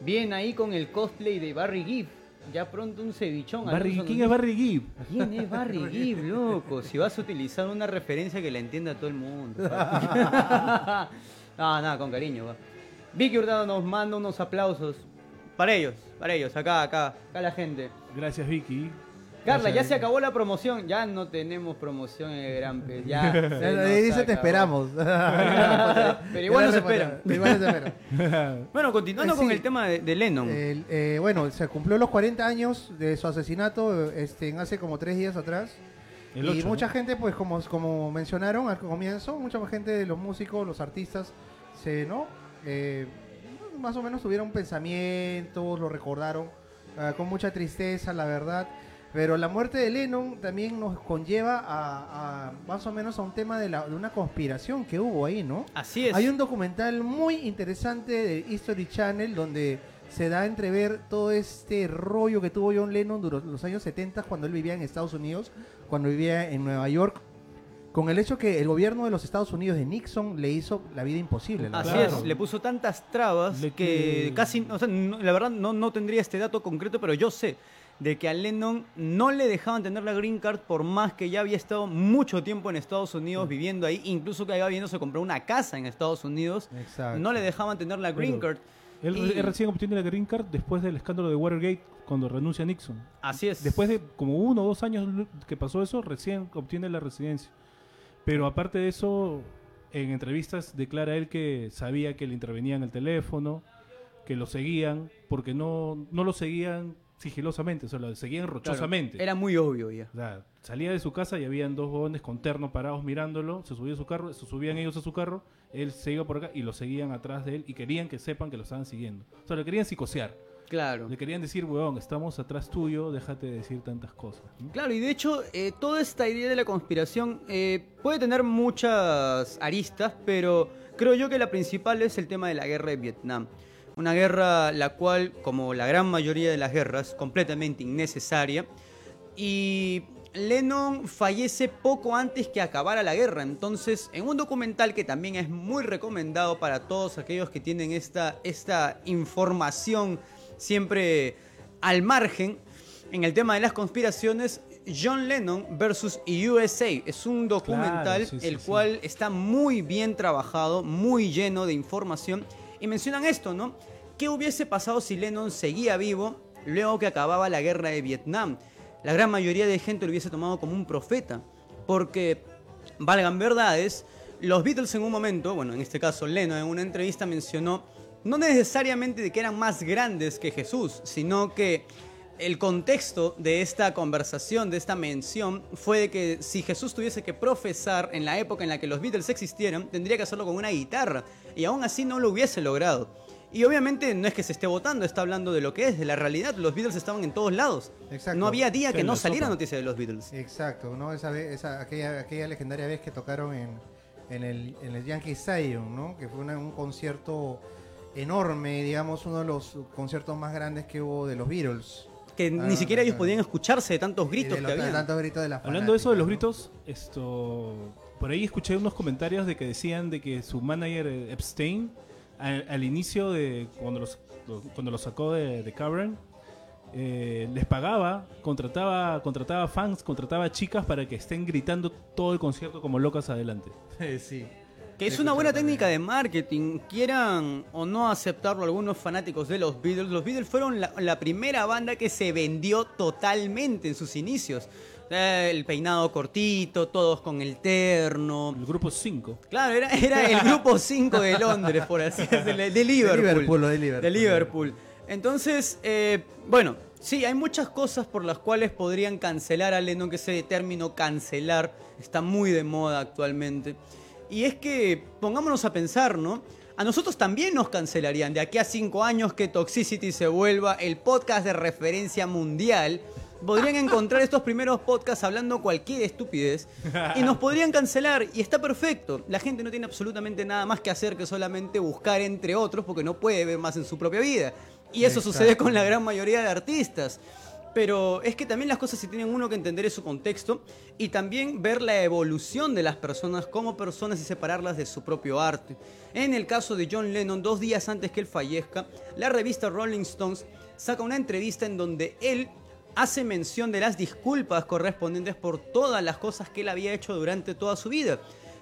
bien 0.00 0.34
ahí 0.34 0.52
con 0.52 0.74
el 0.74 0.90
cosplay 0.92 1.38
de 1.38 1.54
Barry 1.54 1.84
Gibb. 1.84 2.06
Ya 2.52 2.70
pronto 2.70 3.02
un 3.02 3.14
cevichón. 3.14 3.64
Barry, 3.64 3.92
Alonso 3.92 4.06
¿Quién 4.06 4.22
es 4.22 4.28
Barry 4.28 4.54
Gibb? 4.54 4.82
¿Quién 5.10 5.32
es 5.34 5.50
Barry 5.50 5.88
Gibb, 5.90 6.24
loco? 6.24 6.82
Si 6.82 6.98
vas 6.98 7.16
a 7.18 7.22
utilizar 7.22 7.66
una 7.68 7.86
referencia 7.86 8.42
que 8.42 8.50
la 8.50 8.58
entienda 8.58 8.94
todo 8.94 9.08
el 9.08 9.14
mundo. 9.14 9.62
no, 9.68 9.68
nada, 11.56 11.96
con 11.96 12.10
cariño. 12.10 12.46
va. 12.46 12.56
Vicky 13.14 13.38
Hurtado 13.38 13.66
nos 13.66 13.82
manda 13.84 14.16
unos 14.18 14.38
aplausos. 14.40 14.96
Para 15.56 15.74
ellos, 15.74 15.94
para 16.18 16.34
ellos, 16.34 16.56
acá, 16.56 16.82
acá, 16.82 17.14
acá 17.30 17.40
la 17.40 17.50
gente. 17.50 17.90
Gracias, 18.18 18.48
Vicky. 18.48 18.90
Carla, 19.44 19.70
ya 19.70 19.84
se 19.84 19.94
acabó 19.94 20.18
la 20.18 20.32
promoción. 20.32 20.88
Ya 20.88 21.06
no 21.06 21.28
tenemos 21.28 21.76
promoción 21.76 22.32
en 22.32 22.44
el 22.46 22.56
Gran 22.56 22.82
Pez. 22.82 23.06
Ya. 23.06 23.30
se 23.32 23.72
nos 23.72 23.86
Dice 23.86 24.24
te 24.24 24.32
esperamos. 24.32 24.90
Pero 24.96 26.44
igual 26.44 26.66
nos 26.66 26.74
esperan. 26.74 27.20
Igual 27.24 27.60
nos 27.60 27.74
esperan. 27.74 28.68
Bueno, 28.72 28.92
continuando 28.92 29.34
Eh, 29.34 29.36
con 29.36 29.50
el 29.52 29.62
tema 29.62 29.86
de, 29.86 30.00
de 30.00 30.16
Lennon. 30.16 30.50
El, 30.50 30.84
eh, 30.90 31.18
bueno, 31.20 31.48
se 31.52 31.68
cumplió 31.68 31.96
los 31.96 32.10
40 32.10 32.44
años 32.44 32.92
de 32.98 33.16
su 33.16 33.28
asesinato 33.28 34.10
este, 34.10 34.48
en 34.48 34.58
hace 34.58 34.78
como 34.78 34.98
tres 34.98 35.16
días 35.16 35.36
atrás. 35.36 35.76
El 36.34 36.46
y 36.46 36.58
8, 36.58 36.66
mucha 36.66 36.86
¿no? 36.86 36.92
gente, 36.92 37.14
pues 37.14 37.36
como, 37.36 37.60
como 37.62 38.10
mencionaron 38.10 38.68
al 38.68 38.78
comienzo, 38.78 39.38
mucha 39.38 39.64
gente 39.68 39.92
de 39.92 40.06
los 40.06 40.18
músicos, 40.18 40.66
los 40.66 40.80
artistas, 40.80 41.32
se, 41.84 42.04
¿no? 42.04 42.26
Eh, 42.66 43.06
más 43.78 43.96
o 43.96 44.02
menos 44.02 44.22
tuvieron 44.22 44.50
pensamientos, 44.50 45.78
lo 45.78 45.88
recordaron 45.88 46.57
ah, 46.98 47.14
con 47.16 47.28
mucha 47.28 47.52
tristeza, 47.52 48.12
la 48.12 48.24
verdad. 48.24 48.68
Pero 49.12 49.38
la 49.38 49.48
muerte 49.48 49.78
de 49.78 49.88
Lennon 49.88 50.38
también 50.40 50.78
nos 50.78 51.00
conlleva 51.00 51.64
a, 51.66 52.48
a 52.48 52.52
más 52.66 52.86
o 52.86 52.92
menos 52.92 53.18
a 53.18 53.22
un 53.22 53.32
tema 53.32 53.58
de, 53.58 53.70
la, 53.70 53.88
de 53.88 53.96
una 53.96 54.12
conspiración 54.12 54.84
que 54.84 55.00
hubo 55.00 55.24
ahí, 55.24 55.42
¿no? 55.42 55.64
Así 55.74 56.08
es. 56.08 56.14
Hay 56.14 56.28
un 56.28 56.36
documental 56.36 57.02
muy 57.02 57.36
interesante 57.36 58.12
de 58.12 58.44
History 58.46 58.86
Channel 58.86 59.34
donde 59.34 59.78
se 60.10 60.28
da 60.28 60.42
a 60.42 60.46
entrever 60.46 61.00
todo 61.08 61.30
este 61.30 61.86
rollo 61.86 62.40
que 62.40 62.50
tuvo 62.50 62.72
John 62.74 62.92
Lennon 62.92 63.20
durante 63.20 63.48
los 63.48 63.62
años 63.64 63.82
70 63.82 64.22
cuando 64.24 64.46
él 64.46 64.52
vivía 64.52 64.74
en 64.74 64.82
Estados 64.82 65.14
Unidos, 65.14 65.52
cuando 65.88 66.08
vivía 66.08 66.50
en 66.50 66.64
Nueva 66.64 66.88
York, 66.88 67.20
con 67.92 68.08
el 68.10 68.18
hecho 68.18 68.38
que 68.38 68.60
el 68.60 68.68
gobierno 68.68 69.04
de 69.06 69.10
los 69.10 69.24
Estados 69.24 69.52
Unidos 69.52 69.76
de 69.78 69.84
Nixon 69.84 70.40
le 70.40 70.50
hizo 70.50 70.82
la 70.94 71.02
vida 71.04 71.18
imposible. 71.18 71.68
la 71.70 71.80
Así 71.80 71.90
verdad. 71.96 72.18
es, 72.18 72.24
le 72.24 72.36
puso 72.36 72.60
tantas 72.60 73.10
trabas 73.10 73.60
Le- 73.60 73.70
que 73.72 74.26
que- 74.28 74.32
casi, 74.34 74.66
o 74.70 74.78
sea, 74.78 74.86
no- 74.88 75.18
la 75.18 75.32
verdad 75.32 75.50
no, 75.50 75.72
no 75.72 75.92
tendría 75.92 76.20
este 76.20 76.38
dato 76.38 76.62
concreto, 76.62 77.00
pero 77.00 77.14
yo 77.14 77.30
sé 77.30 77.56
de 77.98 78.16
que 78.16 78.28
a 78.28 78.34
Lennon 78.34 78.84
no 78.94 79.32
le 79.32 79.48
dejaban 79.48 79.82
tener 79.82 80.04
la 80.04 80.12
green 80.12 80.38
card 80.38 80.60
por 80.60 80.84
más 80.84 81.14
que 81.14 81.30
ya 81.30 81.40
había 81.40 81.56
estado 81.56 81.88
mucho 81.88 82.44
tiempo 82.44 82.70
en 82.70 82.76
Estados 82.76 83.12
Unidos 83.16 83.48
viviendo 83.48 83.86
ahí, 83.86 84.00
incluso 84.04 84.46
que 84.46 84.52
había 84.52 84.68
viendo 84.68 84.86
se 84.86 85.00
compró 85.00 85.20
una 85.20 85.44
casa 85.46 85.76
en 85.78 85.86
Estados 85.86 86.24
Unidos, 86.24 86.68
Exacto. 86.78 87.18
no 87.18 87.32
le 87.32 87.40
dejaban 87.40 87.76
tener 87.78 87.98
la 87.98 88.12
green 88.12 88.38
Pero- 88.38 88.54
card. 88.54 88.58
Él, 89.02 89.16
Y- 89.16 89.38
él 89.38 89.44
recién 89.44 89.68
obtiene 89.68 89.94
la 89.94 90.02
Green 90.02 90.24
Card 90.26 90.46
después 90.46 90.82
del 90.82 90.96
escándalo 90.96 91.28
de 91.28 91.36
Watergate 91.36 91.80
cuando 92.04 92.28
renuncia 92.28 92.64
Nixon. 92.64 93.00
Así 93.22 93.46
es. 93.46 93.62
Después 93.62 93.88
de 93.88 94.00
como 94.16 94.36
uno 94.38 94.64
o 94.64 94.66
dos 94.66 94.82
años 94.82 95.06
que 95.46 95.56
pasó 95.56 95.80
eso, 95.84 96.02
recién 96.02 96.50
obtiene 96.52 96.88
la 96.88 96.98
residencia. 96.98 97.48
Pero 98.28 98.44
aparte 98.44 98.76
de 98.76 98.88
eso, 98.88 99.40
en 99.90 100.10
entrevistas 100.10 100.76
declara 100.76 101.16
él 101.16 101.30
que 101.30 101.70
sabía 101.70 102.14
que 102.14 102.26
le 102.26 102.34
intervenían 102.34 102.82
el 102.82 102.90
teléfono, 102.90 103.62
que 104.26 104.36
lo 104.36 104.44
seguían, 104.44 105.10
porque 105.30 105.54
no, 105.54 106.06
no 106.10 106.24
lo 106.24 106.34
seguían 106.34 106.94
sigilosamente, 107.16 107.86
o 107.86 107.88
sea, 107.88 107.98
lo 107.98 108.14
seguían 108.14 108.44
Claro, 108.44 108.58
rochosamente. 108.58 109.22
Era 109.22 109.34
muy 109.34 109.56
obvio 109.56 109.90
ya. 109.90 110.10
O 110.12 110.16
sea, 110.16 110.44
salía 110.60 110.92
de 110.92 110.98
su 110.98 111.10
casa 111.14 111.38
y 111.38 111.46
habían 111.46 111.74
dos 111.74 111.90
jóvenes 111.90 112.20
con 112.20 112.42
terno 112.42 112.70
parados 112.70 113.02
mirándolo, 113.02 113.62
se 113.64 113.74
subía 113.74 113.94
a 113.94 113.96
su 113.96 114.04
carro, 114.04 114.30
se 114.34 114.44
subían 114.44 114.76
ellos 114.76 114.98
a 114.98 115.00
su 115.00 115.14
carro, 115.14 115.42
él 115.72 115.90
se 115.90 116.12
iba 116.12 116.26
por 116.26 116.36
acá 116.36 116.50
y 116.52 116.60
lo 116.60 116.74
seguían 116.74 117.12
atrás 117.12 117.46
de 117.46 117.56
él 117.56 117.64
y 117.66 117.72
querían 117.72 118.08
que 118.08 118.18
sepan 118.18 118.50
que 118.50 118.58
lo 118.58 118.64
estaban 118.64 118.84
siguiendo. 118.84 119.24
O 119.42 119.48
sea, 119.48 119.56
le 119.56 119.64
querían 119.64 119.86
psicosear. 119.86 120.36
Claro. 120.68 121.08
Le 121.08 121.16
querían 121.16 121.40
decir, 121.40 121.64
weón, 121.64 121.96
estamos 121.96 122.38
atrás 122.38 122.68
tuyo, 122.68 123.10
déjate 123.10 123.46
de 123.46 123.52
decir 123.58 123.80
tantas 123.80 124.12
cosas. 124.12 124.44
¿no? 124.60 124.70
Claro, 124.70 124.92
y 124.92 125.00
de 125.00 125.10
hecho, 125.10 125.42
eh, 125.52 125.72
toda 125.80 126.00
esta 126.00 126.28
idea 126.28 126.48
de 126.48 126.56
la 126.56 126.64
conspiración 126.64 127.40
eh, 127.48 127.86
puede 128.02 128.18
tener 128.18 128.42
muchas 128.42 129.58
aristas, 129.62 130.12
pero 130.26 130.68
creo 130.96 131.14
yo 131.14 131.30
que 131.30 131.38
la 131.38 131.50
principal 131.50 132.02
es 132.02 132.18
el 132.18 132.28
tema 132.28 132.48
de 132.48 132.54
la 132.54 132.66
guerra 132.66 132.90
de 132.90 132.96
Vietnam. 132.96 133.48
Una 133.96 134.12
guerra 134.12 134.70
la 134.72 134.90
cual, 134.90 135.32
como 135.42 135.72
la 135.72 135.86
gran 135.86 136.06
mayoría 136.06 136.50
de 136.50 136.58
las 136.58 136.72
guerras, 136.72 137.14
completamente 137.14 137.82
innecesaria. 137.82 138.66
Y 139.36 140.04
Lennon 140.34 141.08
fallece 141.08 141.68
poco 141.68 142.14
antes 142.14 142.46
que 142.48 142.60
acabara 142.60 143.02
la 143.02 143.14
guerra. 143.14 143.42
Entonces, 143.42 144.10
en 144.12 144.28
un 144.28 144.36
documental 144.36 144.94
que 144.94 145.02
también 145.02 145.36
es 145.36 145.48
muy 145.48 145.82
recomendado 145.82 146.58
para 146.58 146.86
todos 146.86 147.18
aquellos 147.18 147.50
que 147.50 147.58
tienen 147.58 147.92
esta, 147.92 148.38
esta 148.44 149.00
información 149.04 150.20
siempre 150.58 151.36
al 151.80 152.02
margen, 152.02 152.58
en 153.10 153.24
el 153.24 153.32
tema 153.32 153.54
de 153.54 153.60
las 153.60 153.72
conspiraciones, 153.72 154.60
John 154.86 155.28
Lennon 155.28 155.78
versus 155.78 156.20
USA. 156.26 156.88
Es 157.06 157.26
un 157.26 157.48
documental 157.48 158.26
sí, 158.26 158.40
sí, 158.40 158.46
el 158.46 158.58
sí. 158.58 158.66
cual 158.66 158.98
está 159.02 159.30
muy 159.30 159.82
bien 159.82 160.16
trabajado, 160.16 160.82
muy 160.82 161.32
lleno 161.32 161.66
de 161.66 161.72
información. 161.72 162.44
Y 162.80 162.86
mencionan 162.86 163.24
esto, 163.24 163.54
¿no? 163.54 163.74
¿Qué 164.16 164.28
hubiese 164.28 164.66
pasado 164.66 165.00
si 165.00 165.16
Lennon 165.16 165.50
seguía 165.50 165.96
vivo 165.96 166.40
luego 166.66 166.98
que 166.98 167.06
acababa 167.06 167.48
la 167.48 167.60
guerra 167.60 167.90
de 167.90 168.02
Vietnam? 168.02 168.58
La 169.04 169.12
gran 169.12 169.30
mayoría 169.30 169.66
de 169.66 169.78
gente 169.78 170.06
lo 170.06 170.10
hubiese 170.10 170.30
tomado 170.30 170.58
como 170.58 170.72
un 170.72 170.84
profeta. 170.84 171.40
Porque, 171.86 172.42
valgan 172.98 173.38
verdades, 173.38 174.04
los 174.40 174.62
Beatles 174.62 174.94
en 174.94 175.02
un 175.02 175.10
momento, 175.10 175.54
bueno, 175.54 175.72
en 175.72 175.80
este 175.80 175.98
caso 175.98 176.26
Lennon 176.26 176.58
en 176.58 176.64
una 176.64 176.82
entrevista 176.82 177.26
mencionó 177.26 177.84
no 178.28 178.36
necesariamente 178.38 179.22
de 179.22 179.30
que 179.32 179.40
eran 179.40 179.58
más 179.58 179.82
grandes 179.82 180.38
que 180.38 180.50
Jesús, 180.50 181.00
sino 181.04 181.54
que 181.54 181.84
el 182.38 182.58
contexto 182.58 183.34
de 183.38 183.62
esta 183.62 183.94
conversación, 183.94 184.70
de 184.70 184.76
esta 184.76 184.94
mención, 184.94 185.62
fue 185.74 185.98
de 186.00 186.10
que 186.10 186.38
si 186.40 186.62
Jesús 186.62 186.94
tuviese 186.94 187.22
que 187.22 187.34
profesar 187.34 188.10
en 188.12 188.24
la 188.24 188.38
época 188.38 188.62
en 188.62 188.68
la 188.70 188.78
que 188.78 188.86
los 188.86 189.00
Beatles 189.00 189.28
existieran, 189.28 189.88
tendría 189.88 190.16
que 190.16 190.22
hacerlo 190.22 190.44
con 190.44 190.54
una 190.54 190.68
guitarra, 190.68 191.24
y 191.56 191.64
aún 191.64 191.82
así 191.82 192.04
no 192.04 192.20
lo 192.20 192.28
hubiese 192.30 192.60
logrado. 192.60 193.08
Y 193.50 193.64
obviamente 193.64 194.14
no 194.14 194.28
es 194.28 194.34
que 194.34 194.42
se 194.42 194.52
esté 194.52 194.66
votando, 194.66 195.06
está 195.06 195.22
hablando 195.22 195.52
de 195.54 195.62
lo 195.62 195.72
que 195.72 195.88
es, 195.88 195.98
de 195.98 196.04
la 196.04 196.14
realidad. 196.16 196.54
Los 196.56 196.74
Beatles 196.74 196.94
estaban 196.96 197.24
en 197.24 197.32
todos 197.32 197.50
lados. 197.50 197.92
Exacto. 198.10 198.38
No 198.38 198.46
había 198.46 198.70
día 198.70 198.92
que 198.92 199.02
no 199.02 199.16
saliera 199.16 199.48
noticia 199.48 199.78
de 199.78 199.84
los 199.84 199.96
Beatles. 199.96 200.32
Exacto, 200.34 200.94
¿no? 200.96 201.14
Esa, 201.14 201.30
vez- 201.30 201.52
esa 201.54 201.80
aquella, 201.80 202.20
aquella 202.20 202.46
legendaria 202.46 202.86
vez 202.86 203.00
que 203.00 203.10
tocaron 203.10 203.54
en, 203.54 203.70
en, 204.28 204.44
el, 204.44 204.76
en 204.82 204.94
el 204.96 205.04
Yankee 205.06 205.30
Stadium, 205.32 205.96
¿no? 205.96 206.16
Que 206.18 206.28
fue 206.28 206.40
una- 206.40 206.58
un 206.58 206.72
concierto 206.72 207.58
enorme, 208.14 208.82
digamos, 208.82 209.26
uno 209.26 209.40
de 209.40 209.44
los 209.44 209.76
conciertos 209.94 210.36
más 210.36 210.52
grandes 210.52 210.86
que 210.86 211.00
hubo 211.02 211.26
de 211.26 211.36
los 211.36 211.48
Beatles. 211.48 212.08
Que 212.36 212.46
Ah, 212.48 212.66
ni 212.68 212.76
siquiera 212.76 213.02
ellos 213.02 213.14
ah. 213.16 213.18
podían 213.18 213.40
escucharse 213.40 213.94
de 213.94 213.98
tantos 213.98 214.26
Y 214.28 214.30
gritos 214.30 214.50
de 214.52 214.56
que 214.56 214.62
los 214.62 214.72
había. 214.72 214.92
tantos 214.92 215.18
gritos 215.18 215.42
de 215.42 215.48
la 215.48 215.56
Hablando 215.56 215.92
de 215.92 215.96
eso 215.98 216.10
de 216.10 216.16
los 216.16 216.26
gritos, 216.26 216.70
esto 216.86 217.74
por 218.20 218.30
ahí 218.30 218.44
escuché 218.44 218.76
unos 218.76 218.94
comentarios 218.94 219.46
de 219.46 219.56
que 219.56 219.64
decían 219.66 220.10
de 220.10 220.20
que 220.20 220.42
su 220.42 220.60
manager 220.60 221.06
eh, 221.06 221.32
Epstein 221.32 221.92
al, 222.38 222.64
al 222.68 222.84
inicio 222.84 223.30
de 223.30 223.68
cuando 223.78 224.00
los 224.00 224.18
cuando 224.74 224.90
lo 224.90 224.98
sacó 224.98 225.32
de, 225.32 225.62
de 225.62 225.72
Cavern 225.72 226.16
eh, 226.94 227.48
les 227.52 227.66
pagaba, 227.66 228.26
contrataba 228.40 229.22
contrataba 229.22 229.68
fans, 229.68 230.02
contrataba 230.02 230.50
chicas 230.50 230.86
para 230.86 231.06
que 231.06 231.16
estén 231.16 231.44
gritando 231.44 231.90
todo 231.90 232.32
el 232.32 232.38
concierto 232.38 232.80
como 232.80 232.98
locas 232.98 233.28
adelante. 233.30 233.70
sí. 234.18 234.46
Que 234.98 235.06
es 235.06 235.20
una 235.20 235.32
buena 235.32 235.52
técnica 235.52 235.86
de 235.86 236.00
marketing, 236.00 236.80
quieran 236.88 237.64
o 237.72 237.86
no 237.86 238.10
aceptarlo 238.10 238.64
algunos 238.64 238.98
fanáticos 238.98 239.46
de 239.46 239.58
los 239.58 239.80
Beatles. 239.80 240.08
Los 240.08 240.24
Beatles 240.24 240.48
fueron 240.48 240.80
la, 240.80 240.92
la 240.98 241.20
primera 241.20 241.66
banda 241.66 241.94
que 241.94 242.08
se 242.08 242.32
vendió 242.32 242.84
totalmente 242.84 243.86
en 243.86 243.94
sus 243.94 244.16
inicios. 244.16 244.68
Eh, 245.10 245.52
El 245.54 245.64
peinado 245.64 246.10
cortito, 246.10 246.88
todos 246.88 247.20
con 247.20 247.40
el 247.40 247.58
terno. 247.58 248.54
El 248.58 248.66
grupo 248.66 248.90
5. 248.90 249.38
Claro, 249.48 249.74
era, 249.74 249.90
era 249.90 250.24
el 250.26 250.40
grupo 250.40 250.76
5 250.78 251.20
de 251.20 251.38
Londres, 251.38 251.86
por 251.86 252.00
así 252.02 252.22
decirlo, 252.30 252.56
de 252.56 252.84
Liverpool. 252.84 253.18
Liverpool, 253.20 253.60
lo 253.60 253.68
de 253.68 253.78
Liverpool. 253.78 254.02
De 254.02 254.10
Liverpool. 254.10 254.74
Entonces, 255.06 255.78
eh, 255.84 256.24
bueno, 256.48 256.76
sí, 257.00 257.24
hay 257.24 257.34
muchas 257.34 257.68
cosas 257.68 258.04
por 258.06 258.24
las 258.24 258.38
cuales 258.38 258.70
podrían 258.72 259.16
cancelar 259.16 259.74
a 259.74 259.80
Lennon, 259.80 260.10
que 260.10 260.16
ese 260.16 260.42
término 260.42 260.94
cancelar 260.94 261.72
está 262.00 262.20
muy 262.20 262.50
de 262.50 262.64
moda 262.64 263.00
actualmente. 263.00 263.76
Y 264.30 264.44
es 264.44 264.54
que, 264.54 265.02
pongámonos 265.20 265.64
a 265.64 265.72
pensar, 265.72 266.18
¿no? 266.18 266.42
A 266.76 266.84
nosotros 266.84 267.16
también 267.16 267.54
nos 267.54 267.70
cancelarían 267.70 268.32
de 268.32 268.40
aquí 268.40 268.58
a 268.58 268.64
cinco 268.64 269.02
años 269.02 269.32
que 269.32 269.48
Toxicity 269.48 270.12
se 270.12 270.28
vuelva 270.28 270.74
el 270.74 270.96
podcast 270.96 271.44
de 271.44 271.52
referencia 271.52 272.26
mundial. 272.28 273.00
Podrían 273.44 273.74
encontrar 273.84 274.22
estos 274.22 274.42
primeros 274.42 274.80
podcasts 274.82 275.24
hablando 275.24 275.60
cualquier 275.60 276.02
estupidez 276.02 276.68
y 277.16 277.22
nos 277.22 277.38
podrían 277.38 277.72
cancelar 277.72 278.26
y 278.32 278.40
está 278.40 278.60
perfecto. 278.60 279.24
La 279.26 279.40
gente 279.40 279.64
no 279.64 279.70
tiene 279.72 279.86
absolutamente 279.86 280.44
nada 280.44 280.66
más 280.66 280.80
que 280.80 280.90
hacer 280.90 281.16
que 281.16 281.26
solamente 281.26 281.80
buscar 281.80 282.20
entre 282.20 282.54
otros 282.54 282.84
porque 282.84 283.02
no 283.02 283.18
puede 283.18 283.44
ver 283.44 283.58
más 283.58 283.76
en 283.76 283.84
su 283.84 283.98
propia 283.98 284.20
vida. 284.20 284.52
Y 284.92 285.04
eso 285.04 285.18
Exacto. 285.18 285.32
sucede 285.32 285.56
con 285.56 285.74
la 285.74 285.82
gran 285.82 286.04
mayoría 286.04 286.42
de 286.42 286.48
artistas. 286.48 287.18
Pero 287.78 288.22
es 288.22 288.34
que 288.34 288.44
también 288.44 288.68
las 288.68 288.78
cosas 288.78 288.98
se 288.98 289.06
tienen 289.06 289.32
uno 289.32 289.48
que 289.48 289.54
entender 289.54 289.84
en 289.84 289.92
su 289.92 290.02
contexto 290.02 290.62
y 290.98 291.10
también 291.10 291.62
ver 291.62 291.80
la 291.80 292.02
evolución 292.02 292.74
de 292.74 292.82
las 292.82 292.96
personas 292.96 293.46
como 293.46 293.76
personas 293.76 294.20
y 294.20 294.24
separarlas 294.24 294.76
de 294.76 294.84
su 294.84 295.02
propio 295.02 295.38
arte. 295.38 295.76
En 296.12 296.34
el 296.34 296.44
caso 296.44 296.74
de 296.74 296.88
John 296.90 297.12
Lennon, 297.12 297.40
dos 297.40 297.60
días 297.60 297.88
antes 297.88 298.10
que 298.10 298.18
él 298.18 298.26
fallezca, 298.26 298.88
la 299.16 299.28
revista 299.28 299.70
Rolling 299.70 300.00
Stones 300.00 300.44
saca 300.76 301.04
una 301.04 301.14
entrevista 301.14 301.66
en 301.66 301.76
donde 301.76 302.16
él 302.20 302.48
hace 302.96 303.22
mención 303.22 303.70
de 303.70 303.78
las 303.78 303.96
disculpas 303.96 304.64
correspondientes 304.64 305.36
por 305.36 305.58
todas 305.58 306.02
las 306.02 306.18
cosas 306.18 306.50
que 306.50 306.62
él 306.62 306.70
había 306.70 306.92
hecho 306.92 307.14
durante 307.14 307.54
toda 307.54 307.76
su 307.76 307.90
vida. 307.90 308.18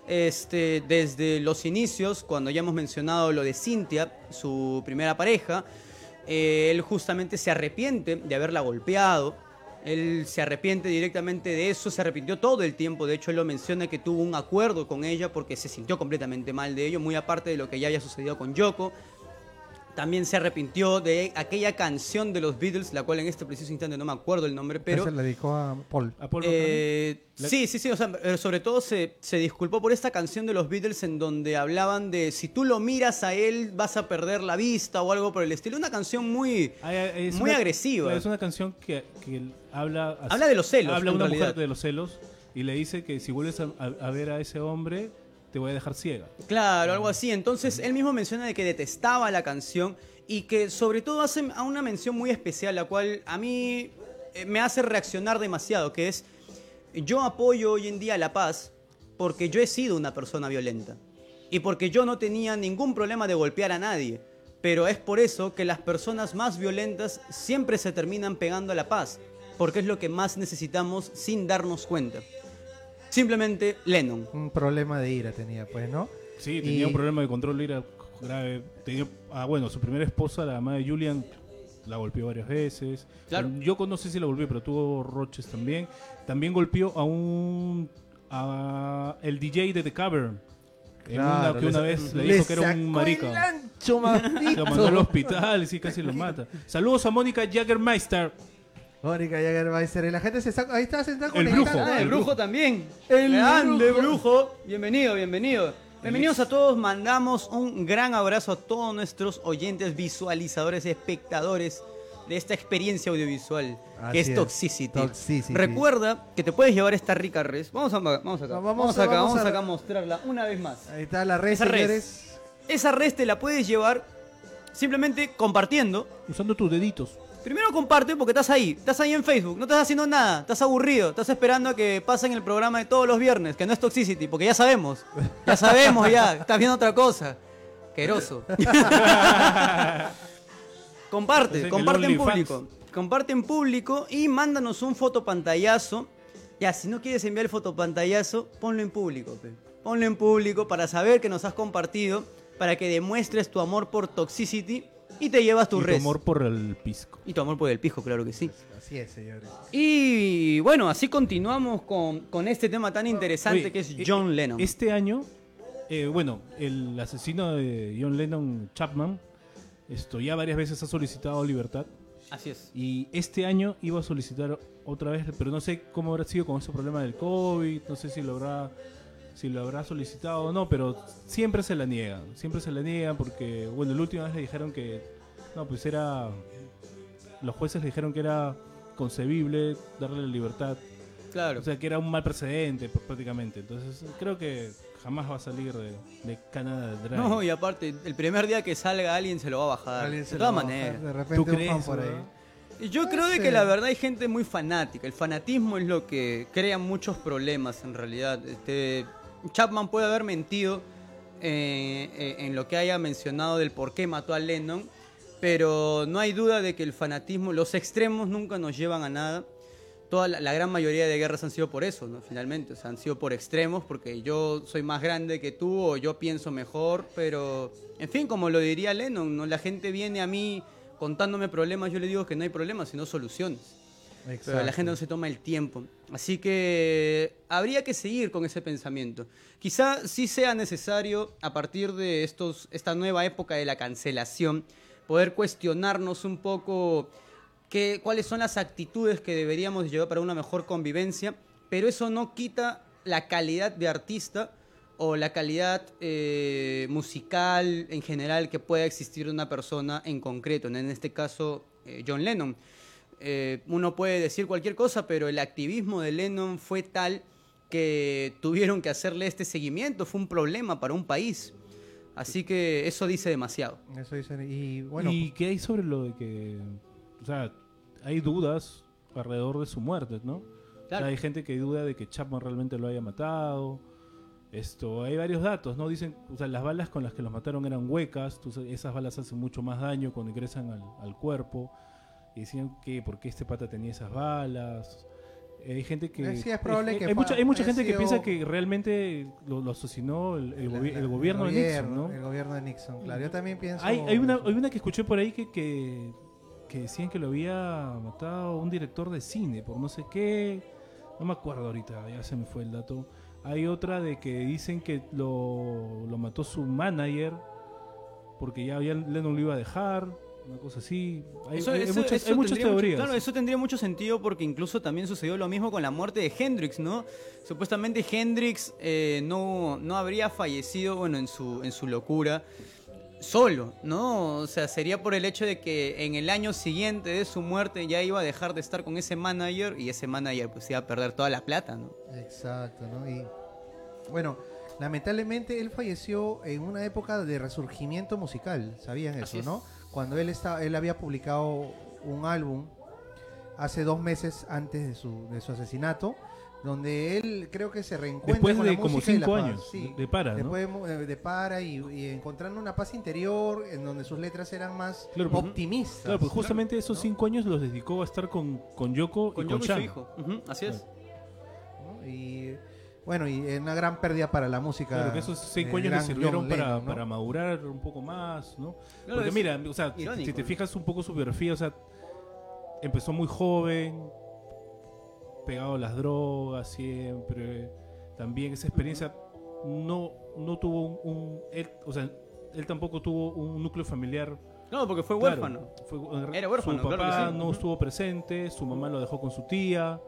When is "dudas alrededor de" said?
278.21-279.67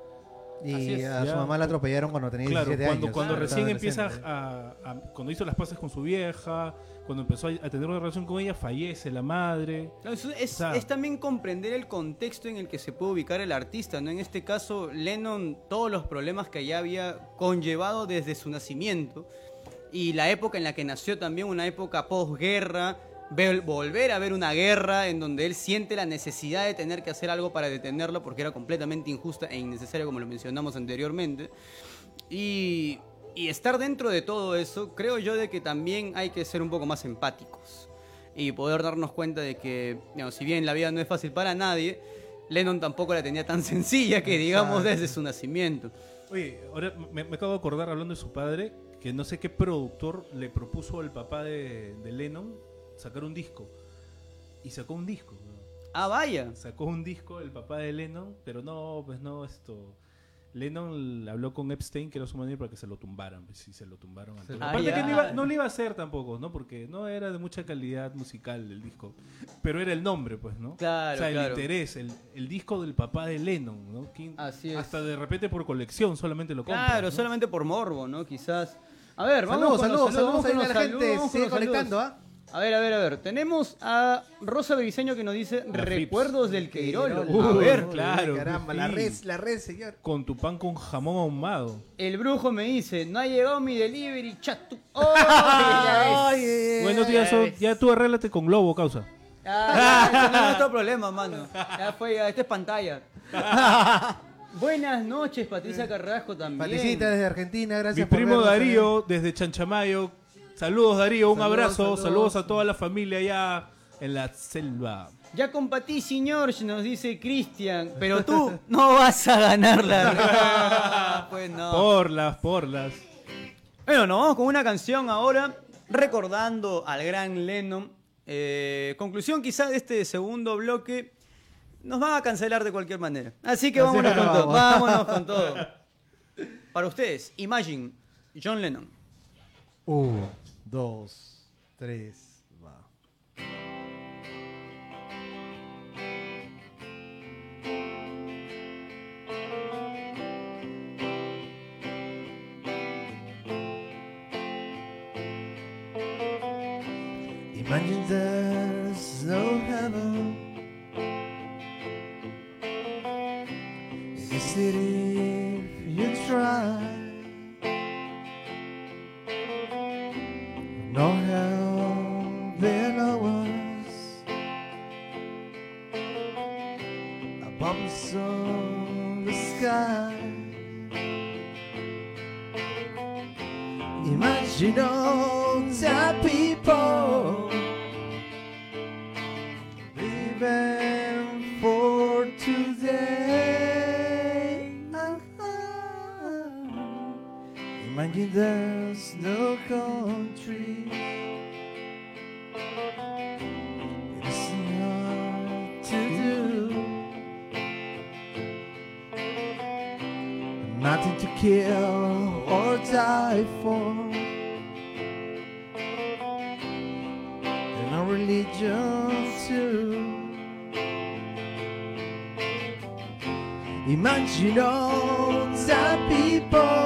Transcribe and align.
Y 0.64 0.92
es. 0.94 1.06
a 1.06 1.24
su 1.26 1.36
mamá 1.36 1.56
la 1.56 1.66
atropellaron 1.66 2.11
cuando 2.11 2.30
tenía 2.30 2.48
Claro, 2.48 2.66
17 2.70 2.86
cuando, 2.88 3.06
años. 3.06 3.14
cuando 3.14 3.36
recién 3.36 3.68
empieza 3.68 4.11
a, 4.24 4.74
a- 4.84 4.94
Cuando 5.14 5.30
hizo 5.32 5.44
las 5.44 5.54
paces 5.54 5.78
con 5.78 5.88
su 5.88 6.02
vieja, 6.02 6.74
cuando 7.06 7.22
empezó 7.22 7.46
a, 7.48 7.50
a 7.62 7.70
tener 7.70 7.88
una 7.88 7.98
relación 8.00 8.26
con 8.26 8.40
ella, 8.40 8.54
fallece 8.54 9.11
la 9.11 9.22
madre. 9.22 9.90
No, 10.04 10.12
Es, 10.12 10.24
es- 10.24 10.54
O 10.54 10.56
sea- 10.59 10.74
es 10.76 10.86
también 10.86 11.16
comprender 11.16 11.72
el 11.72 11.86
contexto 11.86 12.48
en 12.48 12.56
el 12.56 12.68
que 12.68 12.78
se 12.78 12.92
puede 12.92 13.12
ubicar 13.12 13.40
el 13.40 13.52
artista, 13.52 14.00
¿no? 14.00 14.11
En 14.11 14.18
este 14.18 14.42
caso, 14.44 14.90
Lennon, 14.92 15.56
todos 15.68 15.90
los 15.90 16.06
problemas 16.06 16.48
que 16.48 16.64
ya 16.66 16.78
había 16.78 17.18
conllevado 17.36 18.06
desde 18.06 18.34
su 18.34 18.50
nacimiento 18.50 19.28
y 19.92 20.12
la 20.12 20.28
época 20.30 20.59
en 20.59 20.64
la 20.64 20.74
que 20.74 20.84
nació 20.84 21.18
también, 21.18 21.46
una 21.48 21.66
época 21.66 22.09
posguerra, 22.09 22.98
volver 23.31 24.12
a 24.12 24.18
ver 24.18 24.33
una 24.33 24.53
guerra 24.53 25.09
en 25.09 25.20
donde 25.20 25.47
él 25.47 25.55
siente 25.55 25.97
la 25.97 26.07
necesidad 26.07 26.66
de 26.66 26.74
tener 26.74 27.03
que 27.03 27.11
hacer 27.11 27.31
algo 27.31 27.53
para 27.53 27.68
detenerlo 27.68 28.22
porque 28.22 28.43
era 28.43 28.53
completamente 28.53 29.11
injusta 29.11 29.47
e 29.47 29.59
innecesaria, 29.59 30.07
como 30.07 30.20
lo 30.20 30.26
mencionamos 30.26 30.76
anteriormente. 30.76 31.51
Y, 32.31 32.99
y 33.35 33.49
estar 33.49 33.79
dentro 33.79 34.11
de 34.11 34.22
todo 34.22 34.57
eso, 34.57 34.95
creo 34.95 35.18
yo 35.18 35.37
de 35.37 35.51
que 35.51 35.61
también 35.61 36.12
hay 36.14 36.31
que 36.31 36.45
ser 36.45 36.62
un 36.62 36.70
poco 36.70 36.87
más 36.87 37.05
empáticos 37.05 37.89
y 38.35 38.53
poder 38.53 38.83
darnos 38.83 39.12
cuenta 39.12 39.41
de 39.41 39.57
que, 39.57 39.99
digamos, 40.14 40.35
si 40.35 40.45
bien 40.45 40.64
la 40.64 40.72
vida 40.72 40.91
no 40.91 41.01
es 41.01 41.09
fácil 41.09 41.33
para 41.33 41.55
nadie, 41.55 42.01
Lennon 42.49 42.81
tampoco 42.81 43.12
la 43.14 43.22
tenía 43.22 43.45
tan 43.45 43.62
sencilla 43.64 44.22
que 44.22 44.39
digamos 44.39 44.79
Exacto. 44.79 44.89
desde 44.89 45.12
su 45.12 45.22
nacimiento. 45.22 45.91
Oye, 46.31 46.61
ahora 46.72 46.95
me, 47.12 47.24
me 47.24 47.37
acabo 47.37 47.53
de 47.53 47.59
acordar 47.59 47.91
hablando 47.91 48.14
de 48.14 48.20
su 48.20 48.33
padre, 48.33 48.72
que 49.01 49.12
no 49.12 49.24
sé 49.24 49.39
qué 49.39 49.49
productor 49.49 50.26
le 50.35 50.49
propuso 50.51 51.01
al 51.01 51.12
papá 51.12 51.43
de, 51.43 51.95
de 52.03 52.12
Lennon 52.12 52.68
sacar 52.99 53.24
un 53.24 53.32
disco. 53.34 53.68
Y 54.64 54.70
sacó 54.70 54.94
un 54.94 55.07
disco. 55.07 55.34
¿no? 55.46 55.53
Ah, 55.94 56.07
vaya. 56.09 56.55
Sacó 56.55 56.84
un 56.84 57.03
disco 57.05 57.40
el 57.40 57.51
papá 57.51 57.78
de 57.78 57.92
Lennon, 57.92 58.36
pero 58.44 58.62
no, 58.62 59.03
pues 59.07 59.20
no, 59.20 59.44
esto... 59.44 59.96
Lennon 60.55 61.26
le 61.26 61.30
habló 61.30 61.53
con 61.53 61.70
Epstein, 61.70 62.11
que 62.11 62.18
era 62.18 62.26
su 62.26 62.36
manager, 62.38 62.59
para 62.59 62.70
que 62.70 62.76
se 62.76 62.86
lo 62.86 62.96
tumbaran. 62.96 63.44
Pues 63.44 63.59
sí, 63.59 63.72
se 63.72 63.84
lo 63.84 63.96
tumbaron. 63.96 64.34
Ah, 64.61 64.70
Aparte 64.70 64.92
que 64.94 65.03
no, 65.03 65.11
iba- 65.11 65.32
no 65.32 65.44
le 65.44 65.55
iba 65.55 65.62
a 65.64 65.66
hacer 65.66 65.94
tampoco, 65.94 66.38
¿no? 66.38 66.51
Porque 66.51 66.88
no 66.88 67.07
era 67.07 67.30
de 67.30 67.38
mucha 67.38 67.64
calidad 67.66 68.14
musical 68.14 68.61
el 68.72 68.82
disco. 68.82 69.14
Pero 69.62 69.80
era 69.80 69.92
el 69.92 70.03
nombre, 70.03 70.38
pues, 70.38 70.59
¿no? 70.59 70.74
Claro, 70.76 71.16
O 71.16 71.18
sea, 71.22 71.30
claro. 71.30 71.46
el 71.49 71.53
interés, 71.61 71.96
el, 71.96 72.11
el 72.34 72.49
disco 72.49 72.80
del 72.80 72.94
papá 72.94 73.26
de 73.26 73.38
Lennon, 73.38 73.92
¿no? 73.92 74.11
¿Quién- 74.12 74.34
Así 74.38 74.70
es. 74.70 74.76
Hasta 74.78 75.03
de 75.03 75.16
repente 75.16 75.49
por 75.51 75.64
colección 75.66 76.16
solamente 76.16 76.55
lo 76.55 76.64
compras. 76.64 76.92
Claro, 76.92 77.07
¿no? 77.09 77.12
solamente 77.12 77.46
por 77.46 77.64
morbo, 77.64 78.09
¿no? 78.09 78.24
Quizás. 78.24 78.78
A 79.16 79.26
ver, 79.26 79.46
vamos 79.46 79.78
Saludos, 79.78 79.80
con 79.80 79.88
los 79.92 80.14
saludos, 80.14 80.55
los 80.55 80.68
la 80.74 80.80
gente 80.82 81.18
sigue 81.30 81.51
conectando, 81.51 82.01
¿ah? 82.01 82.18
A 82.53 82.61
ver, 82.61 82.72
a 82.74 82.80
ver, 82.80 82.92
a 82.94 82.99
ver. 82.99 83.16
Tenemos 83.18 83.76
a 83.80 84.22
Rosa 84.40 84.74
Briseño 84.74 85.14
que 85.14 85.22
nos 85.22 85.34
dice 85.34 85.64
La 85.72 85.84
recuerdos 85.84 86.51
del 86.51 86.70
Queirolo. 86.70 87.24
Queirolo. 87.26 87.49
a 87.51 87.53
ver, 87.53 87.86
claro, 87.88 88.36
Caramba, 88.36 88.74
la 88.74 88.88
red, 88.88 89.12
la 89.24 89.36
red, 89.36 89.59
señor. 89.59 89.96
Con 90.03 90.24
tu 90.24 90.36
pan 90.36 90.57
con 90.59 90.74
jamón 90.74 91.16
ahumado. 91.16 91.80
el 91.99 92.16
brujo 92.16 92.51
me 92.51 92.64
dice, 92.64 93.05
no 93.05 93.18
ha 93.18 93.26
llegado 93.26 93.61
mi 93.61 93.76
delivery, 93.76 94.38
chat. 94.40 94.59
tú- 94.68 94.78
¡Oh! 94.92 95.14
ya 95.14 95.99
ves. 96.30 96.38
Oye, 96.38 96.80
Buenos 96.84 97.59
ya 97.59 97.74
tú 97.78 97.92
arréglate 97.92 98.30
con 98.30 98.46
Globo, 98.46 98.74
causa. 98.74 99.05
Ah, 99.44 100.09
ya, 100.12 100.18
eso 100.20 100.30
no 100.30 100.36
es 100.36 100.42
nuestro 100.44 100.70
problema, 100.70 101.11
mano. 101.11 101.46
Ya 101.55 101.94
fue, 101.99 102.14
ya, 102.14 102.28
esto 102.28 102.42
es 102.42 102.46
pantalla. 102.46 103.01
Buenas 104.55 105.05
noches, 105.05 105.46
Patricia 105.46 105.86
Carrasco 105.86 106.36
también. 106.36 106.59
Patricita 106.59 107.11
desde 107.11 107.26
Argentina, 107.26 107.76
Mi 107.76 107.82
gracias 107.82 108.09
por 108.09 108.16
primo 108.18 108.32
vernos, 108.38 108.46
Darío, 108.51 109.05
desde 109.07 109.32
Chanchamayo. 109.34 110.11
Saludos, 110.59 110.98
Darío, 110.98 111.30
un 111.30 111.38
Saludos, 111.38 111.52
abrazo. 111.59 111.76
Saludos. 111.76 112.00
saludos. 112.02 112.36
a 112.36 112.46
toda 112.46 112.64
la 112.64 112.74
familia 112.74 113.18
allá 113.18 113.70
en 114.00 114.14
la 114.14 114.28
selva. 114.34 115.09
Ya 115.34 115.52
compatí, 115.52 116.00
señor, 116.00 116.50
nos 116.64 116.82
dice 116.82 117.20
Cristian. 117.20 117.92
Pero 118.00 118.24
tú 118.24 118.59
no 118.68 118.94
vas 118.94 119.28
a 119.28 119.38
ganar 119.38 119.84
la 119.84 120.14
Ah, 120.18 121.26
Pues 121.30 121.48
no. 121.50 121.70
Porlas, 121.70 122.36
porlas. 122.38 122.92
Bueno, 123.86 124.06
nos 124.06 124.20
vamos 124.20 124.36
con 124.36 124.46
una 124.46 124.64
canción 124.64 125.09
ahora, 125.11 125.56
recordando 125.88 126.82
al 126.86 127.04
gran 127.04 127.46
Lennon. 127.46 127.92
Eh, 128.26 128.94
conclusión 128.98 129.40
quizá 129.40 129.68
de 129.70 129.76
este 129.76 130.04
segundo 130.04 130.56
bloque, 130.56 131.14
nos 131.82 132.00
van 132.00 132.14
a 132.14 132.20
cancelar 132.22 132.64
de 132.64 132.72
cualquier 132.72 132.98
manera. 132.98 133.32
Así 133.44 133.70
que 133.72 133.80
Así 133.80 133.86
vámonos 133.96 134.12
con 134.12 134.26
todo, 134.26 134.46
vamos. 134.48 134.90
vámonos 134.90 135.06
con 135.14 135.24
todo. 135.26 135.54
Para 136.72 136.86
ustedes, 136.88 137.32
Imagine, 137.36 137.92
John 138.42 138.61
Lennon. 138.61 138.90
Uno, 139.86 140.28
dos, 140.71 141.49
tres, 141.77 142.28
no 218.61 219.09
religion 219.09 219.32
too. 219.46 220.18
Imagine 223.88 224.59
all 224.59 225.46
the 225.46 225.99
people 226.09 226.78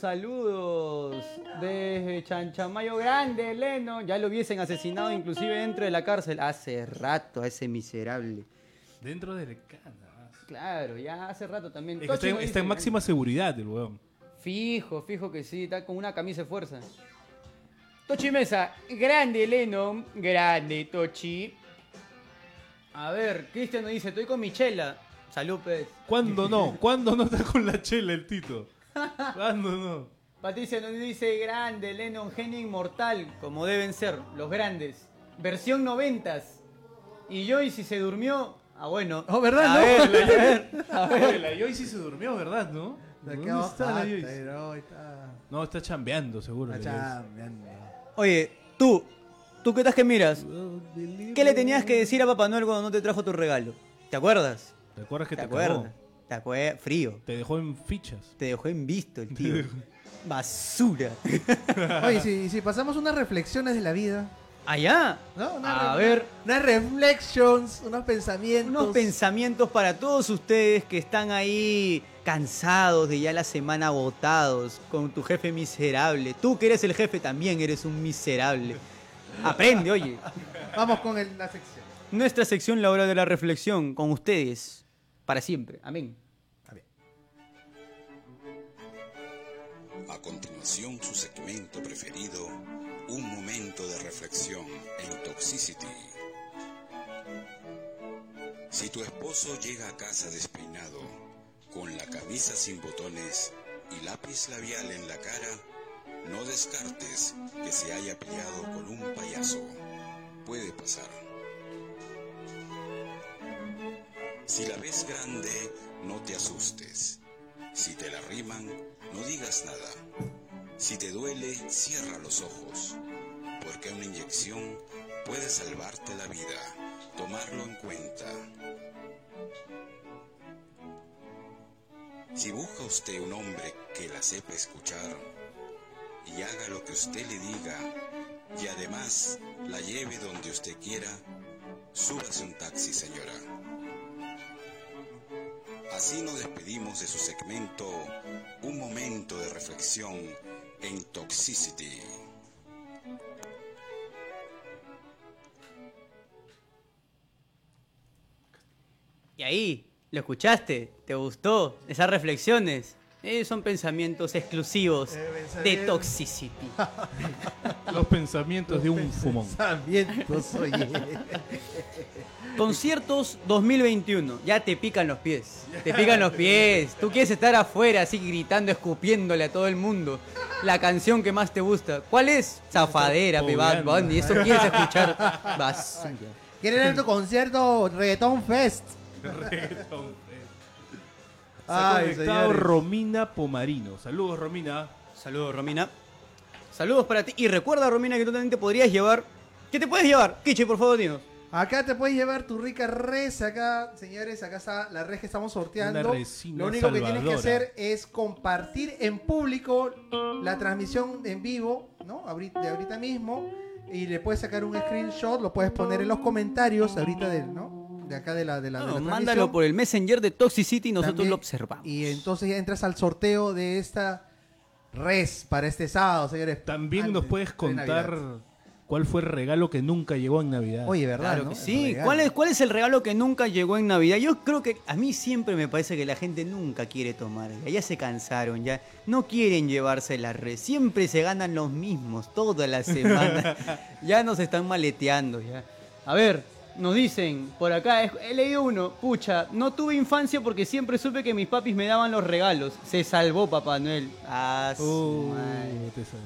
saludos 0.00 1.24
desde 1.60 2.24
Chanchamayo 2.24 2.96
Grande, 2.96 3.54
Leno. 3.54 4.00
Ya 4.00 4.18
lo 4.18 4.28
hubiesen 4.28 4.58
asesinado 4.60 5.12
inclusive 5.12 5.54
dentro 5.54 5.84
de 5.84 5.90
la 5.90 6.02
cárcel. 6.04 6.40
Hace 6.40 6.86
rato 6.86 7.42
a 7.42 7.46
ese 7.46 7.68
miserable. 7.68 8.44
Dentro 9.00 9.34
del 9.34 9.58
cana. 9.66 10.30
Claro, 10.46 10.96
ya 10.98 11.28
hace 11.28 11.46
rato 11.46 11.70
también. 11.70 12.00
Es 12.02 12.08
que 12.08 12.14
está, 12.14 12.28
en- 12.28 12.38
está 12.40 12.62
máxima 12.62 13.00
seguridad 13.00 13.58
el 13.58 13.66
weón. 13.68 14.00
Fijo, 14.40 15.02
fijo 15.02 15.30
que 15.30 15.44
sí, 15.44 15.64
está 15.64 15.84
con 15.84 15.96
una 15.96 16.12
camisa 16.14 16.42
de 16.42 16.48
fuerza. 16.48 16.80
Tochi 18.08 18.30
Mesa, 18.30 18.74
grande 18.88 19.46
Leno, 19.46 20.04
grande 20.14 20.86
Tochi. 20.86 21.54
A 22.94 23.12
ver, 23.12 23.48
Cristian 23.52 23.82
nos 23.84 23.92
dice, 23.92 24.08
estoy 24.08 24.24
con 24.24 24.40
Michela. 24.40 24.96
Salud, 25.30 25.60
pues. 25.62 25.86
¿Cuándo 26.08 26.48
no? 26.48 26.76
¿Cuándo 26.80 27.14
no 27.14 27.24
está 27.24 27.44
con 27.44 27.64
la 27.64 27.80
chela 27.80 28.12
el 28.14 28.26
Tito? 28.26 28.66
¿Cuándo 29.34 29.70
no? 29.72 30.08
Patricia 30.40 30.80
nos 30.80 30.92
dice, 30.92 31.38
grande 31.38 31.92
Lennon, 31.92 32.30
genio 32.32 32.58
inmortal, 32.58 33.26
como 33.40 33.66
deben 33.66 33.92
ser, 33.92 34.18
los 34.36 34.50
grandes. 34.50 35.06
Versión 35.38 35.84
noventas. 35.84 36.60
Y 37.28 37.46
Joy 37.48 37.70
si 37.70 37.84
se 37.84 37.98
durmió, 37.98 38.56
ah 38.78 38.88
bueno. 38.88 39.24
Oh, 39.28 39.40
¿verdad, 39.40 39.66
A 39.66 39.74
no? 39.74 39.80
ver, 39.86 40.00
a 40.00 40.06
ver, 40.08 40.86
a 40.90 41.06
ver. 41.06 41.40
La 41.40 41.50
Joy 41.58 41.74
sí 41.74 41.86
se 41.86 41.98
durmió, 41.98 42.34
¿verdad, 42.36 42.70
no? 42.70 42.96
¿Dónde 43.22 43.50
está 43.66 43.90
la 43.92 44.00
Joyce? 44.00 44.26
Pero 44.26 44.74
está, 44.74 45.26
No, 45.50 45.62
está 45.62 45.80
chambeando, 45.82 46.40
seguro. 46.40 46.72
está 46.74 46.92
la 46.92 46.98
Joyce. 46.98 47.14
chambeando. 47.28 47.66
Oye, 48.16 48.50
tú, 48.78 49.04
tú 49.62 49.74
qué 49.74 49.80
estás 49.82 49.94
que 49.94 50.04
miras. 50.04 50.44
¿Qué 51.34 51.44
le 51.44 51.52
tenías 51.52 51.84
que 51.84 51.98
decir 51.98 52.22
a 52.22 52.26
Papá 52.26 52.48
Noel 52.48 52.64
cuando 52.64 52.82
no 52.82 52.90
te 52.90 53.02
trajo 53.02 53.22
tu 53.22 53.32
regalo? 53.32 53.74
¿Te 54.10 54.16
acuerdas? 54.16 54.74
¿Te 54.96 55.02
acuerdas 55.02 55.28
que 55.28 55.36
¿Te 55.36 55.42
te, 55.42 55.46
acuerdas? 55.46 55.92
Cagó? 56.30 56.52
¿Te 56.52 56.68
acuerdas? 56.68 56.80
Frío. 56.80 57.20
Te 57.26 57.36
dejó 57.36 57.58
en 57.58 57.76
fichas. 57.76 58.18
Te 58.38 58.46
dejó 58.46 58.68
en 58.68 58.86
visto 58.86 59.20
el 59.22 59.28
tío. 59.34 59.64
Basura. 60.26 61.10
Oye, 62.04 62.20
si, 62.20 62.48
si 62.48 62.60
pasamos 62.60 62.96
unas 62.96 63.14
reflexiones 63.14 63.74
de 63.74 63.80
la 63.80 63.92
vida, 63.92 64.28
Allá. 64.66 65.18
¿no? 65.36 65.54
Una 65.54 65.92
A 65.92 65.96
ver, 65.96 66.24
Unas 66.44 66.62
reflections, 66.62 67.82
unos 67.84 68.04
pensamientos. 68.04 68.70
unos 68.82 68.92
pensamientos 68.94 69.70
para 69.70 69.94
todos 69.98 70.28
ustedes 70.30 70.84
que 70.84 70.98
están 70.98 71.30
ahí 71.30 72.04
cansados 72.24 73.08
de 73.08 73.18
ya 73.18 73.32
la 73.32 73.42
semana 73.42 73.86
agotados 73.86 74.78
con 74.90 75.10
tu 75.10 75.22
jefe 75.22 75.50
miserable. 75.50 76.34
Tú 76.40 76.58
que 76.58 76.66
eres 76.66 76.84
el 76.84 76.94
jefe 76.94 77.18
también 77.18 77.60
eres 77.60 77.84
un 77.86 78.00
miserable. 78.02 78.76
Aprende, 79.42 79.90
oye. 79.90 80.18
Vamos 80.76 81.00
con 81.00 81.16
el- 81.18 81.36
la 81.38 81.46
sección. 81.50 81.80
Nuestra 82.12 82.44
sección 82.44 82.82
La 82.82 82.90
Hora 82.90 83.06
de 83.06 83.14
la 83.14 83.24
Reflexión 83.24 83.94
con 83.94 84.10
ustedes 84.12 84.79
para 85.30 85.40
siempre. 85.40 85.78
Amén. 85.84 86.16
A 90.08 90.18
continuación, 90.18 91.00
su 91.00 91.14
segmento 91.14 91.80
preferido, 91.80 92.48
un 93.08 93.22
momento 93.36 93.86
de 93.86 93.96
reflexión 94.00 94.66
en 94.98 95.22
Toxicity. 95.22 95.86
Si 98.70 98.88
tu 98.90 99.04
esposo 99.04 99.56
llega 99.60 99.88
a 99.88 99.96
casa 99.96 100.28
despeinado, 100.30 100.98
con 101.72 101.96
la 101.96 102.06
camisa 102.06 102.56
sin 102.56 102.80
botones 102.80 103.52
y 103.92 104.04
lápiz 104.04 104.48
labial 104.48 104.90
en 104.90 105.06
la 105.06 105.16
cara, 105.18 105.52
no 106.28 106.44
descartes 106.44 107.36
que 107.62 107.70
se 107.70 107.92
haya 107.92 108.18
peleado 108.18 108.62
con 108.62 108.88
un 108.88 109.14
payaso. 109.14 109.64
Puede 110.44 110.72
pasar. 110.72 111.29
Si 114.46 114.66
la 114.66 114.76
ves 114.76 115.06
grande, 115.08 115.72
no 116.04 116.20
te 116.22 116.34
asustes. 116.34 117.20
Si 117.72 117.94
te 117.94 118.10
la 118.10 118.20
riman, 118.22 118.66
no 119.12 119.22
digas 119.24 119.64
nada. 119.64 119.90
Si 120.76 120.96
te 120.96 121.10
duele, 121.10 121.54
cierra 121.70 122.18
los 122.18 122.40
ojos, 122.40 122.96
porque 123.64 123.92
una 123.92 124.04
inyección 124.04 124.78
puede 125.24 125.48
salvarte 125.48 126.14
la 126.16 126.26
vida. 126.26 126.76
Tomarlo 127.16 127.64
en 127.64 127.74
cuenta. 127.76 128.26
Si 132.34 132.50
busca 132.50 132.82
usted 132.84 133.20
un 133.20 133.32
hombre 133.32 133.74
que 133.94 134.08
la 134.08 134.22
sepa 134.22 134.52
escuchar 134.54 135.16
y 136.26 136.42
haga 136.42 136.68
lo 136.68 136.84
que 136.84 136.92
usted 136.92 137.26
le 137.26 137.38
diga 137.38 137.76
y 138.62 138.66
además 138.68 139.38
la 139.66 139.80
lleve 139.80 140.16
donde 140.18 140.50
usted 140.50 140.76
quiera, 140.78 141.10
súbase 141.92 142.44
un 142.44 142.56
taxi, 142.56 142.92
señora. 142.94 143.59
Así 145.92 146.22
nos 146.22 146.38
despedimos 146.38 147.00
de 147.00 147.06
su 147.06 147.18
segmento 147.18 147.86
Un 148.62 148.78
momento 148.78 149.36
de 149.38 149.48
reflexión 149.50 150.16
en 150.82 151.04
Toxicity. 151.12 152.00
Y 159.36 159.42
ahí, 159.42 159.90
¿lo 160.10 160.20
escuchaste? 160.20 160.92
¿Te 161.06 161.14
gustó? 161.14 161.78
Esas 161.88 162.10
reflexiones. 162.10 162.96
Eh, 163.22 163.44
son 163.44 163.62
pensamientos 163.62 164.34
exclusivos 164.34 165.14
Eh, 165.14 165.46
de. 165.62 165.76
Toxicity. 165.86 166.50
Los 167.92 168.06
pensamientos 168.06 168.82
de 168.82 168.88
un 168.88 169.12
fumón. 169.12 169.46
Pensamientos, 169.46 170.54
oye. 170.54 170.88
Conciertos 172.56 173.38
2021. 173.46 174.38
Ya 174.46 174.60
te 174.60 174.76
pican 174.76 175.06
los 175.06 175.18
pies. 175.18 175.64
Te 175.84 175.92
pican 175.94 176.18
los 176.20 176.32
pies. 176.32 176.94
Tú 177.00 177.10
quieres 177.10 177.30
estar 177.30 177.54
afuera 177.54 178.02
así 178.02 178.18
gritando, 178.18 178.72
escupiéndole 178.72 179.44
a 179.44 179.52
todo 179.52 179.66
el 179.68 179.76
mundo. 179.76 180.18
La 180.62 180.78
canción 180.78 181.22
que 181.22 181.30
más 181.32 181.52
te 181.52 181.60
gusta. 181.60 182.00
¿Cuál 182.00 182.28
es? 182.28 182.60
Zafadera, 182.72 183.44
pe 183.44 183.54
Bad. 183.56 183.84
Bunny. 183.84 184.18
Eso 184.18 184.34
quieres 184.34 184.64
escuchar. 184.64 185.16
Basura. 185.58 186.12
¿Quieren 186.60 186.80
ir 186.80 186.86
a 186.88 186.94
tu 186.94 187.04
concierto 187.04 187.88
Reggaeton 187.88 188.42
Fest? 188.44 188.84
Está 191.70 191.96
Ay, 191.98 192.14
conectado 192.14 192.40
señores. 192.40 192.62
Romina 192.62 193.30
Pomarino. 193.32 193.96
Saludos, 193.96 194.40
Romina. 194.40 194.88
Saludos, 195.14 195.54
Romina. 195.54 195.88
Saludos 196.72 197.06
para 197.06 197.22
ti. 197.22 197.32
Y 197.36 197.46
recuerda, 197.46 197.88
Romina, 197.88 198.16
que 198.16 198.24
tú 198.24 198.32
también 198.32 198.50
te 198.50 198.56
podrías 198.56 198.90
llevar. 198.90 199.22
¿Qué 199.70 199.78
te 199.78 199.86
puedes 199.86 200.04
llevar? 200.04 200.40
Kichi, 200.44 200.64
por 200.64 200.78
favor, 200.78 200.98
dinos. 200.98 201.20
Acá 201.52 201.86
te 201.86 201.94
puedes 201.94 202.16
llevar 202.16 202.42
tu 202.42 202.58
rica 202.58 202.88
res. 202.88 203.40
Acá, 203.40 203.92
señores, 203.94 204.42
acá 204.42 204.56
está 204.56 204.90
la 204.90 205.04
res 205.04 205.20
que 205.20 205.26
estamos 205.26 205.52
sorteando. 205.52 206.12
Lo 206.56 206.66
único 206.66 206.92
que 206.92 207.00
tienes 207.00 207.22
que 207.22 207.34
hacer 207.34 207.72
es 207.76 208.04
compartir 208.04 208.96
en 208.98 209.20
público 209.20 209.92
la 210.42 210.58
transmisión 210.58 211.20
en 211.24 211.40
vivo, 211.40 211.90
¿no? 212.04 212.24
De 212.24 212.68
ahorita 212.68 212.98
mismo. 212.98 213.48
Y 213.92 214.08
le 214.08 214.18
puedes 214.18 214.40
sacar 214.40 214.64
un 214.64 214.76
screenshot, 214.76 215.40
lo 215.40 215.52
puedes 215.52 215.70
poner 215.70 216.00
en 216.00 216.08
los 216.08 216.18
comentarios 216.18 216.96
ahorita 216.96 217.28
del, 217.28 217.54
¿no? 217.54 217.79
De 218.10 218.16
acá 218.16 218.34
de 218.34 218.44
la, 218.44 218.60
de 218.60 218.70
la, 218.70 218.84
de 218.84 218.92
la 218.92 219.00
mándalo 219.00 219.50
por 219.50 219.64
el 219.64 219.72
Messenger 219.72 220.20
de 220.20 220.30
Toxicity 220.30 220.90
y 220.90 220.92
nosotros 220.92 221.14
También- 221.16 221.30
lo 221.30 221.36
observamos. 221.36 221.86
Y 221.86 222.06
entonces 222.06 222.48
ya 222.48 222.56
entras 222.56 222.84
al 222.84 222.96
sorteo 222.96 223.54
de 223.54 223.78
esta 223.78 224.28
res 224.92 225.46
para 225.48 225.66
este 225.66 225.88
sábado, 225.88 226.28
señores. 226.28 226.64
También 226.64 227.04
Antes 227.06 227.14
nos 227.14 227.26
puedes 227.26 227.52
contar 227.52 228.40
¿Cuál 228.90 229.06
fue 229.06 229.20
el 229.20 229.28
regalo 229.28 229.70
que 229.70 229.82
nunca 229.82 230.16
llegó 230.16 230.40
en 230.40 230.50
Navidad? 230.50 230.88
Oye, 230.88 231.06
¿verdad? 231.06 231.34
Claro 231.34 231.44
no? 231.44 231.50
que 231.50 231.54
El 231.56 231.62
sí. 231.62 231.96
¿Cuál 232.02 232.18
es, 232.18 232.32
¿Cuál 232.32 232.48
es 232.48 232.60
el 232.60 232.70
regalo 232.70 233.04
que 233.04 233.14
nunca 233.14 233.46
llegó 233.46 233.78
en 233.78 233.86
Navidad? 233.86 234.16
Yo 234.16 234.40
creo 234.40 234.64
que 234.64 234.78
a 234.88 234.96
mí 234.96 235.12
siempre 235.12 235.54
me 235.54 235.68
parece 235.68 235.96
que 235.96 236.04
la 236.04 236.16
gente 236.16 236.44
nunca 236.44 236.86
quiere 236.86 237.14
tomar. 237.14 237.52
Ya, 237.64 237.70
Ya 237.70 237.82
se 237.82 237.96
cansaron, 237.96 238.64
ya 238.64 238.80
no 239.06 239.28
quieren 239.28 239.68
llevarse 239.68 240.18
la 240.18 240.32
red. 240.32 240.56
Siempre 240.56 241.06
se 241.06 241.22
ganan 241.22 241.54
los 241.54 241.70
mismos, 241.70 242.34
toda 242.34 242.66
la 242.66 242.82
semana. 242.82 243.56
ya 244.02 244.24
nos 244.24 244.40
están 244.40 244.66
maleteando, 244.66 245.40
ya. 245.40 245.62
A 246.04 246.14
ver, 246.14 246.42
nos 246.76 246.94
dicen 246.94 247.52
por 247.58 247.72
acá, 247.72 248.04
he 248.04 248.34
leído 248.34 248.62
uno, 248.62 248.90
pucha, 248.90 249.46
no 249.52 249.72
tuve 249.72 249.94
infancia 249.94 250.40
porque 250.40 250.64
siempre 250.64 250.98
supe 250.98 251.22
que 251.22 251.34
mis 251.34 251.46
papis 251.48 251.74
me 251.74 251.86
daban 251.86 252.10
los 252.10 252.24
regalos. 252.24 252.72
Se 252.86 253.04
salvó 253.04 253.46
Papá 253.48 253.78
Noel. 253.78 254.10
Ah, 254.26 254.74
Uh, 254.78 255.32
te 255.94 256.04
sabe. 256.04 256.22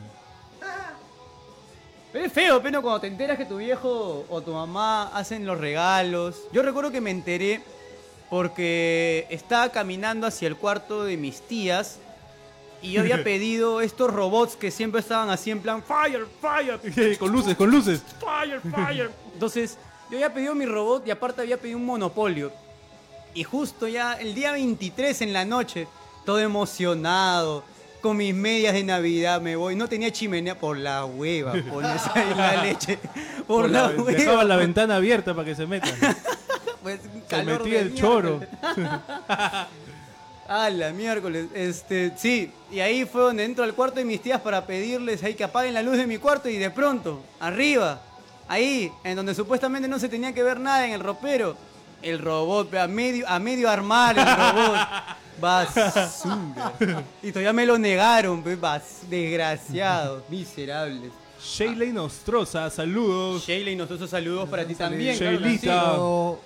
Pero 2.13 2.27
es 2.27 2.33
feo, 2.33 2.63
pero 2.63 2.81
cuando 2.81 3.01
te 3.01 3.09
enteras 3.09 3.37
que 3.37 3.45
tu 3.45 3.57
viejo 3.57 4.25
o 4.29 4.41
tu 4.41 4.53
mamá 4.53 5.09
hacen 5.09 5.45
los 5.45 5.59
regalos. 5.59 6.37
Yo 6.53 6.63
recuerdo 6.63 6.93
que 6.93 7.01
me 7.01 7.11
enteré 7.11 7.61
porque 8.31 9.27
estaba 9.31 9.69
caminando 9.71 10.27
hacia 10.27 10.47
el 10.47 10.57
cuarto 10.57 11.05
de 11.05 11.17
mis 11.17 11.41
tías 11.43 11.99
y 12.83 12.93
yo 12.93 13.01
había 13.01 13.25
pedido 13.25 13.81
estos 13.81 14.13
robots 14.13 14.55
que 14.55 14.71
siempre 14.71 15.01
estaban 15.01 15.29
así 15.31 15.51
en 15.51 15.61
plan 15.61 15.83
fire, 15.83 16.27
fire, 16.41 17.19
con 17.19 17.33
luces, 17.33 17.57
con 17.57 17.71
luces. 17.71 18.01
fire, 18.21 18.61
fire. 18.61 19.11
Entonces, 19.33 19.77
yo 20.11 20.17
había 20.19 20.33
pedido 20.33 20.55
mi 20.55 20.67
robot 20.67 21.07
y 21.07 21.11
aparte 21.11 21.43
había 21.43 21.57
pedido 21.59 21.79
un 21.79 21.87
monopolio. 21.87 22.53
Y 23.35 23.43
justo 23.45 23.89
ya 23.89 24.15
el 24.15 24.35
día 24.35 24.53
23 24.53 25.23
en 25.23 25.33
la 25.33 25.45
noche, 25.45 25.89
todo 26.25 26.39
emocionado, 26.39 27.65
con 28.01 28.17
mis 28.17 28.35
medias 28.35 28.75
de 28.75 28.85
Navidad 28.85 29.41
me 29.41 29.57
voy. 29.57 29.75
No 29.77 29.89
tenía 29.89 30.13
chimenea 30.13 30.59
por 30.59 30.77
la 30.77 31.05
hueva, 31.05 31.53
ahí 31.53 32.35
la 32.37 32.63
leche. 32.65 32.99
Por, 33.47 33.63
Por 33.63 33.71
la, 33.71 33.89
la- 33.91 34.03
hueva. 34.03 34.13
Dejaba 34.19 34.45
la 34.45 34.57
ventana 34.57 34.97
abierta 34.97 35.35
para 35.35 35.47
que 35.47 35.55
se 35.55 35.67
metan. 35.67 35.93
Pues, 36.85 37.01
Se 37.31 37.43
metía 37.43 37.81
el 37.81 37.95
choro. 37.95 38.41
miércoles. 38.41 38.89
Ah, 40.47 40.69
la 40.69 40.91
miércoles. 40.93 41.47
Este, 41.55 42.13
sí, 42.19 42.53
y 42.71 42.81
ahí 42.81 43.07
fue 43.07 43.23
donde 43.23 43.45
entro 43.45 43.65
al 43.65 43.73
cuarto 43.73 43.97
de 43.97 44.05
mis 44.05 44.21
tías 44.21 44.41
para 44.43 44.67
pedirles 44.67 45.23
ahí 45.25 45.33
que 45.35 45.45
apaguen 45.45 45.73
la 45.73 45.81
luz 45.83 45.97
de 45.97 46.07
mi 46.07 46.19
cuarto 46.19 46.51
y 46.51 46.59
de 46.59 46.71
pronto, 46.71 47.23
arriba, 47.41 48.03
ahí, 48.49 48.93
en 49.05 49.17
donde 49.17 49.35
supuestamente 49.35 49.89
no 49.89 49.99
se 49.99 50.09
tenía 50.09 50.33
que 50.33 50.43
ver 50.43 50.59
nada 50.61 50.87
en 50.87 50.93
el 50.95 51.01
ropero, 51.01 51.57
el 52.03 52.19
robot, 52.19 52.75
a 52.75 52.87
medio, 52.87 53.29
a 53.29 53.39
medio 53.39 53.69
armar 53.71 54.19
el 54.19 54.25
robot. 54.27 54.79
Basura. 55.41 56.73
Y 57.23 57.31
todavía 57.31 57.53
me 57.53 57.67
lo 57.67 57.77
negaron, 57.79 58.43
bas- 58.45 59.03
desgraciados, 59.09 60.23
miserables. 60.29 61.11
Shayley 61.43 61.93
Nostroza, 61.93 62.71
saludos. 62.71 63.45
Sheila 63.47 63.71
y 63.71 63.77
nosotros 63.77 64.09
saludos 64.09 64.49
para 64.49 64.65
ti 64.65 64.75
también. 64.75 65.17
claro. 65.19 65.39
Sheilita. 65.39 65.91
Pero, 65.91 66.41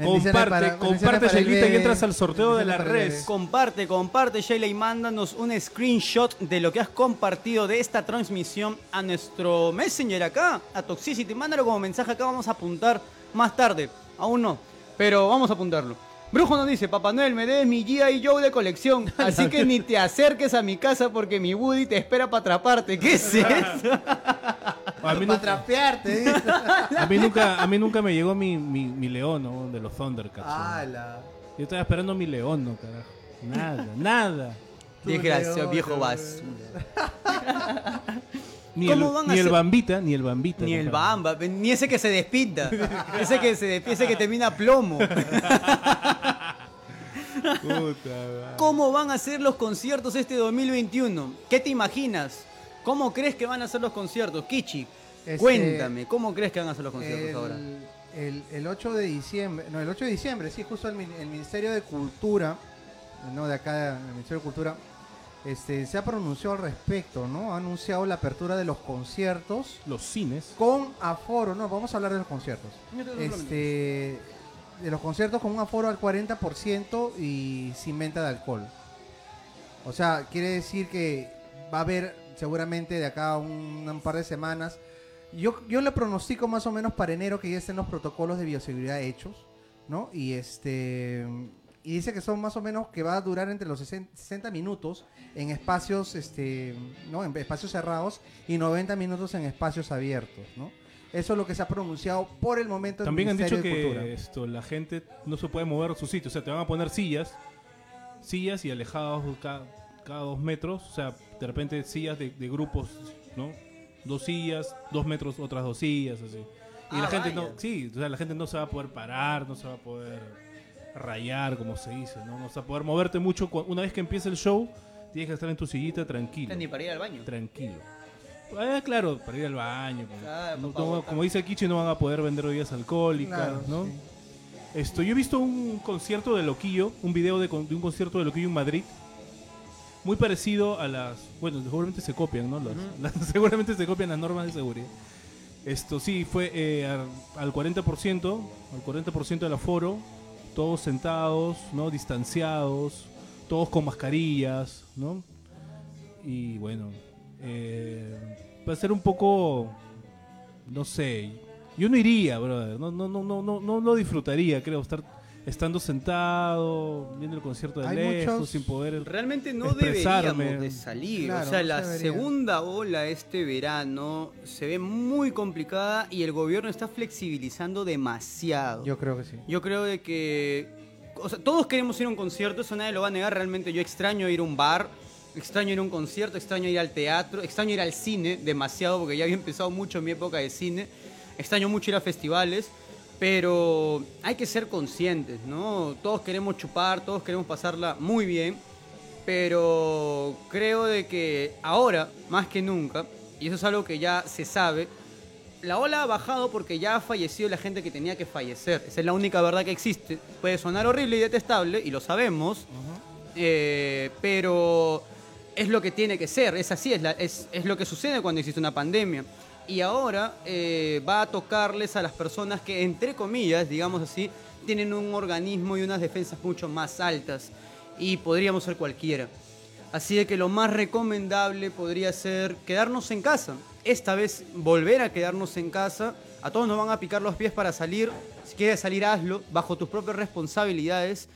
bendiciones 0.00 0.32
Comparte, 0.32 0.50
para- 0.50 0.78
comparte, 0.78 1.28
Shailita, 1.28 1.66
y 1.68 1.76
entras 1.76 2.02
al 2.02 2.14
sorteo 2.14 2.56
de 2.56 2.64
la 2.64 2.76
red. 2.78 3.24
Comparte, 3.24 3.86
comparte, 3.86 4.40
Sheila, 4.42 4.66
y 4.66 4.74
mándanos 4.74 5.34
un 5.34 5.58
screenshot 5.60 6.36
de 6.40 6.60
lo 6.60 6.72
que 6.72 6.80
has 6.80 6.88
compartido 6.88 7.66
de 7.68 7.78
esta 7.80 8.04
transmisión 8.04 8.76
a 8.90 9.02
nuestro 9.02 9.70
Messenger 9.72 10.22
acá, 10.24 10.60
a 10.74 10.82
Toxicity. 10.82 11.34
Mándalo 11.34 11.64
como 11.64 11.78
mensaje 11.78 12.12
acá, 12.12 12.24
vamos 12.24 12.48
a 12.48 12.52
apuntar 12.52 13.00
más 13.32 13.54
tarde. 13.56 13.88
Aún 14.18 14.42
no, 14.42 14.58
pero 14.96 15.28
vamos 15.28 15.48
a 15.50 15.54
apuntarlo. 15.54 15.96
Brujo 16.32 16.56
nos 16.56 16.68
dice, 16.68 16.88
Papá 16.88 17.12
Noel, 17.12 17.34
me 17.34 17.44
debes 17.44 17.66
mi 17.66 17.84
G.I. 17.84 18.24
Joe 18.24 18.42
de 18.42 18.50
colección, 18.50 19.12
así 19.18 19.48
que 19.48 19.64
ni 19.64 19.80
te 19.80 19.98
acerques 19.98 20.54
a 20.54 20.62
mi 20.62 20.76
casa 20.76 21.10
porque 21.10 21.40
mi 21.40 21.54
Woody 21.54 21.86
te 21.86 21.96
espera 21.96 22.30
para 22.30 22.40
atraparte. 22.40 22.98
¿Qué 22.98 23.14
es 23.14 23.34
eso? 23.34 23.48
A 25.02 25.14
mí, 25.14 25.20
Para 25.20 25.20
nunca, 25.20 25.40
trapearte, 25.40 26.26
a 26.98 27.06
mí 27.06 27.16
nunca, 27.16 27.62
a 27.62 27.66
mí 27.66 27.78
nunca 27.78 28.02
me 28.02 28.12
llegó 28.12 28.34
mi, 28.34 28.58
mi, 28.58 28.84
mi 28.84 29.08
león, 29.08 29.42
¿no? 29.42 29.68
De 29.72 29.80
los 29.80 29.96
Thundercats. 29.96 30.46
¿no? 30.46 30.52
Ala. 30.54 31.20
Yo 31.56 31.62
estaba 31.62 31.80
esperando 31.80 32.14
mi 32.14 32.26
león, 32.26 32.64
¿no, 32.66 32.76
carajo? 32.76 33.08
Nada, 33.42 33.86
nada. 33.96 34.54
Desgraciado, 35.02 35.70
viejo 35.70 35.98
basura. 35.98 36.44
Ni, 38.74 38.86
el, 38.90 38.98
¿Cómo 39.00 39.12
van 39.12 39.28
a 39.30 39.32
ni 39.32 39.38
el 39.40 39.44
ser- 39.46 39.52
bambita, 39.52 40.00
ni 40.00 40.14
el 40.14 40.22
bambita. 40.22 40.64
Ni 40.64 40.74
el 40.74 40.90
bamba, 40.90 41.34
ni 41.36 41.70
ese 41.72 41.88
que 41.88 41.98
se 41.98 42.08
despinta. 42.08 42.70
ese 43.20 43.38
que 43.40 43.56
se 43.56 43.66
despinta, 43.66 43.92
ese 43.92 44.06
que 44.06 44.16
termina 44.16 44.46
a 44.48 44.56
plomo. 44.56 44.98
Puta. 47.62 48.54
¿Cómo 48.56 48.92
van 48.92 49.10
a 49.10 49.18
ser 49.18 49.40
los 49.40 49.54
conciertos 49.56 50.14
este 50.14 50.34
2021? 50.36 51.32
¿Qué 51.48 51.58
te 51.60 51.70
imaginas? 51.70 52.44
¿Cómo 52.84 53.12
crees 53.12 53.34
que 53.34 53.46
van 53.46 53.62
a 53.62 53.68
ser 53.68 53.80
los 53.80 53.92
conciertos? 53.92 54.44
Kichi, 54.44 54.86
Este, 55.24 55.38
cuéntame, 55.38 56.06
¿cómo 56.06 56.34
crees 56.34 56.52
que 56.52 56.60
van 56.60 56.68
a 56.68 56.74
ser 56.74 56.84
los 56.84 56.92
conciertos 56.92 57.34
ahora? 57.34 57.56
El, 58.16 58.42
el 58.52 58.66
8 58.66 58.92
de 58.94 59.04
diciembre, 59.04 59.66
no, 59.70 59.80
el 59.80 59.88
8 59.88 60.04
de 60.04 60.10
diciembre, 60.10 60.50
sí, 60.50 60.64
justo 60.68 60.88
el, 60.88 60.98
el 61.00 61.26
Ministerio 61.26 61.72
de 61.72 61.82
Cultura, 61.82 62.56
no 63.34 63.46
de 63.46 63.54
acá, 63.54 63.96
el 63.98 64.04
Ministerio 64.14 64.38
de 64.38 64.44
Cultura, 64.44 64.74
este, 65.44 65.86
se 65.86 65.96
ha 65.96 66.04
pronunciado 66.04 66.56
al 66.56 66.62
respecto, 66.62 67.26
¿no? 67.26 67.52
Ha 67.54 67.56
anunciado 67.56 68.04
la 68.04 68.16
apertura 68.16 68.56
de 68.56 68.64
los 68.64 68.76
conciertos 68.78 69.80
Los 69.86 70.02
cines. 70.02 70.54
con 70.58 70.92
aforo, 71.00 71.54
no, 71.54 71.68
vamos 71.68 71.94
a 71.94 71.96
hablar 71.96 72.12
de 72.12 72.18
los 72.18 72.26
conciertos. 72.26 72.70
Este, 73.18 74.18
de 74.82 74.90
los 74.90 75.00
conciertos 75.00 75.40
con 75.40 75.52
un 75.52 75.60
aforo 75.60 75.88
al 75.88 75.98
40% 75.98 77.18
y 77.18 77.72
sin 77.74 77.98
venta 77.98 78.22
de 78.22 78.28
alcohol. 78.28 78.66
O 79.86 79.92
sea, 79.92 80.26
quiere 80.30 80.48
decir 80.48 80.88
que 80.88 81.32
va 81.72 81.78
a 81.78 81.82
haber 81.82 82.14
seguramente 82.36 82.98
de 82.98 83.06
acá 83.06 83.32
a 83.32 83.38
un, 83.38 83.88
un 83.88 84.00
par 84.00 84.16
de 84.16 84.24
semanas. 84.24 84.78
Yo, 85.32 85.66
yo 85.68 85.80
le 85.80 85.92
pronostico 85.92 86.48
más 86.48 86.66
o 86.66 86.72
menos 86.72 86.92
para 86.92 87.12
enero 87.12 87.40
que 87.40 87.50
ya 87.50 87.58
estén 87.58 87.76
los 87.76 87.86
protocolos 87.86 88.38
de 88.38 88.44
bioseguridad 88.44 89.00
hechos, 89.00 89.46
¿no? 89.88 90.10
Y 90.12 90.34
este 90.34 91.26
y 91.82 91.94
dice 91.94 92.12
que 92.12 92.20
son 92.20 92.40
más 92.40 92.56
o 92.56 92.60
menos 92.60 92.88
que 92.88 93.02
va 93.02 93.16
a 93.16 93.20
durar 93.20 93.48
entre 93.50 93.66
los 93.68 93.78
60 93.78 94.10
60 94.14 94.50
minutos 94.50 95.04
en 95.34 95.50
espacios 95.50 96.14
este, 96.14 96.74
¿no? 97.10 97.24
En 97.24 97.34
espacios 97.36 97.72
cerrados 97.72 98.20
y 98.48 98.58
90 98.58 98.96
minutos 98.96 99.34
en 99.34 99.42
espacios 99.44 99.90
abiertos, 99.92 100.44
¿no? 100.56 100.70
Eso 101.12 101.32
es 101.32 101.36
lo 101.38 101.44
que 101.46 101.54
se 101.56 101.62
ha 101.62 101.66
pronunciado 101.68 102.28
por 102.40 102.58
el 102.60 102.68
momento. 102.68 103.02
el 103.02 103.06
También 103.06 103.30
han 103.30 103.36
dicho 103.36 103.60
que 103.60 103.82
Cultura. 103.82 104.04
esto, 104.06 104.46
la 104.46 104.62
gente 104.62 105.02
no 105.26 105.36
se 105.36 105.48
puede 105.48 105.66
mover 105.66 105.90
a 105.90 105.94
su 105.96 106.06
sitio. 106.06 106.28
O 106.28 106.32
sea, 106.32 106.44
te 106.44 106.50
van 106.52 106.60
a 106.60 106.66
poner 106.68 106.88
sillas, 106.88 107.34
sillas 108.20 108.64
y 108.64 108.70
alejados 108.70 109.24
cada, 109.42 109.66
cada 110.04 110.20
dos 110.20 110.38
metros. 110.38 110.86
O 110.88 110.94
sea, 110.94 111.16
de 111.40 111.46
repente 111.48 111.82
sillas 111.82 112.16
de, 112.18 112.30
de 112.30 112.48
grupos, 112.48 112.90
¿no? 113.36 113.50
Dos 114.04 114.22
sillas, 114.24 114.74
dos 114.92 115.04
metros, 115.04 115.38
otras 115.40 115.64
dos 115.64 115.78
sillas, 115.78 116.20
así. 116.22 116.38
Y 116.38 116.96
Ah, 116.96 117.00
la 117.02 117.06
gente 117.08 117.30
vaya. 117.30 117.40
no, 117.50 117.58
sí, 117.58 117.90
o 117.92 117.98
sea, 117.98 118.08
la 118.08 118.16
gente 118.16 118.34
no 118.36 118.46
se 118.46 118.56
va 118.56 118.64
a 118.64 118.70
poder 118.70 118.90
parar, 118.92 119.48
no 119.48 119.56
se 119.56 119.66
va 119.66 119.74
a 119.74 119.78
poder 119.78 120.20
rayar, 120.94 121.56
como 121.56 121.76
se 121.76 121.90
dice, 121.90 122.18
¿no? 122.26 122.38
No 122.38 122.48
se 122.48 122.56
va 122.56 122.62
a 122.62 122.66
poder 122.66 122.84
moverte 122.84 123.18
mucho. 123.18 123.48
Cu- 123.48 123.64
Una 123.68 123.82
vez 123.82 123.92
que 123.92 124.00
empiece 124.00 124.28
el 124.28 124.36
show, 124.36 124.68
tienes 125.12 125.28
que 125.28 125.34
estar 125.34 125.48
en 125.48 125.56
tu 125.56 125.66
sillita 125.66 126.04
tranquilo. 126.06 126.54
Ni 126.56 126.66
para 126.68 126.82
ir 126.82 126.90
al 126.90 126.98
baño. 126.98 127.22
Tranquilo. 127.24 127.74
Eh, 128.60 128.82
claro, 128.84 129.18
para 129.24 129.38
ir 129.38 129.46
al 129.46 129.54
baño. 129.54 130.06
Claro, 130.20 130.56
No- 130.60 130.72
para 130.72 130.84
no- 130.84 130.90
botar. 130.92 131.08
como 131.10 131.22
dice 131.22 131.38
el 131.38 131.44
Kichi, 131.44 131.68
no 131.68 131.76
van 131.78 131.88
a 131.88 131.96
poder 131.98 132.20
vender 132.22 132.44
bebidas 132.46 132.72
alcohólicas, 132.72 133.38
Claro, 133.38 133.62
¿no? 133.68 133.84
sí. 133.84 133.92
Esto, 134.74 135.02
yo 135.02 135.12
he 135.12 135.14
visto 135.14 135.38
un 135.38 135.78
concierto 135.78 136.36
de 136.36 136.42
Loquillo, 136.44 136.92
un 137.02 137.12
video 137.12 137.38
de, 137.40 137.48
con- 137.48 137.68
de 137.68 137.74
un 137.74 137.80
concierto 137.80 138.18
de 138.18 138.24
Loquillo 138.24 138.46
en 138.48 138.54
Madrid, 138.54 138.82
muy 140.04 140.16
parecido 140.16 140.80
a 140.80 140.88
las, 140.88 141.18
bueno, 141.40 141.60
seguramente 141.62 142.00
se 142.00 142.14
copian, 142.14 142.50
¿no? 142.50 142.60
Las- 142.60 142.76
las- 143.16 143.26
seguramente 143.32 143.74
se 143.74 143.86
copian 143.86 144.08
las 144.10 144.18
normas 144.18 144.46
de 144.46 144.52
seguridad. 144.52 144.86
Esto 145.64 146.00
sí, 146.00 146.24
fue 146.24 146.50
eh, 146.54 146.86
al, 146.86 147.06
al 147.36 147.52
40%, 147.52 148.40
al 148.74 148.82
40% 148.84 149.38
del 149.40 149.52
aforo, 149.52 149.98
todos 150.54 150.80
sentados, 150.80 151.56
¿no? 151.72 151.90
Distanciados, 151.90 153.06
todos 153.48 153.68
con 153.68 153.84
mascarillas, 153.84 154.84
¿no? 154.96 155.22
Y 156.24 156.58
bueno, 156.58 156.90
eh, 157.40 158.62
va 158.68 158.76
ser 158.76 158.92
un 158.92 159.00
poco, 159.00 159.68
no 160.68 160.84
sé, 160.84 161.32
yo 161.76 161.88
no 161.88 161.96
iría, 161.96 162.38
brother, 162.38 162.78
no, 162.78 162.90
no, 162.90 163.08
no, 163.08 163.22
no, 163.22 163.42
no, 163.42 163.60
no 163.60 163.80
lo 163.80 163.94
disfrutaría, 163.94 164.62
creo, 164.62 164.80
estar 164.80 165.02
estando 165.50 165.78
sentado, 165.80 167.14
viendo 167.18 167.36
el 167.36 167.42
concierto 167.42 167.80
de 167.80 167.88
Hay 167.88 167.96
lejos, 167.96 168.34
muchos- 168.34 168.50
sin 168.50 168.62
poder... 168.64 169.04
Realmente 169.04 169.52
no 169.52 169.66
expresarme. 169.70 170.44
deberíamos 170.44 170.62
de 170.62 170.70
salir. 170.70 171.26
Claro, 171.26 171.46
o 171.46 171.50
sea, 171.50 171.60
no 171.62 171.68
la 171.68 171.78
se 171.82 171.86
debería. 171.90 172.12
segunda 172.12 172.60
ola 172.62 173.06
este 173.06 173.44
verano 173.44 174.32
se 174.44 174.66
ve 174.66 174.78
muy 174.78 175.32
complicada 175.32 176.06
y 176.10 176.22
el 176.22 176.32
gobierno 176.32 176.68
está 176.70 176.88
flexibilizando 176.88 177.84
demasiado. 177.84 178.84
Yo 178.84 178.98
creo 178.98 179.16
que 179.16 179.24
sí. 179.24 179.36
Yo 179.46 179.60
creo 179.60 179.84
de 179.84 180.00
que. 180.00 180.68
O 181.16 181.28
sea, 181.28 181.38
todos 181.38 181.66
queremos 181.66 182.00
ir 182.00 182.06
a 182.06 182.08
un 182.08 182.16
concierto, 182.16 182.62
eso 182.62 182.74
nadie 182.76 182.92
lo 182.92 183.02
va 183.02 183.08
a 183.08 183.10
negar. 183.10 183.34
Realmente 183.34 183.72
yo 183.72 183.80
extraño 183.82 184.28
ir 184.28 184.40
a 184.40 184.42
un 184.42 184.56
bar, 184.56 184.88
extraño 185.34 185.72
ir 185.72 185.78
a 185.78 185.82
un 185.82 185.90
concierto, 185.90 186.38
extraño 186.38 186.68
ir 186.68 186.78
al 186.78 186.90
teatro, 186.92 187.42
extraño 187.42 187.72
ir 187.74 187.80
al 187.80 187.92
cine 187.92 188.38
demasiado 188.42 188.98
porque 189.00 189.16
ya 189.16 189.24
había 189.24 189.36
empezado 189.36 189.70
mucho 189.70 190.00
mi 190.00 190.12
época 190.12 190.38
de 190.38 190.48
cine. 190.48 190.86
Extraño 191.36 191.68
mucho 191.68 191.90
ir 191.90 191.94
a 191.96 192.00
festivales, 192.00 192.68
pero 193.20 194.02
hay 194.22 194.34
que 194.34 194.46
ser 194.46 194.66
conscientes, 194.68 195.38
¿no? 195.46 195.94
Todos 196.02 196.22
queremos 196.22 196.56
chupar, 196.56 197.04
todos 197.04 197.22
queremos 197.22 197.46
pasarla 197.46 197.94
muy 198.00 198.26
bien, 198.26 198.56
pero 199.26 200.34
creo 200.48 200.84
de 200.86 201.06
que 201.06 201.52
ahora, 201.62 202.08
más 202.30 202.48
que 202.48 202.60
nunca, 202.62 203.06
y 203.38 203.46
eso 203.46 203.56
es 203.56 203.64
algo 203.64 203.84
que 203.84 203.98
ya 203.98 204.24
se 204.26 204.44
sabe, 204.44 204.88
la 205.62 205.78
ola 205.78 206.02
ha 206.02 206.06
bajado 206.06 206.50
porque 206.50 206.78
ya 206.78 206.96
ha 206.96 207.00
fallecido 207.00 207.48
la 207.50 207.58
gente 207.58 207.82
que 207.82 207.90
tenía 207.90 208.16
que 208.16 208.24
fallecer. 208.24 208.82
Esa 208.88 209.00
es 209.00 209.04
la 209.06 209.12
única 209.12 209.42
verdad 209.42 209.64
que 209.64 209.70
existe. 209.70 210.18
Puede 210.40 210.56
sonar 210.56 210.86
horrible 210.86 211.16
y 211.18 211.20
detestable, 211.20 211.78
y 211.84 211.90
lo 211.90 212.00
sabemos, 212.00 212.64
eh, 213.36 214.10
pero 214.22 215.02
es 215.54 215.68
lo 215.68 215.82
que 215.82 215.90
tiene 215.90 216.16
que 216.16 216.26
ser, 216.26 216.56
es 216.56 216.72
así, 216.72 216.94
es, 216.94 217.02
la- 217.02 217.10
es, 217.12 217.46
es 217.52 217.64
lo 217.66 217.76
que 217.76 217.84
sucede 217.84 218.22
cuando 218.22 218.38
existe 218.40 218.58
una 218.58 218.72
pandemia. 218.72 219.24
Y 219.70 219.82
ahora 219.82 220.34
eh, 220.44 221.00
va 221.08 221.22
a 221.22 221.26
tocarles 221.26 221.94
a 221.94 222.02
las 222.02 222.10
personas 222.10 222.60
que, 222.60 222.82
entre 222.82 223.14
comillas, 223.14 223.68
digamos 223.68 224.02
así, 224.02 224.28
tienen 224.66 224.92
un 224.92 225.14
organismo 225.14 225.76
y 225.76 225.82
unas 225.82 226.00
defensas 226.00 226.42
mucho 226.42 226.68
más 226.68 226.98
altas. 226.98 227.52
Y 227.96 228.16
podríamos 228.16 228.64
ser 228.64 228.74
cualquiera. 228.74 229.28
Así 229.92 230.16
de 230.16 230.26
que 230.26 230.36
lo 230.36 230.48
más 230.48 230.72
recomendable 230.72 231.70
podría 231.70 232.12
ser 232.12 232.56
quedarnos 232.66 233.12
en 233.12 233.22
casa. 233.22 233.54
Esta 233.84 234.16
vez 234.16 234.42
volver 234.54 235.02
a 235.02 235.12
quedarnos 235.12 235.56
en 235.56 235.70
casa. 235.70 236.16
A 236.42 236.50
todos 236.50 236.66
nos 236.66 236.76
van 236.76 236.88
a 236.88 236.98
picar 236.98 237.22
los 237.22 237.36
pies 237.36 237.52
para 237.52 237.70
salir. 237.72 238.10
Si 238.44 238.56
quieres 238.56 238.80
salir, 238.80 239.04
hazlo 239.04 239.40
bajo 239.52 239.78
tus 239.78 239.88
propias 239.88 240.16
responsabilidades. 240.16 241.28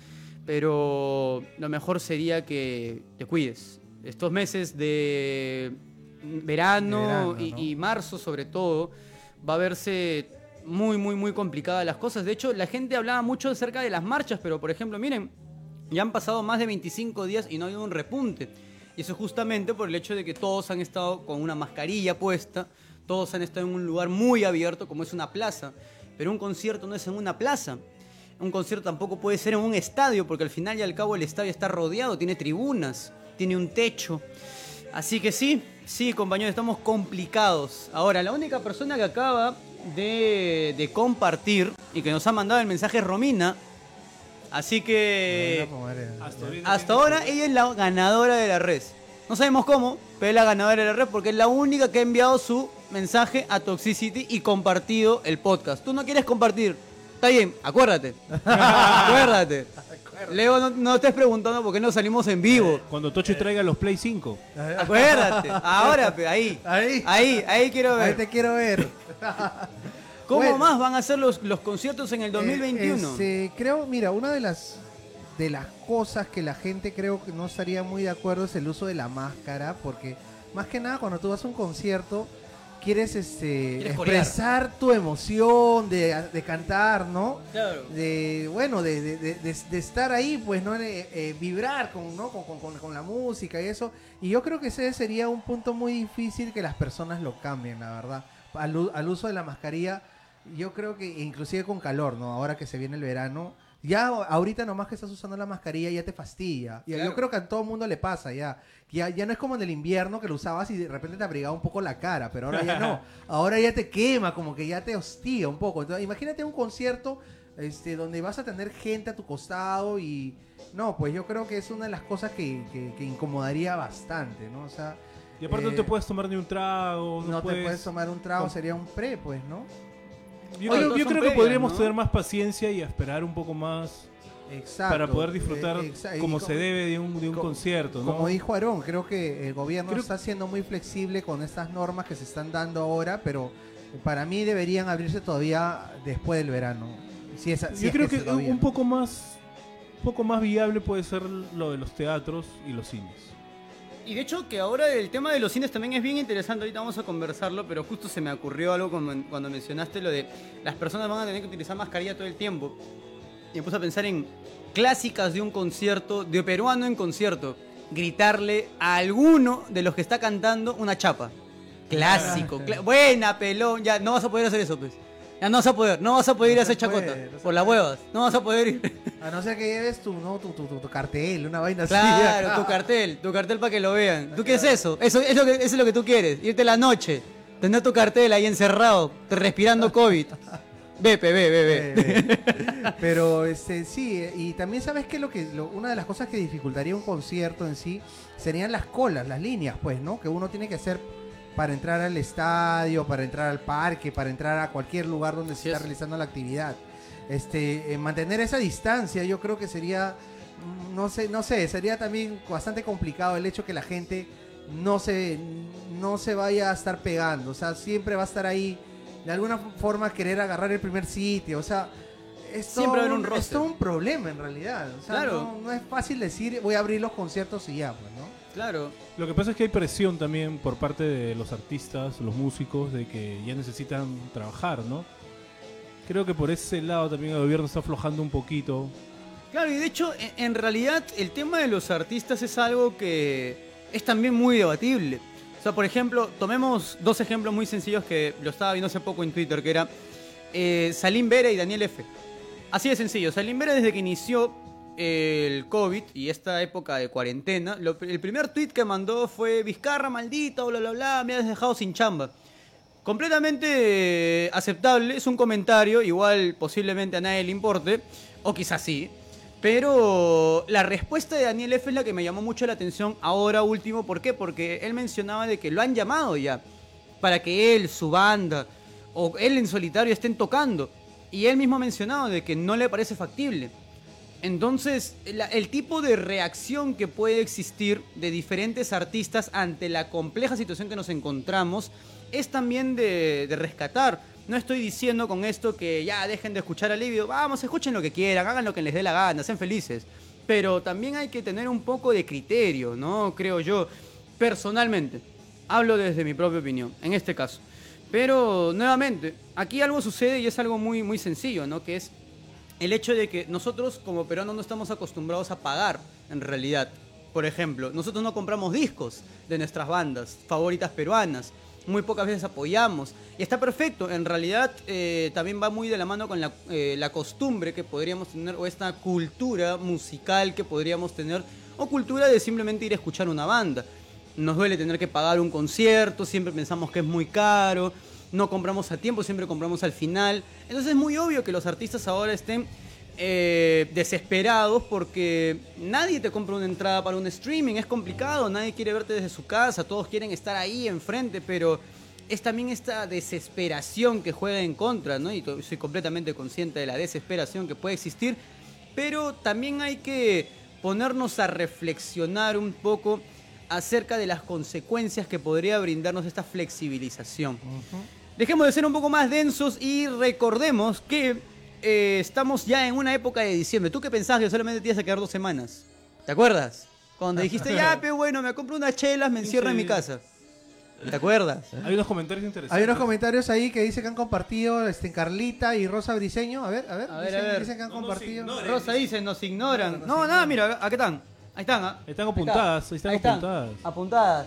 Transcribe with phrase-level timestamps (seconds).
[0.44, 3.78] Pero lo mejor sería que te cuides.
[4.02, 5.72] Estos meses de
[6.42, 7.58] verano, y, ¿no?
[7.58, 8.90] y marzo sobre todo,
[9.48, 10.28] va a verse
[10.64, 12.24] muy, muy, muy complicadas las cosas.
[12.24, 15.30] De hecho, la gente hablaba mucho acerca de las marchas, pero por ejemplo, miren,
[15.90, 18.48] ya han pasado más de 25 días y no ha habido un repunte.
[18.96, 22.68] Y eso justamente por el hecho de que todos han estado con una mascarilla puesta,
[23.06, 25.72] todos han estado en un lugar muy abierto como es una plaza.
[26.16, 27.78] Pero un concierto no es en una plaza.
[28.40, 31.22] Un concierto tampoco puede ser en un estadio, porque al final y al cabo el
[31.22, 34.20] estadio está rodeado, tiene tribunas, tiene un techo.
[34.94, 37.90] Así que sí, sí, compañeros, estamos complicados.
[37.92, 39.56] Ahora, la única persona que acaba
[39.96, 43.56] de, de compartir y que nos ha mandado el mensaje es Romina.
[44.52, 45.68] Así que...
[46.64, 48.82] Hasta ahora ella es la ganadora de la red.
[49.28, 51.98] No sabemos cómo, pero es la ganadora de la red porque es la única que
[51.98, 55.84] ha enviado su mensaje a Toxicity y compartido el podcast.
[55.84, 56.76] Tú no quieres compartir.
[57.24, 58.14] Está bien, acuérdate.
[58.44, 59.66] acuérdate.
[60.30, 62.80] Leo, no, no estés preguntando por qué no salimos en vivo.
[62.90, 64.38] Cuando Tocho traiga los Play 5.
[64.78, 65.48] Acuérdate.
[65.62, 66.60] Ahora, pe, ahí.
[66.64, 67.02] Ahí.
[67.06, 68.16] Ahí, ahí quiero Ahí ver.
[68.18, 68.86] te quiero ver.
[70.28, 70.58] ¿Cómo Bueno.
[70.58, 73.16] más van a ser los, los conciertos en el 2021?
[73.18, 74.76] Eh, creo, mira, una de las
[75.38, 78.68] de las cosas que la gente creo que no estaría muy de acuerdo es el
[78.68, 80.16] uso de la máscara, porque
[80.54, 82.28] más que nada cuando tú vas a un concierto
[82.84, 87.40] quieres este Quieres expresar tu emoción de, de cantar, ¿no?
[87.52, 87.82] Claro.
[87.90, 89.36] de bueno de,
[89.72, 92.28] estar ahí pues no Eh, eh, vibrar con, ¿no?
[92.28, 95.40] Con, con- con- con la música y eso y yo creo que ese sería un
[95.42, 98.24] punto muy difícil que las personas lo cambien la verdad
[98.54, 100.02] al, al uso de la mascarilla
[100.56, 103.54] yo creo que inclusive con calor no ahora que se viene el verano
[103.84, 107.10] ya ahorita nomás que estás usando la mascarilla ya te fastidia y Claro.
[107.10, 108.60] yo creo que a todo el mundo le pasa ya
[108.90, 111.24] ya, ya no es como en el invierno que lo usabas y de repente te
[111.24, 113.00] abrigaba un poco la cara, pero ahora ya no.
[113.28, 115.82] Ahora ya te quema, como que ya te hostiga un poco.
[115.82, 117.18] Entonces, imagínate un concierto
[117.56, 120.36] este, donde vas a tener gente a tu costado y...
[120.74, 124.48] No, pues yo creo que es una de las cosas que, que- que incomodaría bastante,
[124.48, 124.62] ¿no?
[124.64, 124.96] O sea...
[125.40, 127.20] Y aparte eh, no te puedes tomar ni un trago.
[127.22, 127.64] No, No, te puedes...
[127.64, 129.64] puedes tomar un trago, sería un pre, pues, ¿no?
[130.60, 131.78] Yo, Oye, creo, yo que podríamos ¿no?
[131.78, 134.06] tener más paciencia y esperar un poco más
[134.50, 134.94] Exacto.
[134.94, 138.00] para poder disfrutar Eh, y como co- se debe de un, de un co- concierto,
[138.02, 138.12] ¿no?
[138.12, 142.06] Como dijo Aarón, creo que el gobierno Creo- está siendo muy flexible con estas normas
[142.06, 143.50] que se están dando ahora, pero
[144.02, 146.86] para mí deberían abrirse todavía después del verano.
[147.36, 149.30] Si es, si Yo es creo que, todavía, un poco más
[149.98, 153.10] un poco más viable puede ser lo de los teatros y los cines.
[154.06, 156.80] Y de hecho que ahora el tema de los cines también es bien interesante, ahorita
[156.80, 160.26] vamos a conversarlo, pero justo se me ocurrió algo cuando, mencionaste lo de
[160.62, 162.76] las personas van a tener que utilizar mascarilla todo el tiempo.
[163.54, 164.26] Y me puse a pensar en
[164.74, 167.56] clásicas de un concierto, de peruano en concierto,
[167.90, 171.30] gritarle a alguno de los que está cantando una chapa.
[171.88, 174.92] Clásico, cla- buena pelón, ya no vas a poder hacer eso pues.
[175.40, 177.38] Ya no vas a poder, no vas a poder ir a hacer puede, chacota no
[177.38, 179.00] por las huevas, no vas a poder ir.
[179.20, 180.38] A no ser que lleves tu, ¿no?
[180.38, 181.90] tu, tu, tu- tu cartel, una vaina así.
[181.90, 184.34] Claro, tu cartel, tu cartel para que lo vean.
[184.34, 184.96] ¿Tú qué es eso?
[185.00, 187.20] Eso, es lo que, eso es lo que tú quieres, irte la noche,
[187.60, 190.26] tener tu cartel ahí encerrado, respirando COVID.
[191.00, 192.38] Ve, ve, ve, ve.
[193.00, 196.28] Pero este sí, eh, y también sabes que lo que lo- una de las cosas
[196.28, 198.00] que dificultaría un concierto en sí
[198.36, 200.20] serían las colas, las líneas, pues, ¿no?
[200.20, 201.00] Que uno tiene que hacer
[201.56, 205.62] para entrar al estadio, para entrar al parque, para entrar a cualquier lugar donde Así
[205.64, 205.82] se está es.
[205.82, 206.74] realizando la actividad.
[207.28, 210.14] Este, eh, mantener esa distancia, yo creo que sería
[210.90, 214.28] mm, no sé, no sé, sería también bastante complicado el hecho que la gente
[214.72, 215.38] no se
[216.00, 218.78] no se vaya a estar pegando, o sea, siempre va a estar ahí
[219.24, 221.88] de alguna forma querer agarrar el primer sitio, o sea,
[222.52, 225.32] es Siempre todo un es todo un problema en realidad, o sea, Claro.
[225.54, 228.24] no, no es fácil decir voy a abrir los conciertos y ya, pues, ¿no?
[228.54, 228.92] Claro.
[229.16, 232.92] Lo que pasa es que hay presión también por parte de los artistas, los músicos,
[232.92, 235.04] de que ya necesitan trabajar, ¿no?
[236.06, 238.88] Creo que por ese lado también el gobierno está aflojando un poquito.
[239.50, 243.56] Claro, y de hecho, en, en realidad, el tema de los artistas es algo que
[243.92, 245.18] es también muy debatible.
[245.58, 249.24] O sea, por ejemplo, tomemos dos ejemplos muy sencillos que lo estaba viendo hace poco
[249.24, 249.88] en Twitter, que era
[250.52, 252.04] eh, Salim Vera y Daniel F.
[252.70, 253.32] Así de sencillo.
[253.32, 254.52] Salim Vera, desde que inició
[254.96, 260.66] el COVID y esta época de cuarentena, el primer tweet que mandó fue Vizcarra, maldito,
[260.66, 262.30] bla, bla, bla, me has dejado sin chamba.
[263.02, 263.66] Completamente
[264.46, 268.00] eh, aceptable, es un comentario, igual posiblemente a nadie le importe,
[268.42, 269.10] o quizás sí.
[269.60, 273.62] Pero la respuesta de Daniel F es la que me llamó mucho la atención ahora
[273.62, 274.04] último.
[274.04, 274.34] ¿Por qué?
[274.34, 276.62] Porque él mencionaba de que lo han llamado ya
[277.20, 278.66] para que él, su banda
[279.14, 280.90] o él en solitario estén tocando.
[281.30, 283.70] Y él mismo ha mencionado de que no le parece factible.
[284.44, 290.90] Entonces, el tipo de reacción que puede existir de diferentes artistas ante la compleja situación
[290.90, 291.90] que nos encontramos
[292.30, 294.20] es también de, de rescatar.
[294.46, 297.26] No estoy diciendo con esto que ya dejen de escuchar a Livio.
[297.26, 300.04] Vamos, escuchen lo que quieran, hagan lo que les dé la gana, sean felices.
[300.46, 303.34] Pero también hay que tener un poco de criterio, ¿no?
[303.34, 303.88] Creo yo,
[304.36, 305.22] personalmente.
[305.68, 307.60] Hablo desde mi propia opinión, en este caso.
[308.10, 311.82] Pero, nuevamente, aquí algo sucede y es algo muy, muy sencillo, ¿no?
[311.82, 312.10] Que es
[312.80, 316.00] el hecho de que nosotros como peruanos no estamos acostumbrados a pagar,
[316.30, 316.90] en realidad.
[317.32, 321.52] Por ejemplo, nosotros no compramos discos de nuestras bandas favoritas peruanas.
[321.86, 323.12] Muy pocas veces apoyamos.
[323.38, 324.10] Y está perfecto.
[324.10, 328.28] En realidad eh, también va muy de la mano con eh, la costumbre que podríamos
[328.28, 331.42] tener o esta cultura musical que podríamos tener
[331.76, 333.84] o cultura de simplemente ir a escuchar una banda.
[334.36, 337.92] Nos duele tener que pagar un concierto, siempre pensamos que es muy caro,
[338.34, 340.42] no compramos a tiempo, siempre compramos al final.
[340.68, 342.66] Entonces es muy obvio que los artistas ahora estén
[343.16, 348.92] eh, desesperados porque nadie te compra una entrada para un streaming, es complicado, nadie quiere
[348.92, 351.78] verte desde su casa, todos quieren estar ahí enfrente, pero
[352.28, 355.32] es también esta desesperación que juega en contra, ¿no?
[355.32, 358.36] Y soy completamente consciente de la desesperación que puede existir,
[358.96, 360.48] pero también hay que
[360.82, 363.20] ponernos a reflexionar un poco
[363.68, 367.58] acerca de las consecuencias que podría brindarnos esta flexibilización.
[368.36, 371.40] Dejemos de ser un poco más densos y recordemos que
[371.82, 373.90] eh, estamos ya en una época de diciembre.
[373.90, 375.84] ¿Tú qué pensabas que solamente te ibas a quedar dos semanas?
[376.26, 376.88] ¿Te acuerdas?
[377.16, 380.18] Cuando dijiste, ya, pe bueno, me compro unas chelas, me encierro en mi casa.
[381.08, 381.66] ¿Te acuerdas?
[381.84, 382.76] Hay unos comentarios interesantes.
[382.76, 386.64] Hay unos comentarios ahí que dice que han compartido este, Carlita y Rosa Briseño.
[386.64, 387.10] A ver, a ver.
[387.10, 387.60] A ver, dicen, a ver.
[387.60, 388.60] dicen que han No compartido.
[388.66, 390.02] Rosa dice, nos ignoran.
[390.06, 391.22] No, nada, mira, acá están.
[391.54, 392.00] Ahí están, ¿ah?
[392.06, 393.70] Están apuntadas, ahí están apuntadas.
[393.84, 394.46] Apuntadas.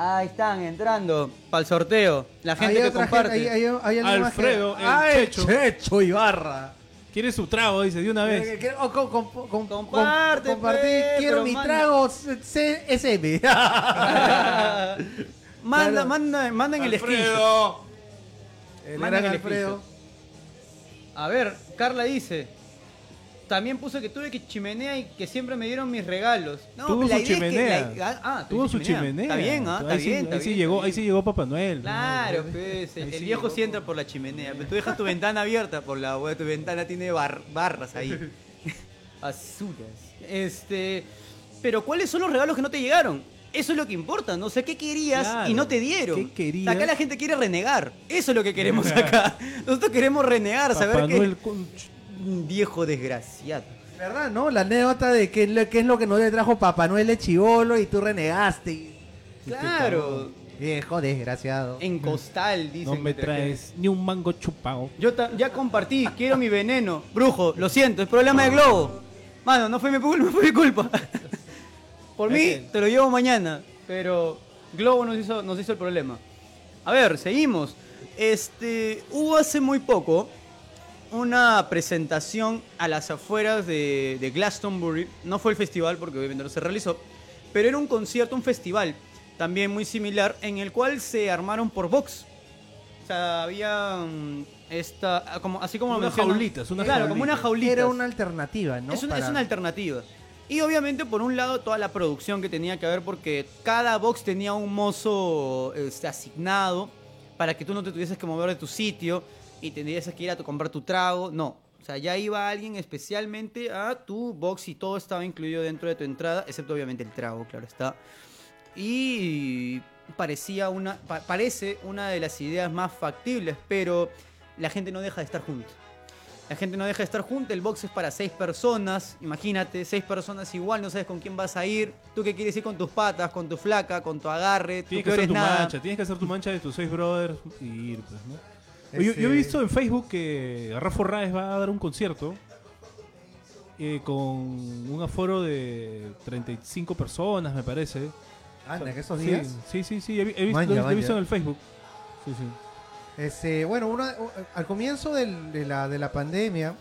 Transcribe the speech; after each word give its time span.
Ahí 0.00 0.26
están, 0.28 0.62
entrando. 0.62 1.28
Para 1.50 1.60
el 1.62 1.66
sorteo. 1.66 2.24
La 2.44 2.54
gente 2.54 2.80
que 2.82 2.92
comparte. 2.92 3.32
gente, 3.32 3.50
hay, 3.50 3.64
hay- 3.82 3.96
que- 3.96 4.00
Alfredo, 4.08 4.76
el 4.78 4.84
¡Ay, 4.86 5.24
Checho. 5.26 5.44
Checho 5.46 6.00
Ibarra. 6.02 6.72
Quiere 7.12 7.32
su 7.32 7.48
trago, 7.48 7.82
dice, 7.82 8.00
de 8.00 8.08
una 8.10 8.24
vez. 8.24 8.60
oh, 8.78 8.92
com- 8.92 9.08
com- 9.10 9.28
com- 9.48 9.48
com- 9.48 9.86
Comparte, 9.88 10.50
compartir. 10.50 10.82
pe, 10.82 11.14
Quiero 11.18 11.42
mi 11.42 11.52
manda. 11.52 11.74
trago 11.78 12.08
C- 12.10 12.36
CSM. 12.40 13.40
manda, 15.64 16.04
manda, 16.04 16.52
manda 16.52 16.76
en 16.76 16.84
el. 16.84 16.94
Alfredo. 16.94 17.80
El 18.86 18.98
Manda 19.00 19.18
gran 19.20 19.32
el 19.32 19.36
Alfredo. 19.40 19.80
A 21.16 21.26
ver, 21.28 21.56
Carla 21.76 22.04
dice. 22.04 22.46
También 23.48 23.78
puse 23.78 24.00
que 24.00 24.08
tuve 24.10 24.30
que 24.30 24.46
chimenea 24.46 24.98
y 24.98 25.04
que 25.16 25.26
siempre 25.26 25.56
me 25.56 25.66
dieron 25.66 25.90
mis 25.90 26.06
regalos. 26.06 26.60
No, 26.76 26.86
Tuvo 26.86 27.04
la 27.04 27.16
su 27.16 27.22
idea 27.22 27.22
es 27.22 27.28
que 27.28 27.34
chimenea. 27.34 27.92
la- 27.96 28.20
ah, 28.22 28.46
Tuvo 28.48 28.68
su 28.68 28.78
chimenea. 28.78 29.24
Está 29.24 29.36
bien, 29.36 29.66
¿ah? 29.66 29.78
Está 29.80 29.92
ahí 29.94 30.00
sí, 30.00 30.06
bien, 30.08 30.24
está 30.24 30.36
ahí 30.36 30.42
sí 30.42 30.54
llegó, 30.54 30.82
ahí 30.82 30.92
sí 30.92 31.02
llegó 31.02 31.24
Papá 31.24 31.46
Noel. 31.46 31.80
Claro, 31.80 32.44
pues, 32.52 32.96
el, 32.96 33.12
sí 33.12 33.24
viejo 33.24 33.48
sí 33.50 33.62
entra 33.62 33.80
por 33.80 33.96
la 33.96 34.06
chimenea, 34.06 34.52
pero 34.52 34.68
tú 34.68 34.74
dejas 34.74 34.96
tu 34.96 35.04
ventana 35.04 35.40
abierta 35.40 35.80
por 35.80 35.98
la 35.98 36.18
tu 36.36 36.44
ventana 36.44 36.86
tiene 36.86 37.10
bar- 37.10 37.40
barras 37.52 37.96
ahí. 37.96 38.10
Basuras. 39.20 39.88
Este, 40.28 41.04
pero 41.62 41.84
¿cuáles 41.84 42.08
son 42.10 42.20
los 42.20 42.30
regalos 42.32 42.54
que 42.54 42.62
no 42.62 42.70
te 42.70 42.80
llegaron? 42.80 43.22
Eso 43.52 43.72
es 43.72 43.78
lo 43.78 43.86
que 43.86 43.94
importa, 43.94 44.36
¿no? 44.36 44.46
O 44.46 44.50
sea, 44.50 44.62
¿qué 44.62 44.76
querías 44.76 45.26
Claro. 45.26 45.50
y 45.50 45.54
no 45.54 45.66
te 45.66 45.80
dieron? 45.80 46.28
¿Qué 46.28 46.32
querías? 46.34 46.74
Acá 46.76 46.84
la 46.86 46.94
gente 46.96 47.16
quiere 47.16 47.34
renegar. 47.34 47.92
Eso 48.08 48.30
es 48.32 48.34
lo 48.36 48.44
que 48.44 48.52
queremos 48.54 48.86
acá. 48.92 49.36
Nosotros 49.66 49.90
queremos 49.90 50.24
renegar, 50.24 50.72
Papá 50.74 50.84
saber 50.84 51.06
que 51.08 51.16
Noel 51.16 51.36
con- 51.38 51.52
un 51.56 51.68
viejo 52.18 52.86
desgraciado. 52.86 53.64
¿Verdad, 53.98 54.30
no? 54.30 54.50
La 54.50 54.60
anécdota 54.62 55.10
de 55.12 55.30
qué, 55.30 55.44
es 55.44 55.50
lo- 55.50 55.68
qué 55.68 55.80
es 55.80 55.84
lo 55.86 55.98
que 55.98 56.06
no 56.06 56.18
le 56.18 56.30
trajo 56.30 56.58
Papá 56.58 56.86
Noel 56.88 57.06
de 57.08 57.18
chivolo 57.18 57.78
y 57.78 57.86
tú 57.86 58.00
renegaste. 58.00 58.72
y- 58.72 58.94
Claro. 59.46 60.30
Viejo 60.60 61.00
desgraciado. 61.00 61.78
En 61.80 61.98
costal, 62.00 62.72
dicen. 62.72 62.94
No 62.94 63.00
me 63.00 63.14
traes 63.14 63.72
ni 63.76 63.86
un 63.88 64.04
mango 64.04 64.32
chupado. 64.32 64.90
Yo 64.98 65.12
ya 65.36 65.52
compartí, 65.52 66.06
quiero 66.16 66.36
mi 66.36 66.48
veneno. 66.48 67.02
Brujo, 67.14 67.54
lo 67.56 67.68
siento, 67.68 68.02
es 68.02 68.08
problema 68.08 68.42
de 68.44 68.50
Globo. 68.50 69.00
Mano, 69.44 69.68
no 69.68 69.78
fue 69.80 69.90
mi, 69.92 69.98
cul- 69.98 70.18
no 70.24 70.30
fue 70.32 70.44
mi 70.46 70.52
culpa. 70.52 70.90
Por 72.16 72.30
mí, 72.30 72.66
te 72.72 72.80
lo 72.80 72.88
llevo 72.88 73.08
mañana. 73.08 73.62
Pero 73.86 74.38
Globo 74.74 75.04
nos 75.06 75.16
hizo, 75.16 75.42
nos 75.42 75.58
hizo 75.60 75.72
el 75.72 75.78
problema. 75.78 76.18
A 76.84 76.92
ver, 76.92 77.16
seguimos. 77.18 77.74
Este, 78.16 79.02
hubo 79.12 79.36
hace 79.36 79.60
muy 79.60 79.78
poco 79.78 80.28
una 81.10 81.66
presentación 81.70 82.62
a 82.78 82.88
las 82.88 83.10
afueras 83.10 83.66
de, 83.66 84.18
de 84.20 84.30
Glastonbury. 84.30 85.08
No 85.24 85.38
fue 85.38 85.52
el 85.52 85.56
festival 85.56 85.96
porque 85.96 86.18
obviamente 86.18 86.42
no 86.44 86.50
se 86.50 86.60
realizó. 86.60 86.98
Pero 87.52 87.68
era 87.68 87.78
un 87.78 87.86
concierto, 87.86 88.34
un 88.36 88.42
festival 88.42 88.94
también 89.36 89.70
muy 89.70 89.84
similar 89.84 90.36
en 90.42 90.58
el 90.58 90.72
cual 90.72 91.00
se 91.00 91.30
armaron 91.30 91.70
por 91.70 91.88
box. 91.88 92.24
O 93.04 93.06
sea, 93.06 93.44
había 93.44 93.96
mm, 94.06 94.44
esta, 94.70 95.38
como, 95.40 95.62
así 95.62 95.78
como 95.78 95.92
lo 95.94 95.98
Unas 95.98 96.10
mencionan. 96.10 96.32
jaulitas, 96.34 96.70
unas 96.70 96.84
claro, 96.84 97.08
como 97.08 97.22
una 97.22 97.36
jaulita. 97.36 97.72
Era 97.72 97.86
una 97.86 98.04
alternativa, 98.04 98.80
¿no? 98.80 98.92
es, 98.92 99.02
una, 99.02 99.14
es 99.14 99.20
Para- 99.20 99.30
una 99.30 99.40
alternativa. 99.40 100.02
Y 100.50 100.60
obviamente, 100.60 101.04
por 101.04 101.20
un 101.22 101.36
lado, 101.36 101.60
toda 101.60 101.76
la 101.78 101.88
producción 101.92 102.40
que 102.40 102.48
tenía 102.48 102.78
que 102.78 102.86
haber, 102.86 103.02
porque 103.02 103.46
cada 103.62 103.96
box 103.98 104.24
tenía 104.24 104.54
un 104.54 104.72
mozo 104.74 105.72
este, 105.74 106.06
asignado 106.08 106.88
para 107.36 107.54
que 107.56 107.64
tú 107.64 107.74
no 107.74 107.82
te 107.82 107.92
tuvieses 107.92 108.16
que 108.18 108.26
mover 108.26 108.48
de 108.50 108.56
tu 108.56 108.66
sitio 108.66 109.22
y 109.60 109.70
tendrías 109.70 110.08
que 110.08 110.22
ir 110.24 110.30
a 110.30 110.36
tu- 110.36 110.44
comprar 110.44 110.68
tu 110.68 110.80
trago. 110.82 111.30
No. 111.30 111.56
O 111.80 111.84
sea, 111.84 111.96
ya 111.96 112.16
iba 112.16 112.48
alguien 112.48 112.76
especialmente 112.76 113.70
a 113.72 113.94
tu 114.04 114.34
box 114.34 114.68
y 114.68 114.74
todo 114.74 114.96
estaba 114.96 115.24
incluido 115.24 115.62
dentro 115.62 115.88
de 115.88 115.94
tu 115.94 116.04
entrada, 116.04 116.44
excepto 116.46 116.74
obviamente 116.74 117.02
el 117.02 117.10
trago, 117.12 117.46
claro 117.48 117.66
está. 117.66 117.94
Y 118.76 119.80
parecía 120.16 120.68
una, 120.70 120.96
pa- 120.96 121.20
parece 121.20 121.78
una 121.84 122.08
de 122.10 122.20
las 122.20 122.40
ideas 122.40 122.70
más 122.70 122.92
factibles, 122.92 123.56
pero 123.68 124.10
la 124.58 124.70
gente 124.70 124.92
no 124.92 125.00
deja 125.00 125.20
de 125.20 125.24
estar 125.26 125.40
juntos. 125.42 125.72
La 126.48 126.56
gente 126.56 126.76
no 126.78 126.86
deja 126.86 126.98
de 126.98 127.04
estar 127.04 127.20
junta, 127.20 127.52
el 127.52 127.60
box 127.60 127.84
es 127.84 127.90
para 127.90 128.10
seis 128.10 128.30
personas, 128.30 129.18
imagínate, 129.20 129.84
seis 129.84 130.02
personas 130.02 130.54
igual, 130.54 130.80
no 130.80 130.88
sabes 130.88 131.06
con 131.06 131.20
quién 131.20 131.36
vas 131.36 131.56
a 131.58 131.66
ir, 131.66 131.92
tú 132.14 132.24
que 132.24 132.34
quieres 132.34 132.56
ir 132.56 132.62
con 132.62 132.76
tus 132.78 132.88
patas, 132.88 133.30
con 133.30 133.48
tu 133.50 133.56
flaca, 133.58 134.02
con 134.02 134.18
tu 134.18 134.30
agarre, 134.30 134.82
tú 134.82 134.88
Tienes 134.90 135.04
que 135.04 135.10
que 135.10 135.14
hacer 135.16 135.28
tu 135.28 135.34
nada. 135.34 135.58
mancha, 135.60 135.80
tienes 135.82 135.96
que 135.96 136.02
hacer 136.04 136.16
tu 136.18 136.26
mancha 136.26 136.50
de 136.50 136.60
tus 136.60 136.74
seis 136.74 136.90
brothers 136.90 137.36
y 137.60 137.64
ir, 137.92 138.00
pues, 138.00 138.20
¿no? 138.26 138.57
Yo, 138.92 139.12
yo 139.12 139.28
he 139.28 139.32
visto 139.32 139.60
en 139.60 139.68
Facebook 139.68 140.08
que 140.08 140.74
Rafa 140.78 141.04
Raes 141.04 141.34
va 141.34 141.54
a 141.54 141.58
dar 141.58 141.68
un 141.70 141.78
concierto 141.78 142.34
eh, 143.78 144.00
con 144.04 144.16
un 144.16 145.00
aforo 145.02 145.42
de 145.42 146.10
35 146.24 146.94
personas, 146.94 147.54
me 147.54 147.62
parece. 147.62 148.08
Anda, 148.66 148.92
que 148.92 149.00
esos 149.00 149.18
días. 149.20 149.46
Sí, 149.70 149.82
sí, 149.84 150.00
sí, 150.00 150.20
he, 150.20 150.24
vi- 150.24 150.34
he 150.36 150.44
visto, 150.46 150.62
lo 150.74 150.90
he 150.90 150.94
visto 150.94 151.12
en 151.12 151.18
el 151.18 151.26
Facebook. 151.26 151.56
Sí, 152.24 152.34
sí. 152.36 153.22
Este, 153.22 153.64
bueno, 153.64 153.88
una- 153.88 154.14
u- 154.18 154.30
al 154.54 154.66
comienzo 154.66 155.12
del- 155.14 155.52
de, 155.52 155.64
la, 155.66 155.88
de 155.88 155.98
la 155.98 156.12
pandemia 156.12 156.74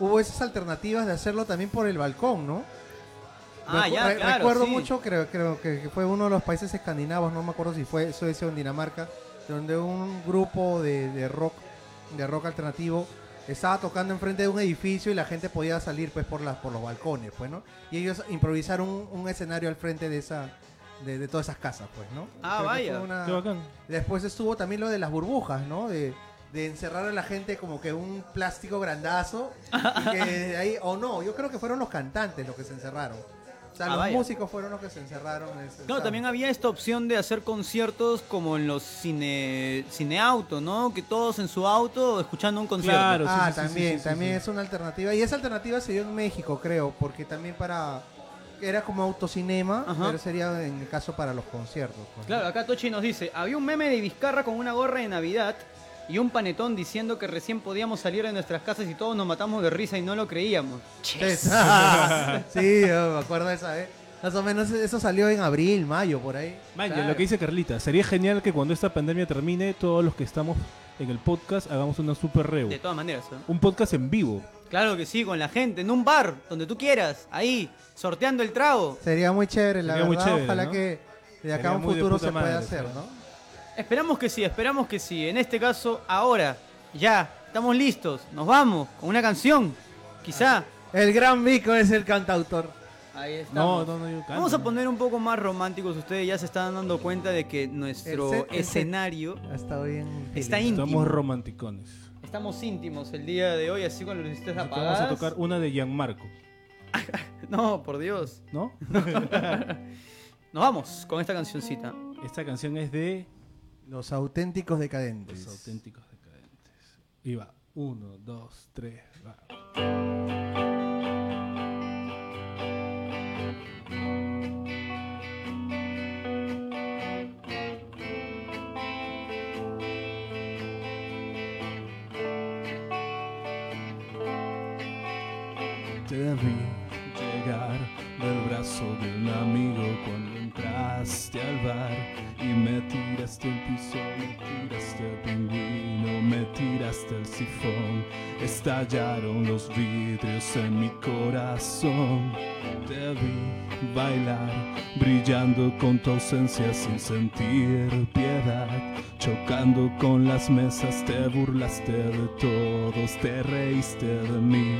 hubo 0.00 0.18
esas 0.20 0.40
alternativas 0.42 1.06
de 1.06 1.12
hacerlo 1.12 1.44
también 1.44 1.70
por 1.70 1.86
el 1.86 1.98
balcón, 1.98 2.46
¿no? 2.46 2.62
Ah, 3.66 3.84
Recu- 3.86 3.92
ya, 3.92 4.16
claro, 4.16 4.38
Recuerdo 4.38 4.64
sí. 4.64 4.70
mucho, 4.70 5.00
creo, 5.00 5.26
creo 5.28 5.60
que 5.60 5.80
que 5.82 5.88
fue 5.90 6.04
uno 6.04 6.24
de 6.24 6.30
los 6.30 6.42
países 6.42 6.72
escandinavos, 6.74 7.32
no 7.32 7.42
me 7.42 7.50
acuerdo 7.50 7.74
si 7.74 7.84
fue 7.84 8.12
Suecia 8.12 8.46
o 8.48 8.50
Dinamarca, 8.50 9.08
donde 9.48 9.76
un 9.76 10.22
grupo 10.26 10.82
de, 10.82 11.10
de 11.10 11.28
rock, 11.28 11.54
de 12.16 12.26
rock 12.26 12.46
alternativo 12.46 13.06
estaba 13.48 13.78
tocando 13.78 14.14
enfrente 14.14 14.42
de 14.42 14.48
un 14.48 14.60
edificio 14.60 15.10
y 15.10 15.14
la 15.14 15.24
gente 15.24 15.48
podía 15.48 15.80
salir 15.80 16.10
pues 16.12 16.24
por 16.24 16.40
las 16.40 16.56
por 16.58 16.72
los 16.72 16.82
balcones, 16.82 17.32
pues, 17.36 17.50
¿no? 17.50 17.62
Y 17.90 17.98
ellos 17.98 18.22
improvisaron 18.30 18.88
un, 18.88 19.08
un 19.12 19.28
escenario 19.28 19.68
al 19.68 19.76
frente 19.76 20.08
de 20.08 20.18
esa 20.18 20.50
de, 21.04 21.18
de 21.18 21.26
todas 21.26 21.46
esas 21.46 21.56
casas, 21.58 21.88
pues, 21.96 22.08
¿no? 22.12 22.28
Ah, 22.42 22.58
Creo 22.58 22.66
vaya. 22.70 22.92
fue 22.96 23.00
una- 23.04 23.26
Qué 23.26 23.32
bacán. 23.32 23.60
Después 23.88 24.22
estuvo 24.24 24.56
también 24.56 24.80
lo 24.80 24.88
de 24.88 24.98
las 25.00 25.10
burbujas, 25.10 25.62
¿no? 25.62 25.88
De, 25.88 26.14
de 26.52 26.66
encerrar 26.66 27.06
a 27.06 27.12
la 27.12 27.24
gente 27.24 27.56
como 27.56 27.80
que 27.80 27.92
un 27.92 28.22
plástico 28.32 28.78
grandazo. 28.78 29.52
y 30.06 30.10
que 30.10 30.24
de 30.24 30.56
ahí, 30.56 30.76
o 30.80 30.96
no, 30.96 31.22
yo 31.24 31.34
creo 31.34 31.50
que 31.50 31.58
fueron 31.58 31.80
los 31.80 31.88
cantantes 31.88 32.46
los 32.46 32.54
que 32.54 32.62
se 32.62 32.74
encerraron. 32.74 33.18
Sea, 33.84 33.92
Ah, 33.92 33.96
los 33.96 33.98
vaya. 33.98 34.16
músicos 34.16 34.50
fueron 34.50 34.70
los 34.70 34.80
que 34.80 34.90
se 34.90 35.00
encerraron. 35.00 35.48
en 35.58 35.66
ese- 35.66 35.84
Claro, 35.84 36.02
también 36.02 36.24
había 36.26 36.48
esta 36.50 36.68
opción 36.68 37.08
de 37.08 37.16
hacer 37.16 37.42
conciertos 37.42 38.22
como 38.22 38.56
en 38.56 38.66
los 38.66 38.82
cine 38.82 39.84
cineauto, 39.90 40.60
¿no? 40.60 40.92
Que 40.94 41.02
todos 41.02 41.38
en 41.38 41.48
su 41.48 41.66
auto 41.66 42.20
escuchando 42.20 42.60
un 42.60 42.66
concierto. 42.66 42.98
Claro. 42.98 43.24
Ah, 43.28 43.46
sí, 43.52 43.54
sí, 43.54 43.60
sí, 43.60 43.66
también, 43.66 43.92
sí, 43.94 43.98
sí, 43.98 44.04
también 44.08 44.32
sí. 44.32 44.36
es 44.42 44.48
una 44.48 44.60
alternativa. 44.60 45.14
Y 45.14 45.22
esa 45.22 45.34
alternativa 45.36 45.80
se 45.80 45.92
dio 45.92 46.02
en 46.02 46.14
México, 46.14 46.58
creo, 46.62 46.92
porque 46.98 47.24
también 47.24 47.54
para... 47.54 48.02
Era 48.60 48.82
como 48.82 49.02
autocinema, 49.02 49.84
Ajá. 49.88 50.06
pero 50.06 50.18
sería 50.18 50.64
en 50.64 50.78
el 50.82 50.88
caso 50.88 51.16
para 51.16 51.34
los 51.34 51.44
conciertos. 51.46 51.96
pues, 52.14 52.18
¿no? 52.18 52.26
Claro, 52.28 52.46
acá 52.46 52.64
Tochi 52.64 52.90
nos 52.90 53.02
dice, 53.02 53.32
había 53.34 53.56
un 53.56 53.64
meme 53.64 53.88
de 53.88 54.00
Vizcarra 54.00 54.44
con 54.44 54.54
una 54.54 54.70
gorra 54.72 55.00
de 55.00 55.08
Navidad 55.08 55.56
y 56.12 56.18
un 56.18 56.30
panetón 56.30 56.76
diciendo 56.76 57.18
que 57.18 57.26
recién 57.26 57.60
podíamos 57.60 58.00
salir 58.00 58.24
de 58.24 58.32
nuestras 58.32 58.62
casas 58.62 58.86
y 58.88 58.94
todos 58.94 59.16
nos 59.16 59.26
matamos 59.26 59.62
de 59.62 59.70
risa 59.70 59.96
y 59.98 60.02
no 60.02 60.14
lo 60.14 60.28
creíamos. 60.28 60.80
Sí, 61.02 61.18
sí, 62.52 62.80
yo 62.86 63.12
me 63.14 63.18
acuerdo 63.20 63.48
de 63.48 63.54
esa 63.54 63.72
vez. 63.72 63.88
Más 64.22 64.34
o 64.36 64.42
menos 64.42 64.70
eso 64.70 65.00
salió 65.00 65.28
en 65.28 65.40
abril, 65.40 65.84
mayo, 65.84 66.20
por 66.20 66.36
ahí. 66.36 66.56
Man, 66.76 66.88
ya 66.90 66.94
Claro. 66.94 67.08
lo 67.10 67.16
que 67.16 67.22
dice 67.22 67.38
Carlita, 67.38 67.80
sería 67.80 68.04
genial 68.04 68.40
que 68.40 68.52
cuando 68.52 68.72
esta 68.72 68.92
pandemia 68.92 69.26
termine, 69.26 69.74
todos 69.74 70.04
los 70.04 70.14
que 70.14 70.22
estamos 70.24 70.56
en 71.00 71.10
el 71.10 71.18
podcast 71.18 71.70
hagamos 71.72 71.98
una 71.98 72.14
super 72.14 72.48
reu. 72.48 72.68
De 72.68 72.78
todas 72.78 72.96
maneras, 72.96 73.24
¿eh? 73.32 73.36
Un 73.48 73.58
podcast 73.58 73.94
en 73.94 74.08
vivo. 74.10 74.40
Claro 74.70 74.96
que 74.96 75.06
sí, 75.06 75.24
con 75.24 75.38
la 75.38 75.48
gente, 75.48 75.80
en 75.80 75.90
un 75.90 76.04
bar, 76.04 76.34
donde 76.48 76.66
tú 76.66 76.78
quieras, 76.78 77.26
ahí, 77.32 77.68
sorteando 77.96 78.42
el 78.44 78.52
trago. 78.52 78.96
Sería 79.02 79.32
muy 79.32 79.46
chévere, 79.48 79.82
la 79.82 79.94
Sería 79.94 80.06
muy 80.06 80.16
verdad. 80.16 80.28
chévere, 80.30 80.44
Ojalá 80.44 80.64
¿no? 80.66 80.70
que 80.70 80.98
de 81.42 81.52
acá 81.54 81.70
a 81.70 81.76
un 81.76 81.82
muy 81.82 81.94
futuro 81.94 82.18
se 82.18 82.30
pueda 82.30 82.58
hacer. 82.58 82.84
¿no? 82.94 83.21
Esperamos 83.76 84.18
que 84.18 84.28
sí, 84.28 84.44
esperamos 84.44 84.86
que 84.86 84.98
sí. 84.98 85.28
En 85.28 85.36
este 85.36 85.58
caso, 85.58 86.02
ahora, 86.06 86.56
ya, 86.94 87.30
estamos 87.46 87.74
listos, 87.74 88.20
nos 88.32 88.46
vamos 88.46 88.88
con 89.00 89.08
una 89.08 89.22
canción, 89.22 89.74
quizá. 90.22 90.64
El 90.92 91.12
gran 91.12 91.42
Mico 91.42 91.72
es 91.74 91.90
el 91.90 92.04
cantautor. 92.04 92.70
Ahí 93.14 93.34
está. 93.34 93.54
No, 93.54 93.84
no, 93.84 93.98
no, 93.98 94.08
yo 94.10 94.18
canto, 94.20 94.32
Vamos 94.34 94.52
a 94.54 94.62
poner 94.62 94.86
un 94.88 94.96
poco 94.96 95.18
más 95.18 95.38
románticos. 95.38 95.96
Ustedes 95.96 96.26
ya 96.26 96.36
se 96.38 96.46
están 96.46 96.74
dando 96.74 96.98
cuenta 96.98 97.30
de 97.30 97.44
que 97.46 97.66
nuestro 97.68 98.30
El 98.32 98.38
set- 98.40 98.46
el 98.50 98.50
set. 98.50 98.60
escenario 98.60 99.36
Ha 99.50 99.54
estado 99.54 99.84
bien. 99.84 100.30
Está 100.34 100.60
íntimo. 100.60 100.84
Estamos 100.86 101.08
romanticones. 101.08 101.90
estamos 102.22 102.62
íntimos 102.62 103.12
el 103.12 103.24
día 103.26 103.52
de 103.56 103.70
hoy, 103.70 103.84
así 103.84 104.04
con 104.04 104.18
las 104.18 104.26
luces 104.26 104.42
Así 104.48 104.54
que 104.54 104.60
apagadas. 104.60 104.98
Vamos 105.00 105.12
a 105.12 105.14
tocar 105.14 105.34
una 105.38 105.58
de 105.58 105.70
Gianmarco, 105.70 106.24
No, 107.48 107.82
por 107.82 107.98
Dios. 107.98 108.42
¿no? 108.52 108.72
Nos 110.52 110.62
vamos 110.62 111.06
con 111.08 111.20
esta 111.20 111.32
cancioncita. 111.34 111.94
Esta 112.24 112.44
canción 112.44 112.76
es 112.76 112.92
de 112.92 113.26
Los 113.92 114.10
auténticos 114.10 114.78
decadentes. 114.78 115.44
Los 115.44 115.52
auténticos 115.58 116.02
decadentes. 116.10 116.72
Y 117.24 117.34
va. 117.34 117.52
Uno, 117.74 118.16
dos, 118.16 118.70
tres, 118.72 119.02
va. 119.22 119.36
Llegar 136.08 137.78
del 138.20 138.48
brazo 138.48 138.84
de 139.02 139.16
un 139.18 139.28
amigo 139.28 139.82
cuando 140.06 140.31
al 141.02 142.38
y 142.40 142.44
me 142.44 142.80
tiraste 142.82 143.48
el 143.48 143.60
piso, 143.66 143.98
me 144.18 144.68
tiraste 144.68 145.02
el 145.02 145.18
pingüino, 145.22 146.22
me 146.22 146.44
tiraste 146.54 147.16
el 147.16 147.26
sifón. 147.26 148.04
Estallaron 148.40 149.44
los 149.44 149.68
vidrios 149.74 150.56
en 150.56 150.80
mi 150.80 150.90
corazón. 151.04 152.32
Te 152.86 153.14
vi 153.14 153.92
bailar, 153.92 154.52
brillando 155.00 155.76
con 155.78 155.98
tu 155.98 156.12
ausencia 156.12 156.72
sin 156.72 157.00
sentir 157.00 158.06
piedad. 158.12 158.68
Chocando 159.18 159.90
con 159.98 160.28
las 160.28 160.48
mesas, 160.48 161.04
te 161.04 161.26
burlaste 161.28 161.92
de 161.92 162.28
todos, 162.38 163.18
te 163.20 163.42
reíste 163.42 164.06
de 164.06 164.38
mí. 164.38 164.76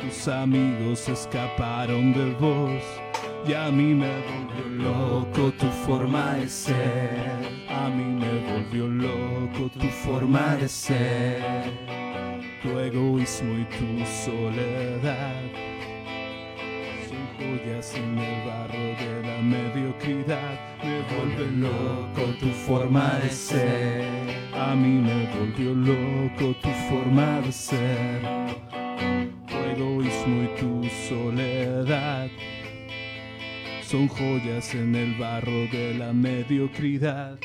Tus 0.00 0.26
amigos 0.26 1.08
escaparon 1.08 2.12
de 2.12 2.34
vos 2.40 2.82
y 3.46 3.54
a 3.54 3.70
mí 3.70 3.94
me 3.94 4.08
volvió 4.08 4.90
loco 4.90 5.52
tu 5.52 5.66
forma 5.86 6.34
de 6.34 6.48
ser. 6.48 7.38
A 7.68 7.88
mí 7.88 8.04
me 8.04 8.52
volvió 8.52 8.86
loco 8.86 9.70
tu 9.70 9.86
forma 9.88 10.56
de 10.56 10.68
ser. 10.68 11.72
Tu 12.62 12.78
egoísmo 12.78 13.54
y 13.54 13.64
tu 13.64 14.04
soledad 14.24 15.42
son 17.08 17.26
joyas 17.38 17.94
en 17.94 18.18
el 18.18 18.46
barro 18.46 18.86
de 19.00 19.22
la 19.26 19.42
mediocridad. 19.42 20.60
Me 20.84 21.02
vuelve 21.02 21.50
loco 21.56 22.22
tu 22.38 22.48
forma 22.48 23.18
de 23.22 23.30
ser. 23.30 24.04
A 24.54 24.74
mí 24.74 25.00
me 25.00 25.26
volvió 25.34 25.74
loco 25.74 26.54
tu 26.60 26.68
forma 26.88 27.40
de 27.40 27.52
ser. 27.52 28.20
Tu 29.48 29.56
egoísmo 29.56 30.42
y 30.42 30.60
tu 30.60 30.88
soledad 31.08 32.28
son 33.90 34.06
joyas 34.06 34.72
en 34.76 34.94
el 34.94 35.16
barro 35.16 35.66
de 35.66 35.94
la 35.98 36.12
mediocridad. 36.12 37.40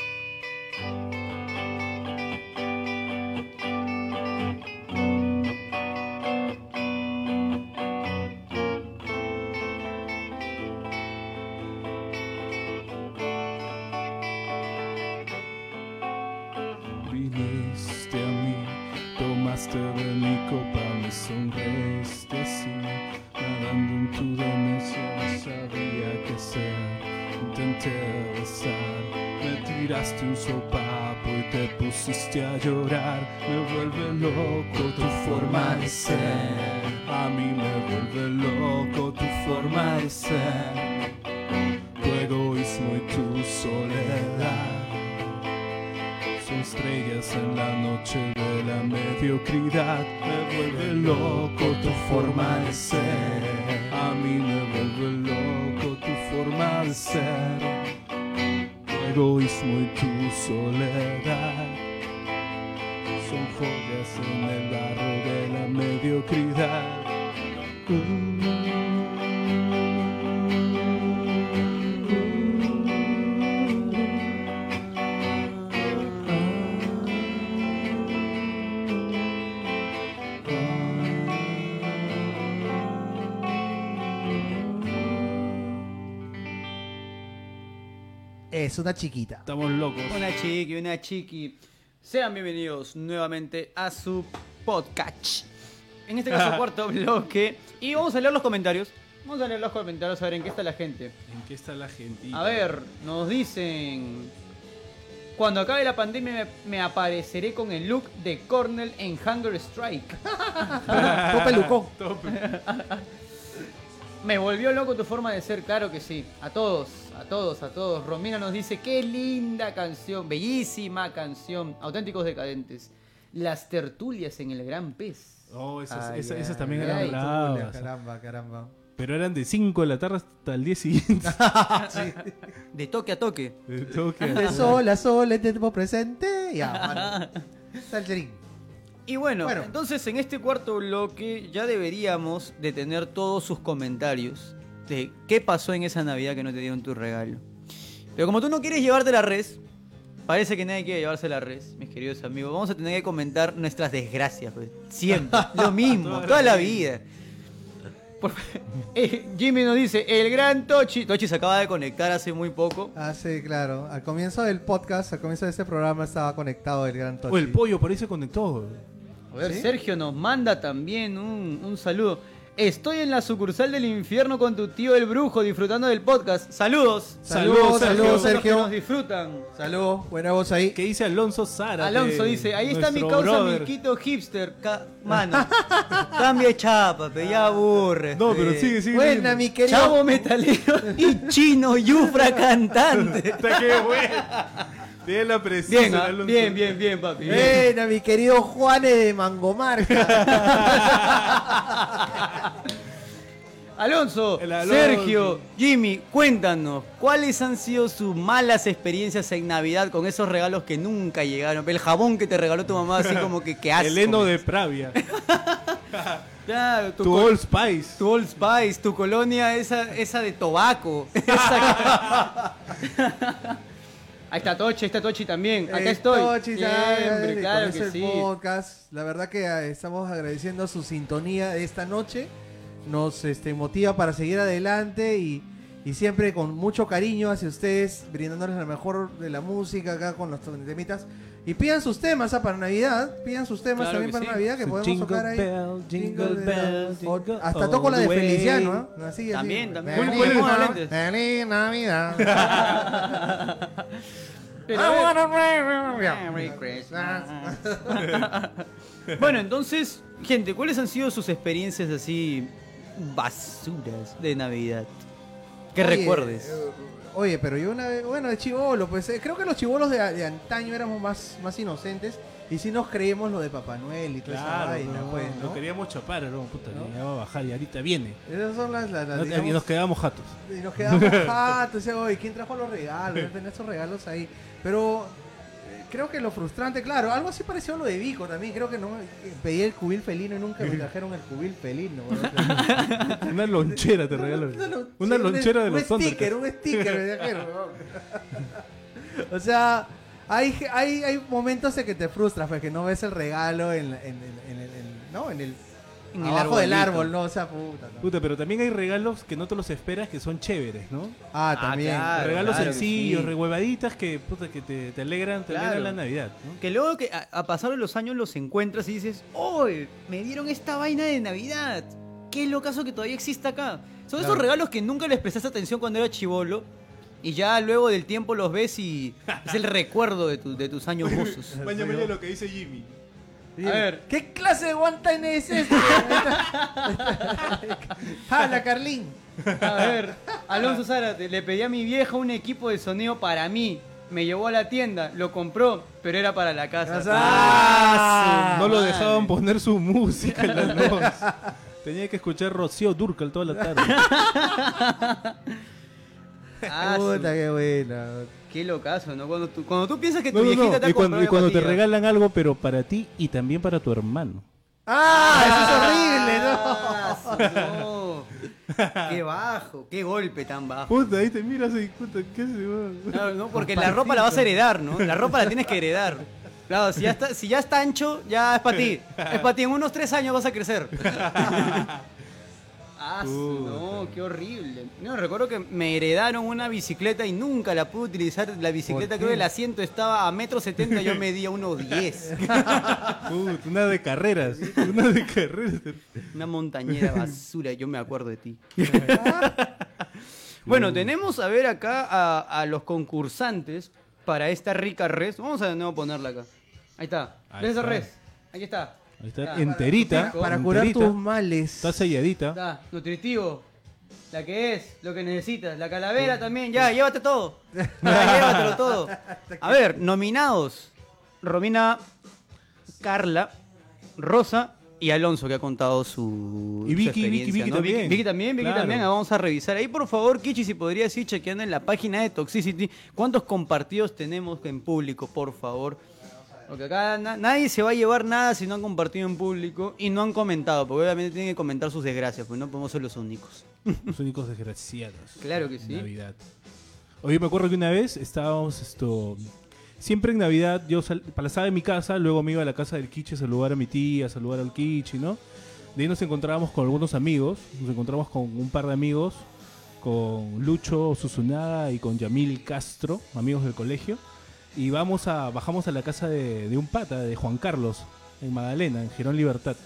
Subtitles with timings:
[88.76, 89.36] Es una chiquita.
[89.36, 90.02] Estamos locos.
[90.14, 91.58] Una chiqui, una chiqui.
[92.02, 94.22] Sean bienvenidos nuevamente a su
[94.66, 95.46] podcast.
[96.06, 97.56] En este caso, cuarto bloque.
[97.80, 98.90] Y vamos a leer los comentarios.
[99.24, 101.06] Vamos a leer los comentarios a ver en qué está la gente.
[101.06, 102.28] ¿En qué está la gente?
[102.34, 104.30] A ver, nos dicen.
[105.38, 110.16] Cuando acabe la pandemia me, me apareceré con el look de Cornell en Hunger Strike.
[111.32, 111.86] Todo pelucón.
[114.26, 116.24] Me volvió loco tu forma de ser, claro que sí.
[116.42, 116.88] A todos,
[117.20, 118.06] a todos, a todos.
[118.06, 121.76] Romina nos dice, qué linda canción, bellísima canción.
[121.80, 122.90] Auténticos decadentes.
[123.32, 125.46] Las tertulias en el Gran Pez.
[125.52, 127.72] Oh, esas, Ay, esas- ay, esas también ay, eran ay, bravas.
[127.72, 128.68] Caramba, caramba.
[128.96, 131.28] Pero eran de 5 de la tarde hasta el día siguiente.
[132.72, 133.54] De toque a toque.
[133.92, 136.50] Tengo que- De sol a sol, en tiempo presente.
[136.54, 137.28] Ya, mano.
[137.90, 138.30] Salserín.
[139.06, 139.62] Y bueno, Bueno.
[139.62, 144.55] entonces en este cuarto bloque ya deberíamos de tener todos sus comentarios
[144.88, 147.38] de qué pasó en esa Navidad que no te dieron tu regalo.
[148.14, 149.58] Pero como tú no quieres llevarte la res,
[150.26, 152.52] parece que nadie quiere llevarse la res, mis queridos amigos.
[152.52, 154.68] Vamos a tener que comentar nuestras desgracias, pues.
[154.88, 157.00] Siempre, lo mismo, Toda la toda la vida.
[158.20, 158.32] Por-
[158.94, 161.04] eh, Jimmy nos dice, el gran Tochi.
[161.04, 162.90] Tochi se acaba de conectar hace muy poco.
[162.96, 163.86] Ah, sí, claro.
[163.90, 167.34] Al comienzo del podcast, al comienzo de este programa, estaba conectado el gran Tochi.
[167.34, 168.66] Oh, el pollo por ahí se conectó.
[169.32, 169.60] A ver, ¿Sí?
[169.60, 172.20] Sergio nos manda también un, un saludo.
[172.56, 176.50] Estoy en la sucursal del infierno con tu tío el brujo disfrutando del podcast.
[176.50, 177.18] Saludos.
[177.22, 177.86] Saludos, Sergio.
[177.88, 178.56] saludos, Todos los que Sergio.
[178.56, 179.40] nos disfrutan.
[179.58, 180.70] Saludos, buena voz ahí.
[180.70, 181.86] ¿Qué dice Alonso Sara?
[181.86, 184.54] Alonso dice, ahí está mi causa Milquito hipster.
[184.62, 185.46] Ca- Mano,
[186.18, 188.16] cambia de chapa, pe, ya aburre.
[188.16, 188.36] No, pe.
[188.38, 188.96] pero sigue, sigue.
[188.96, 189.78] Buena, mi querido.
[189.78, 193.28] Chavo metalero y chino yufra cantante.
[193.32, 194.14] Está que bueno.
[195.06, 195.82] Tiene la precisión.
[195.84, 196.26] Bien, ah, Alonso.
[196.26, 197.24] bien, bien, bien, papi.
[197.24, 197.36] bien.
[197.36, 199.94] Buena, mi querido Juane de Mangomarca.
[203.78, 204.40] Alonso.
[204.66, 210.78] Sergio, Jimmy, cuéntanos, ¿cuáles han sido sus malas experiencias en Navidad con esos regalos que
[210.78, 211.68] nunca llegaron?
[211.68, 213.86] El jabón que te regaló tu mamá, así como que qué asco.
[213.88, 214.92] El heno de Pravia.
[216.46, 217.96] Claro, tu, tu Old Spice.
[217.98, 221.08] tu Old Spice, tu colonia esa, esa de tobaco.
[221.12, 222.54] Esa-
[224.30, 225.68] Ahí está Tochi, ahí está Tochi también.
[225.68, 226.20] Acá Eh, estoy.
[226.20, 226.56] Tochi.
[226.56, 228.00] Siempre, claro que sí.
[228.00, 228.92] podcast.
[228.92, 232.26] La verdad que eh, estamos agradeciendo su sintonía de esta noche.
[232.90, 235.42] Nos este, motiva para seguir adelante y,
[235.84, 240.30] y siempre con mucho cariño hacia ustedes, brindándoles la mejor de la música acá con
[240.30, 241.06] los temitas.
[241.46, 244.30] Y pidan sus temas ah, para Navidad, pidan sus temas Claro también que para sí.
[244.32, 245.38] Navidad que Su podemos jingle tocar ahí.
[245.38, 248.18] bell, jingle bell, O- jingle hasta toco la de the way.
[248.18, 248.88] Feliciano, ¿ah?
[249.06, 249.32] Así, así.
[249.32, 249.96] También, también.
[249.96, 250.18] Feliz.
[250.34, 250.88] Navidad, Lentes.
[250.88, 252.16] Feliz Navidad.
[254.66, 255.28] Pero, I ver, wanna
[256.32, 257.56] Merry Christmas.
[259.20, 262.48] bueno, entonces, gente, ¿cuáles han sido sus experiencias así
[263.14, 264.84] basuras de Navidad?
[265.72, 266.48] Que Oye, recuerdes.
[266.48, 266.70] eh,
[267.18, 269.96] Oye, pero yo una vez, bueno, de chivolo, pues eh, creo que los chivolos de,
[269.98, 272.18] de antaño éramos más, más inocentes
[272.50, 275.24] y sí nos creímos lo de Papá Noel y toda esa Claro, vaina, no, pues,
[275.42, 275.54] lo ¿no?
[275.54, 276.42] queríamos chapar, ¿no?
[276.42, 276.94] Puta, ¿No?
[276.94, 278.12] ya va a bajar y ahorita viene.
[278.30, 280.24] Esas son las, las, las, y digamos, nos quedamos jatos.
[280.50, 283.22] y nos quedamos jatos, decía, oye, ¿quién trajo los regalos?
[283.22, 284.28] Ya tenía esos regalos ahí.
[284.62, 285.25] Pero eh,
[285.90, 288.78] creo que lo frustrante, claro, algo así pareció a lo de Vico también, creo que
[288.78, 288.90] no
[289.42, 292.02] pedí el cubil felino y nunca me trajeron el cubil felino.
[293.30, 294.50] Una lonchera te regalo.
[294.50, 296.34] lon- Una lonchera de un los sticker, Thundercats.
[296.34, 297.46] un sticker, me dijeron.
[299.32, 299.86] o sea,
[300.28, 303.86] hay, hay, hay momentos en que te frustras, pues que no ves el regalo en,
[303.94, 304.70] en, en- en el,
[305.12, 305.30] ¿no?
[305.30, 305.54] en el,
[306.16, 306.90] En el abajo del arbolito.
[307.00, 307.20] árbol, ¿no?
[307.22, 307.88] O sea, puta.
[307.94, 308.00] ¿no?
[308.00, 311.08] Puta, pero también hay regalos que no te los esperas que son chéveres, ¿no?
[311.32, 311.94] Ah, también.
[311.96, 312.28] claro.
[312.28, 313.26] regalos que sencillos, sí.
[313.26, 315.66] rehuevaditas que, puta, que te, te alegran, te Claro.
[315.72, 316.60] alegran la Navidad, ¿no?
[316.60, 319.66] Que luego que a, a pasar de los años los encuentras y dices, ¡Oh!
[320.08, 321.84] Me dieron esta vaina de Navidad.
[322.30, 323.80] Qué locazo que todavía existe acá.
[324.06, 324.40] Son esos Claro.
[324.42, 326.64] regalos que nunca les prestaste atención cuando era chivolo.
[327.22, 329.14] Y ya luego del tiempo los ves y
[329.46, 331.56] es el recuerdo de, tu- de tus años mozos.
[331.64, 332.84] Maña, maña lo que dice Jimmy.
[333.58, 334.02] A ver.
[334.08, 335.74] ¿Qué clase de guantán es este?
[338.30, 339.10] ah, la Carlín.
[339.60, 340.14] A ver,
[340.48, 343.80] Alonso Zárate, le pedí a mi vieja un equipo de sonido para mí.
[344.10, 347.02] Me llevó a la tienda, lo compró, pero era para la casa.
[347.10, 348.92] Ah, no lo madre.
[348.92, 351.12] dejaban poner su música en las noches.
[351.84, 353.82] Tenía que escuchar Rocío Durcal toda la tarde.
[356.62, 358.06] Ah, Puta, qué buena.
[358.52, 359.26] qué locazo, ¿no?
[359.26, 360.80] Cuando tú, cuando tú piensas que tu No, no, viejita no.
[360.80, 363.60] te ha Y cuando, comprado y cuando te regalan algo, pero para ti y también
[363.60, 364.42] para tu hermano.
[364.86, 366.58] Ah, eso es horrible, ¿no?
[366.68, 368.06] Ah, no.
[369.10, 370.88] Qué bajo, qué golpe tan bajo.
[370.88, 373.10] Puta, ahí te miras y puta, ¿qué hace?
[373.12, 373.48] Claro, ¿no?
[373.48, 374.98] Porque la ropa la vas a heredar, ¿no?
[374.98, 376.16] La ropa la tienes que heredar.
[376.68, 379.00] Claro, si ya está, si ya está ancho, ya es para ti.
[379.32, 379.62] Es para ti.
[379.62, 380.88] En unos tres años vas a crecer.
[383.08, 384.86] Ah, no, qué horrible.
[385.00, 388.48] No, recuerdo que me heredaron una bicicleta y nunca la pude utilizar.
[388.60, 392.34] La bicicleta, ¿Por creo que el asiento estaba a metro setenta, yo medía unos 10.
[392.40, 393.30] Puta,
[393.64, 394.58] una de carreras.
[394.76, 395.82] Una de carreras.
[396.34, 398.58] Una montañera basura, yo me acuerdo de ti.
[400.64, 403.92] bueno, tenemos a ver acá a, a los concursantes.
[404.24, 405.36] para esta rica res.
[405.36, 406.44] Vamos a de nuevo ponerla acá.
[406.98, 407.36] Ahí está.
[407.50, 407.82] Ahí ¿Ves esa
[408.64, 408.96] está.
[409.22, 409.44] Ahí está.
[409.56, 409.62] Ya.
[409.62, 410.32] enterita.
[410.32, 411.06] Para curar enterita.
[411.10, 411.76] tus males.
[411.76, 412.48] Está selladita.
[412.50, 413.62] Está, nutritivo.
[414.32, 415.78] La que es, lo que necesitas.
[415.78, 417.60] La calavera también, ya, llévate todo.
[418.02, 419.08] Ya, llévatelo todo.
[419.60, 420.90] A ver, nominados.
[421.42, 421.98] Romina,
[423.00, 423.50] Carla,
[424.16, 426.84] Rosa y Alonso, que ha contado su.
[426.88, 427.76] Y su Vicky, experiencia, Vicky, Vicky ¿no?
[427.76, 428.08] también.
[428.08, 428.80] Vicky también, Vicky Claro.
[428.80, 429.00] también.
[429.02, 429.76] Ah, Vamos a revisar.
[429.76, 432.90] Ahí, por favor, Kichi, si podrías ir chequeando en la página de Toxicity.
[433.14, 435.98] ¿Cuántos compartidos tenemos en público, por favor?
[436.68, 439.94] Porque acá na- nadie se va a llevar nada si no han compartido en público
[439.98, 443.02] y no han comentado, porque obviamente tienen que comentar sus desgracias, pues no podemos ser
[443.02, 443.64] los únicos.
[444.04, 445.14] Los únicos desgraciados.
[445.40, 445.92] Claro que sí.
[445.94, 446.34] Navidad.
[447.22, 449.36] Oye, me acuerdo que una vez estábamos esto.
[449.98, 452.96] Siempre en Navidad yo sal- pasaba de mi casa, luego me iba a la casa
[452.96, 455.38] del Kichi a saludar a mi tía, a saludar al Kichi, ¿no?
[455.94, 459.34] De ahí nos encontrábamos con algunos amigos, nos encontramos con un par de amigos,
[460.02, 464.18] con Lucho Susunaga y con Yamil Castro, amigos del colegio,
[464.76, 468.02] y vamos a, bajamos a la casa de, de un pata, de Juan Carlos,
[468.42, 469.76] en Magdalena, en Girón Libertad.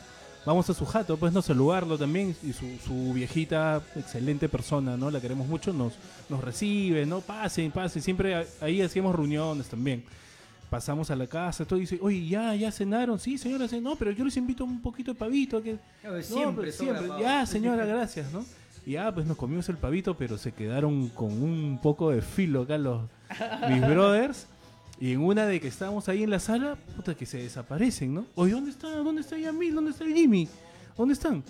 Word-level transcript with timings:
Vamos 0.47 0.71
a 0.71 0.75
su 0.75 0.87
jato, 0.87 1.17
pues 1.19 1.33
no 1.35 1.43
saludarlo 1.43 1.99
también 1.99 2.35
y 2.43 2.53
su, 2.55 2.65
su 2.87 3.13
viejita, 3.13 3.83
excelente 3.95 4.49
persona, 4.49 4.97
¿no? 4.97 5.11
La 5.11 5.21
queremos 5.21 5.47
mucho, 5.47 5.73
nos, 5.73 5.93
nos 6.31 6.43
recibe, 6.43 7.05
¿no? 7.05 7.21
Pasen, 7.21 7.71
pasen, 7.71 8.01
siempre 8.01 8.35
a- 8.35 8.45
ahí 8.63 8.81
hacíamos 8.81 9.15
reuniones 9.15 9.69
también. 9.69 10.03
Pasamos 10.71 11.11
a 11.11 11.17
la 11.17 11.27
casa, 11.27 11.65
todo 11.65 11.79
dice, 11.81 11.99
oye, 12.01 12.27
ya, 12.29 12.55
ya 12.55 12.71
cenaron, 12.73 13.19
sí, 13.19 13.37
señora, 13.37 13.67
no, 13.83 13.97
pero 13.97 14.13
yo 14.13 14.25
les 14.25 14.37
invito 14.37 14.65
un 14.65 14.81
poquito 14.81 15.13
de 15.13 15.19
pavito. 15.19 15.61
Que... 15.63 15.77
Claro, 16.01 16.17
No, 16.17 16.23
siempre 16.23 16.73
sobra 16.73 16.99
siempre, 17.01 17.21
ya, 17.23 17.45
señora, 17.45 17.85
gracias, 17.85 18.33
¿no? 18.33 18.45
Y 18.87 18.93
ya, 18.93 19.13
pues 19.13 19.27
nos 19.27 19.37
comimos 19.37 19.69
el 19.69 19.77
pavito, 19.77 20.15
pero 20.17 20.39
se 20.39 20.53
quedaron 20.53 21.09
con 21.09 21.31
un 21.43 21.79
poco 21.83 22.11
de 22.13 22.23
filo 22.23 22.63
acá 22.63 22.79
los 22.79 23.03
mis 23.69 23.81
brothers. 23.89 24.47
Y 25.01 25.13
en 25.13 25.21
una 25.23 25.47
de 25.47 25.61
que 25.61 25.69
estábamos 25.69 26.09
ahí 26.11 26.23
en 26.23 26.31
la 26.31 26.39
sala, 26.41 26.77
puta, 26.97 27.15
que 27.15 27.25
se 27.25 27.39
desaparecen, 27.39 28.13
¿no? 28.15 28.27
Oye, 28.35 28.53
¿dónde 28.53 28.71
está? 28.71 28.89
¿Dónde 28.97 29.23
está 29.23 29.39
Yamil? 29.39 29.75
¿Dónde 29.75 29.93
está 29.93 30.05
el 30.05 30.13
Jimmy? 30.15 30.47
¿Dónde 30.97 31.15
están? 31.15 31.43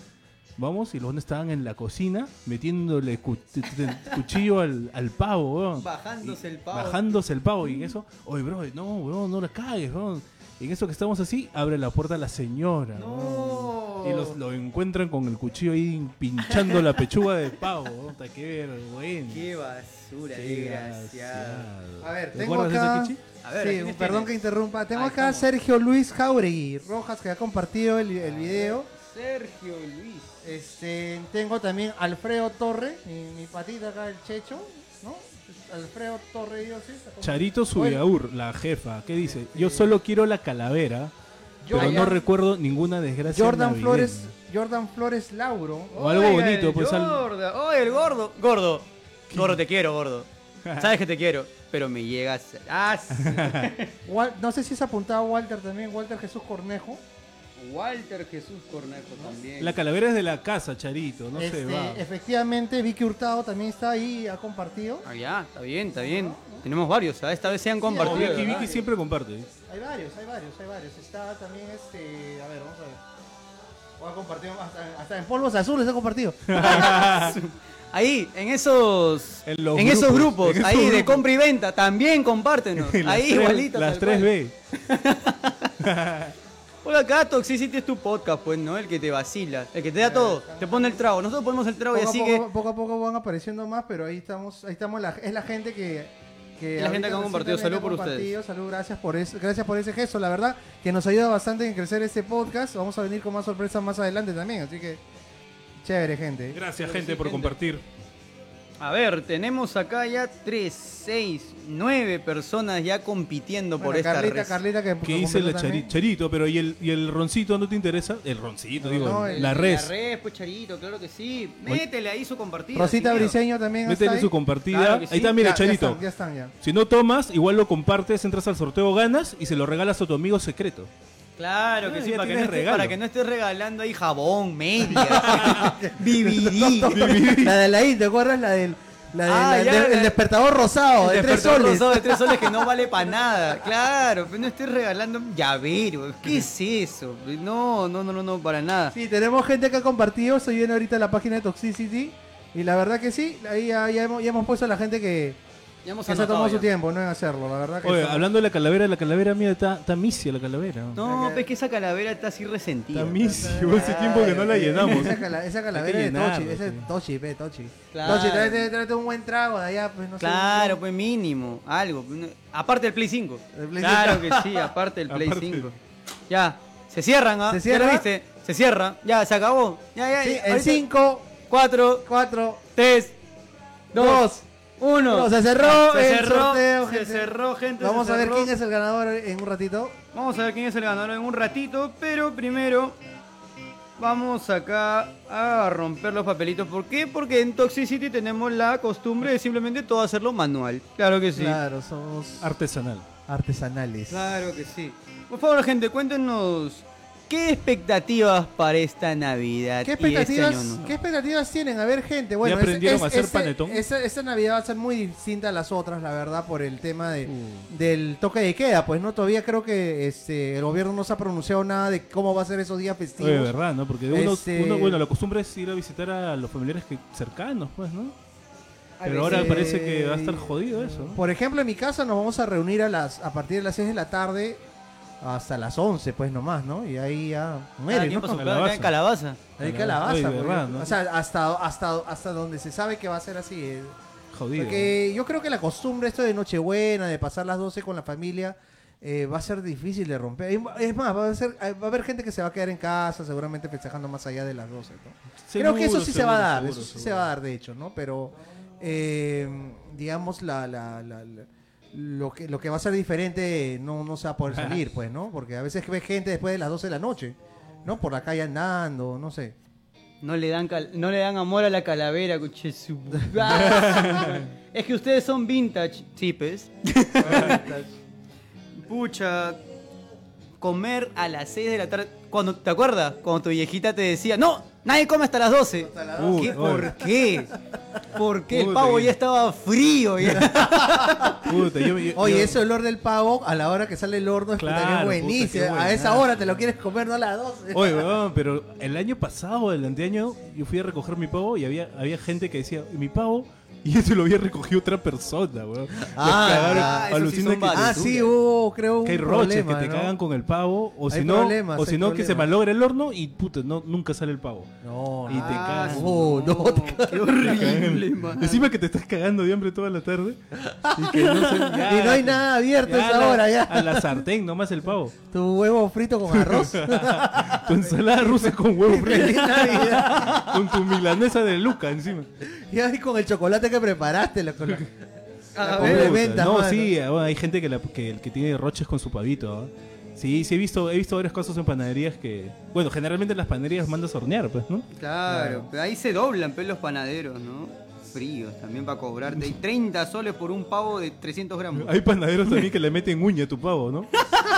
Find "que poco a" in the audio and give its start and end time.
92.31-92.75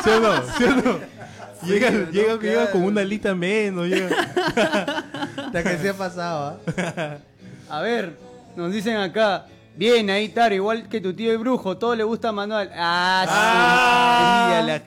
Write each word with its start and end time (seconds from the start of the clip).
¿Sí 0.03 0.09
o 0.09 0.19
no? 0.19 0.33
¿Sí 0.57 0.63
o 0.63 0.75
no? 0.75 0.99
Llega, 1.67 1.91
¿no? 1.91 2.11
llega, 2.11 2.33
llega 2.33 2.37
Claro. 2.39 2.71
con 2.71 2.83
una 2.83 3.01
alita 3.01 3.33
menos, 3.35 3.87
llega. 3.87 4.09
Hasta 5.37 5.63
que 5.63 5.77
se 5.77 5.89
ha 5.89 5.93
pasado, 5.93 6.59
¿ah? 6.77 7.17
A 7.69 7.81
ver, 7.81 8.17
nos 8.55 8.71
dicen 8.71 8.97
acá. 8.97 9.45
Bien, 9.75 10.09
ahí 10.09 10.29
Taro, 10.29 10.53
igual 10.53 10.87
que 10.87 11.01
tu 11.01 11.13
tío 11.13 11.31
el 11.31 11.39
brujo, 11.39 11.77
todo 11.77 11.95
le 11.95 12.03
gusta 12.03 12.29
a 12.29 12.31
Manuel. 12.31 12.69
Ah, 12.75 13.23
sí. 14.59 14.67
la- 14.67 14.81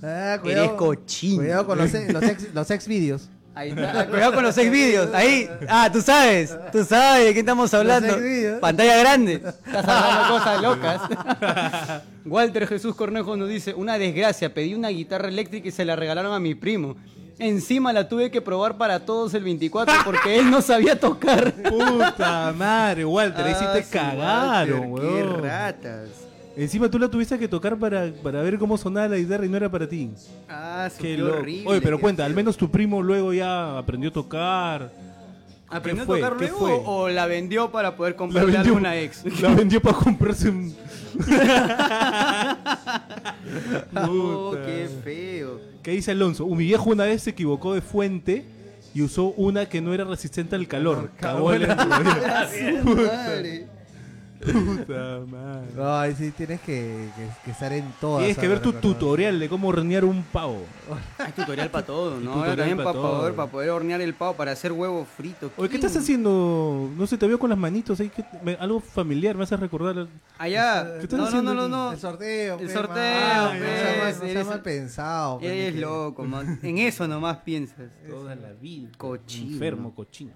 Ah, 0.00 0.38
Eres 0.44 0.70
cochino. 0.72 1.38
Cuidado 1.42 1.66
con 1.66 1.76
los, 1.78 1.92
ex- 1.92 2.12
los 2.12 2.22
ex, 2.22 2.54
los 2.54 2.70
ex 2.70 2.86
vídeos. 2.86 3.28
Ahí 3.52 3.70
está. 3.70 4.06
Cuidado 4.06 4.32
con 4.32 4.44
los 4.44 4.54
seis 4.54 4.70
vídeos. 4.70 5.12
Ahí. 5.12 5.50
Ah, 5.68 5.90
tú 5.92 6.00
sabes. 6.00 6.56
Tú 6.70 6.84
sabes 6.84 7.24
de 7.26 7.34
qué 7.34 7.40
estamos 7.40 7.74
hablando. 7.74 8.14
Pantalla 8.60 8.96
grande. 8.98 9.42
Estás 9.66 9.88
hablando 9.88 10.34
cosas 10.38 10.62
locas. 10.62 12.02
Walter 12.24 12.68
Jesús 12.68 12.94
Cornejo 12.94 13.36
nos 13.36 13.48
dice: 13.48 13.74
Una 13.74 13.98
desgracia. 13.98 14.54
Pedí 14.54 14.74
una 14.74 14.90
guitarra 14.90 15.26
eléctrica 15.26 15.66
y 15.66 15.72
se 15.72 15.84
la 15.84 15.96
regalaron 15.96 16.32
a 16.32 16.38
mi 16.38 16.54
primo. 16.54 16.94
Encima 17.38 17.92
la 17.92 18.08
tuve 18.08 18.30
que 18.30 18.40
probar 18.40 18.76
para 18.76 19.00
todos 19.00 19.32
el 19.34 19.44
24 19.44 19.94
porque 20.04 20.38
él 20.38 20.50
no 20.50 20.60
sabía 20.60 20.98
tocar. 20.98 21.52
Puta 21.54 22.52
madre, 22.56 23.04
Walter, 23.04 23.44
ahí 23.46 23.54
sí 23.54 23.64
Ah, 23.68 23.72
te 23.72 23.82
su 23.84 23.90
cagaron, 23.90 24.90
Walter, 24.92 25.08
weón. 25.12 25.34
Qué 25.36 25.42
ratas. 25.48 26.08
Encima 26.56 26.90
tú 26.90 26.98
la 26.98 27.08
tuviste 27.08 27.38
que 27.38 27.46
tocar 27.46 27.76
para, 27.78 28.10
para 28.22 28.42
ver 28.42 28.58
cómo 28.58 28.76
sonaba 28.76 29.06
la 29.06 29.16
guitarra 29.16 29.46
y 29.46 29.48
no 29.48 29.56
era 29.56 29.68
para 29.70 29.88
ti. 29.88 30.10
Ah, 30.48 30.88
su, 30.92 31.00
Qué 31.00 31.10
qué 31.14 31.18
loco. 31.18 31.38
horrible. 31.38 31.68
Oye, 31.70 31.80
pero 31.80 31.96
qué 31.98 32.00
cuenta, 32.02 32.24
al 32.24 32.30
feo. 32.30 32.36
menos 32.36 32.56
tu 32.56 32.68
primo 32.68 33.00
luego 33.00 33.32
ya 33.32 33.78
aprendió 33.78 34.10
a 34.10 34.12
tocar. 34.12 34.90
¿Aprendió 35.68 36.02
¿Qué 36.02 36.06
fue? 36.06 36.18
a 36.18 36.20
tocar 36.30 36.38
¿Qué 36.38 36.46
luego 36.50 36.58
fue? 36.58 36.82
o 36.86 37.08
la 37.10 37.26
vendió 37.26 37.70
para 37.70 37.94
poder 37.94 38.16
comprarle 38.16 38.50
vendió, 38.50 38.72
alguna 38.72 38.96
ex? 38.98 39.22
la 39.40 39.54
vendió 39.54 39.80
para 39.80 39.96
comprarse 39.98 40.48
un. 40.50 40.74
No, 43.92 44.06
Puta. 44.50 44.66
qué 44.66 44.88
feo. 45.04 45.60
¿Qué 45.88 45.94
dice 45.94 46.10
Alonso? 46.10 46.44
Mi 46.44 46.64
viejo 46.64 46.90
una 46.90 47.06
vez 47.06 47.22
se 47.22 47.30
equivocó 47.30 47.72
de 47.72 47.80
fuente 47.80 48.44
y 48.92 49.00
usó 49.00 49.28
una 49.38 49.70
que 49.70 49.80
no 49.80 49.94
era 49.94 50.04
resistente 50.04 50.54
al 50.54 50.68
calor. 50.68 51.12
Cagó 51.18 51.54
el. 51.54 51.66
Puta 54.38 55.20
madre. 55.26 55.68
Ay, 55.82 56.14
sí, 56.16 56.30
tienes 56.30 56.60
que, 56.60 57.08
que- 57.16 57.28
que 57.44 57.50
estar 57.50 57.72
en 57.72 57.92
todas. 58.00 58.20
Tienes 58.20 58.38
que 58.38 58.48
ver 58.48 58.60
tu 58.60 58.72
tutorial 58.72 59.38
de 59.40 59.48
cómo 59.48 59.68
hornear 59.68 60.04
un 60.04 60.22
pavo. 60.22 60.62
Hay 61.18 61.32
tutorial 61.32 61.70
para 61.70 61.84
todo, 61.86 62.18
¿no? 62.20 62.32
tutorial 62.34 62.56
También 62.56 62.76
pa' 62.78 62.84
para 62.84 62.92
todo. 62.98 63.18
poder, 63.18 63.34
para 63.34 63.50
poder 63.50 63.70
hornear 63.70 64.00
el 64.00 64.14
pavo, 64.14 64.34
para 64.34 64.52
hacer 64.52 64.72
huevo 64.72 65.04
frito. 65.16 65.50
Oye, 65.56 65.68
¿qué 65.68 65.78
¿Quién? 65.78 65.86
estás 65.86 66.02
haciendo? 66.02 66.88
No 66.96 67.06
sé, 67.06 67.18
te 67.18 67.26
veo 67.26 67.38
con 67.38 67.50
las 67.50 67.58
manitos 67.58 67.98
ahí. 68.00 68.08
que 68.10 68.24
me- 68.42 68.54
algo 68.54 68.80
familiar, 68.80 69.36
me 69.36 69.42
hace 69.44 69.56
recordar. 69.56 70.06
Allá. 70.38 70.94
¿Qué 70.98 71.04
estás 71.04 71.12
No, 71.12 71.18
no, 71.18 71.24
haciendo 71.28 71.54
no, 71.54 71.68
no, 71.68 71.90
El 71.90 71.94
no. 71.96 72.00
sorteo. 72.00 72.58
El 72.58 72.66
pe, 72.66 72.72
sorteo, 72.72 72.94
pe, 72.94 73.14
No 73.14 73.44
mal- 73.46 73.60
no 73.60 73.66
sea 74.20 74.30
eres- 74.30 74.46
mal 74.46 74.62
pensado. 74.62 75.38
pe, 75.40 75.46
Eres 75.68 75.80
loco, 75.80 76.24
man. 76.24 76.58
En 76.62 76.78
eso 76.78 77.06
nomás 77.08 77.38
piensas. 77.38 77.90
Toda 78.08 78.34
la 78.36 78.52
vida. 78.52 78.88
Cochino. 78.96 79.52
Enfermo, 79.54 79.94
cochino. 79.94 80.32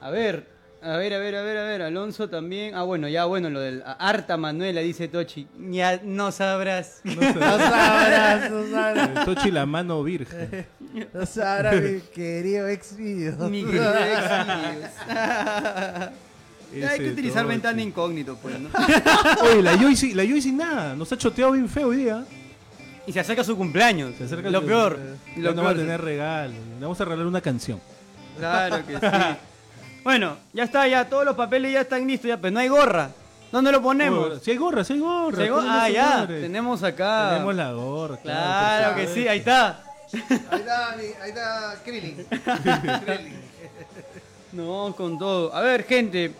A 0.00 0.10
ver, 0.10 0.46
a 0.84 0.96
ver, 0.98 1.14
a 1.14 1.18
ver, 1.18 1.34
a 1.36 1.42
ver, 1.42 1.56
a 1.58 1.64
ver. 1.64 1.82
Alonso 1.82 2.28
también. 2.28 2.74
Ah, 2.74 2.82
bueno, 2.82 3.08
ya, 3.08 3.24
bueno, 3.24 3.50
lo 3.50 3.60
del. 3.60 3.82
Harta 3.98 4.36
Manuela, 4.36 4.80
dice 4.82 5.08
Tochi. 5.08 5.46
Ya 5.70 6.00
no 6.04 6.30
sabrás. 6.32 7.00
No 7.04 7.20
sabrás, 7.22 8.50
no 8.52 8.70
sabrás. 8.70 9.10
El 9.16 9.24
Tochi 9.24 9.50
la 9.50 9.66
mano 9.66 10.02
virgen. 10.02 10.66
No 11.12 11.26
sabrás, 11.26 11.74
mi 11.82 11.98
querido 12.14 12.68
ex 12.68 12.96
video. 12.96 13.36
Mi 13.50 13.64
querido 13.64 13.92
Exvideos. 13.96 14.92
Hay 16.90 16.98
que 16.98 17.10
utilizar 17.10 17.42
Tochi. 17.42 17.48
ventana 17.52 17.82
incógnito, 17.82 18.36
pues, 18.40 18.58
¿no? 18.60 18.68
Oye, 19.42 19.60
la 19.62 19.76
Joyce, 19.76 20.14
la 20.14 20.24
Joyce 20.24 20.52
nada. 20.52 20.94
Nos 20.94 21.10
ha 21.12 21.18
choteado 21.18 21.50
bien 21.52 21.68
feo 21.68 21.88
hoy 21.88 21.96
día. 21.98 22.24
Y 23.06 23.12
se 23.12 23.20
acerca 23.20 23.42
su 23.44 23.56
cumpleaños. 23.56 24.14
Se 24.16 24.24
acerca 24.24 24.50
lo 24.50 24.60
su- 24.60 24.66
peor. 24.66 24.98
Lo 25.36 25.52
no 25.54 25.62
va 25.62 25.70
a 25.70 25.72
peor. 25.74 25.84
tener 25.84 26.00
regalo. 26.00 26.52
Le 26.52 26.80
vamos 26.80 27.00
a 27.00 27.04
regalar 27.04 27.26
una 27.26 27.40
canción. 27.40 27.80
Claro 28.38 28.84
que 28.86 28.94
sí. 28.94 29.06
Bueno, 30.04 30.36
ya 30.52 30.64
está, 30.64 30.86
ya 30.86 31.08
todos 31.08 31.24
los 31.24 31.34
papeles 31.34 31.72
ya 31.72 31.80
están 31.80 32.06
listos, 32.06 32.28
ya, 32.28 32.36
pero 32.36 32.52
no 32.52 32.60
hay 32.60 32.68
gorra. 32.68 33.10
¿Dónde 33.50 33.72
lo 33.72 33.80
ponemos? 33.80 34.42
Si 34.42 34.50
hay 34.50 34.56
gorra, 34.56 34.84
si 34.84 34.92
hay 34.94 34.98
gorra. 34.98 35.36
¿Se 35.36 35.48
go- 35.48 35.56
¿cómo 35.56 35.68
no 35.68 35.80
Ah, 35.80 35.88
ya, 35.88 36.26
tenemos 36.26 36.82
acá. 36.82 37.30
Tenemos 37.32 37.54
la 37.54 37.72
gorra. 37.72 38.16
Claro 38.18 38.86
por 38.88 38.96
que 38.96 39.02
favor. 39.06 39.14
sí, 39.22 39.28
ahí 39.28 39.38
está. 39.38 39.80
Ahí 40.50 40.60
está, 40.60 40.96
mi- 40.96 41.22
ahí 41.22 41.28
está 41.30 41.74
Krillin. 41.84 42.26
Vamos 44.52 44.94
con 44.96 45.18
todo. 45.18 45.54
A 45.54 45.60
ver, 45.60 45.84
gente. 45.84 46.32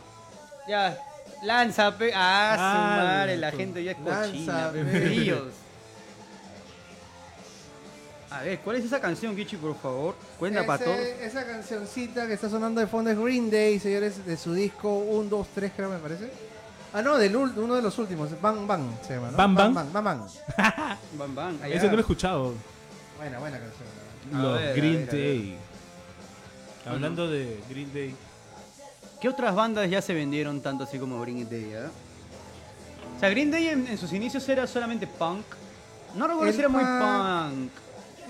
Ya. 0.69 0.97
Lanza, 1.45 1.97
pe. 1.97 2.11
Ah, 2.15 2.55
su 2.57 3.07
madre, 3.07 3.37
la 3.37 3.51
gente 3.53 3.83
ya 3.85 3.93
es 3.93 3.99
Lanza, 4.01 4.71
cochina, 4.73 4.89
fríos. 4.91 5.43
A 8.35 8.43
ver, 8.43 8.59
¿cuál 8.61 8.77
es 8.77 8.85
esa 8.85 9.01
canción, 9.01 9.37
Kichi, 9.37 9.57
por 9.57 9.77
favor? 9.77 10.17
Cuenta 10.41 10.67
para 10.67 10.85
todos. 10.85 10.99
Esa 10.99 11.47
cancioncita 11.47 12.27
que 12.27 12.33
está 12.35 12.49
sonando 12.49 12.81
de 12.81 12.89
fondo 12.89 13.09
es 13.11 13.17
Green 13.19 13.49
Day, 13.49 13.79
señores, 13.79 14.27
de 14.27 14.37
su 14.37 14.53
disco 14.53 14.89
1, 14.93 15.29
2, 15.31 15.47
3, 15.55 15.73
creo 15.77 15.89
me 15.89 15.99
parece. 15.99 16.33
Ah, 16.93 17.01
no, 17.01 17.17
del 17.17 17.37
uno 17.37 17.77
de 17.77 17.83
los 17.83 17.97
últimos, 17.97 18.31
Bang 18.41 18.67
Bang 18.67 18.83
se 19.07 19.15
llama, 19.15 19.31
¿no? 19.31 19.37
Bang 19.37 19.55
Bang. 19.57 19.75
Bang 19.75 19.93
Bang. 19.93 20.05
Bang. 20.05 20.21
Bam, 21.19 21.35
bam. 21.35 21.59
allá. 21.63 21.77
Ese 21.77 21.87
no 21.87 21.93
lo 21.93 21.99
he 21.99 22.01
escuchado. 22.01 22.55
Buena, 23.17 23.39
buena 23.39 23.59
canción. 23.59 23.89
A 24.33 24.43
Los 24.43 24.59
ver, 24.61 24.69
a 24.69 24.75
Green 24.75 24.93
ver, 24.95 25.09
a 25.09 25.13
ver. 25.13 25.23
Day. 25.25 25.57
Hablando 26.87 27.29
de 27.29 27.61
Green 27.71 27.93
Day. 27.93 28.15
¿Qué 29.21 29.29
otras 29.29 29.55
bandas 29.55 29.89
ya 29.89 30.03
se 30.03 30.13
vendieron 30.13 30.61
tanto 30.61 30.85
así 30.85 30.99
como 30.99 31.21
Green 31.21 31.49
Day? 31.49 31.73
ah? 31.75 31.91
O 33.17 33.21
sea, 33.21 33.29
Green 33.31 33.51
Day 33.53 33.69
en, 33.69 33.87
en 33.87 33.97
sus 33.97 34.13
inicios 34.13 34.49
era 34.49 34.67
solamente 34.67 35.07
punk. 35.07 35.45
No 36.17 36.27
recuerdo 36.27 36.53
si 36.53 36.59
era 36.59 36.69
muy 36.69 36.83
punk. 36.83 37.71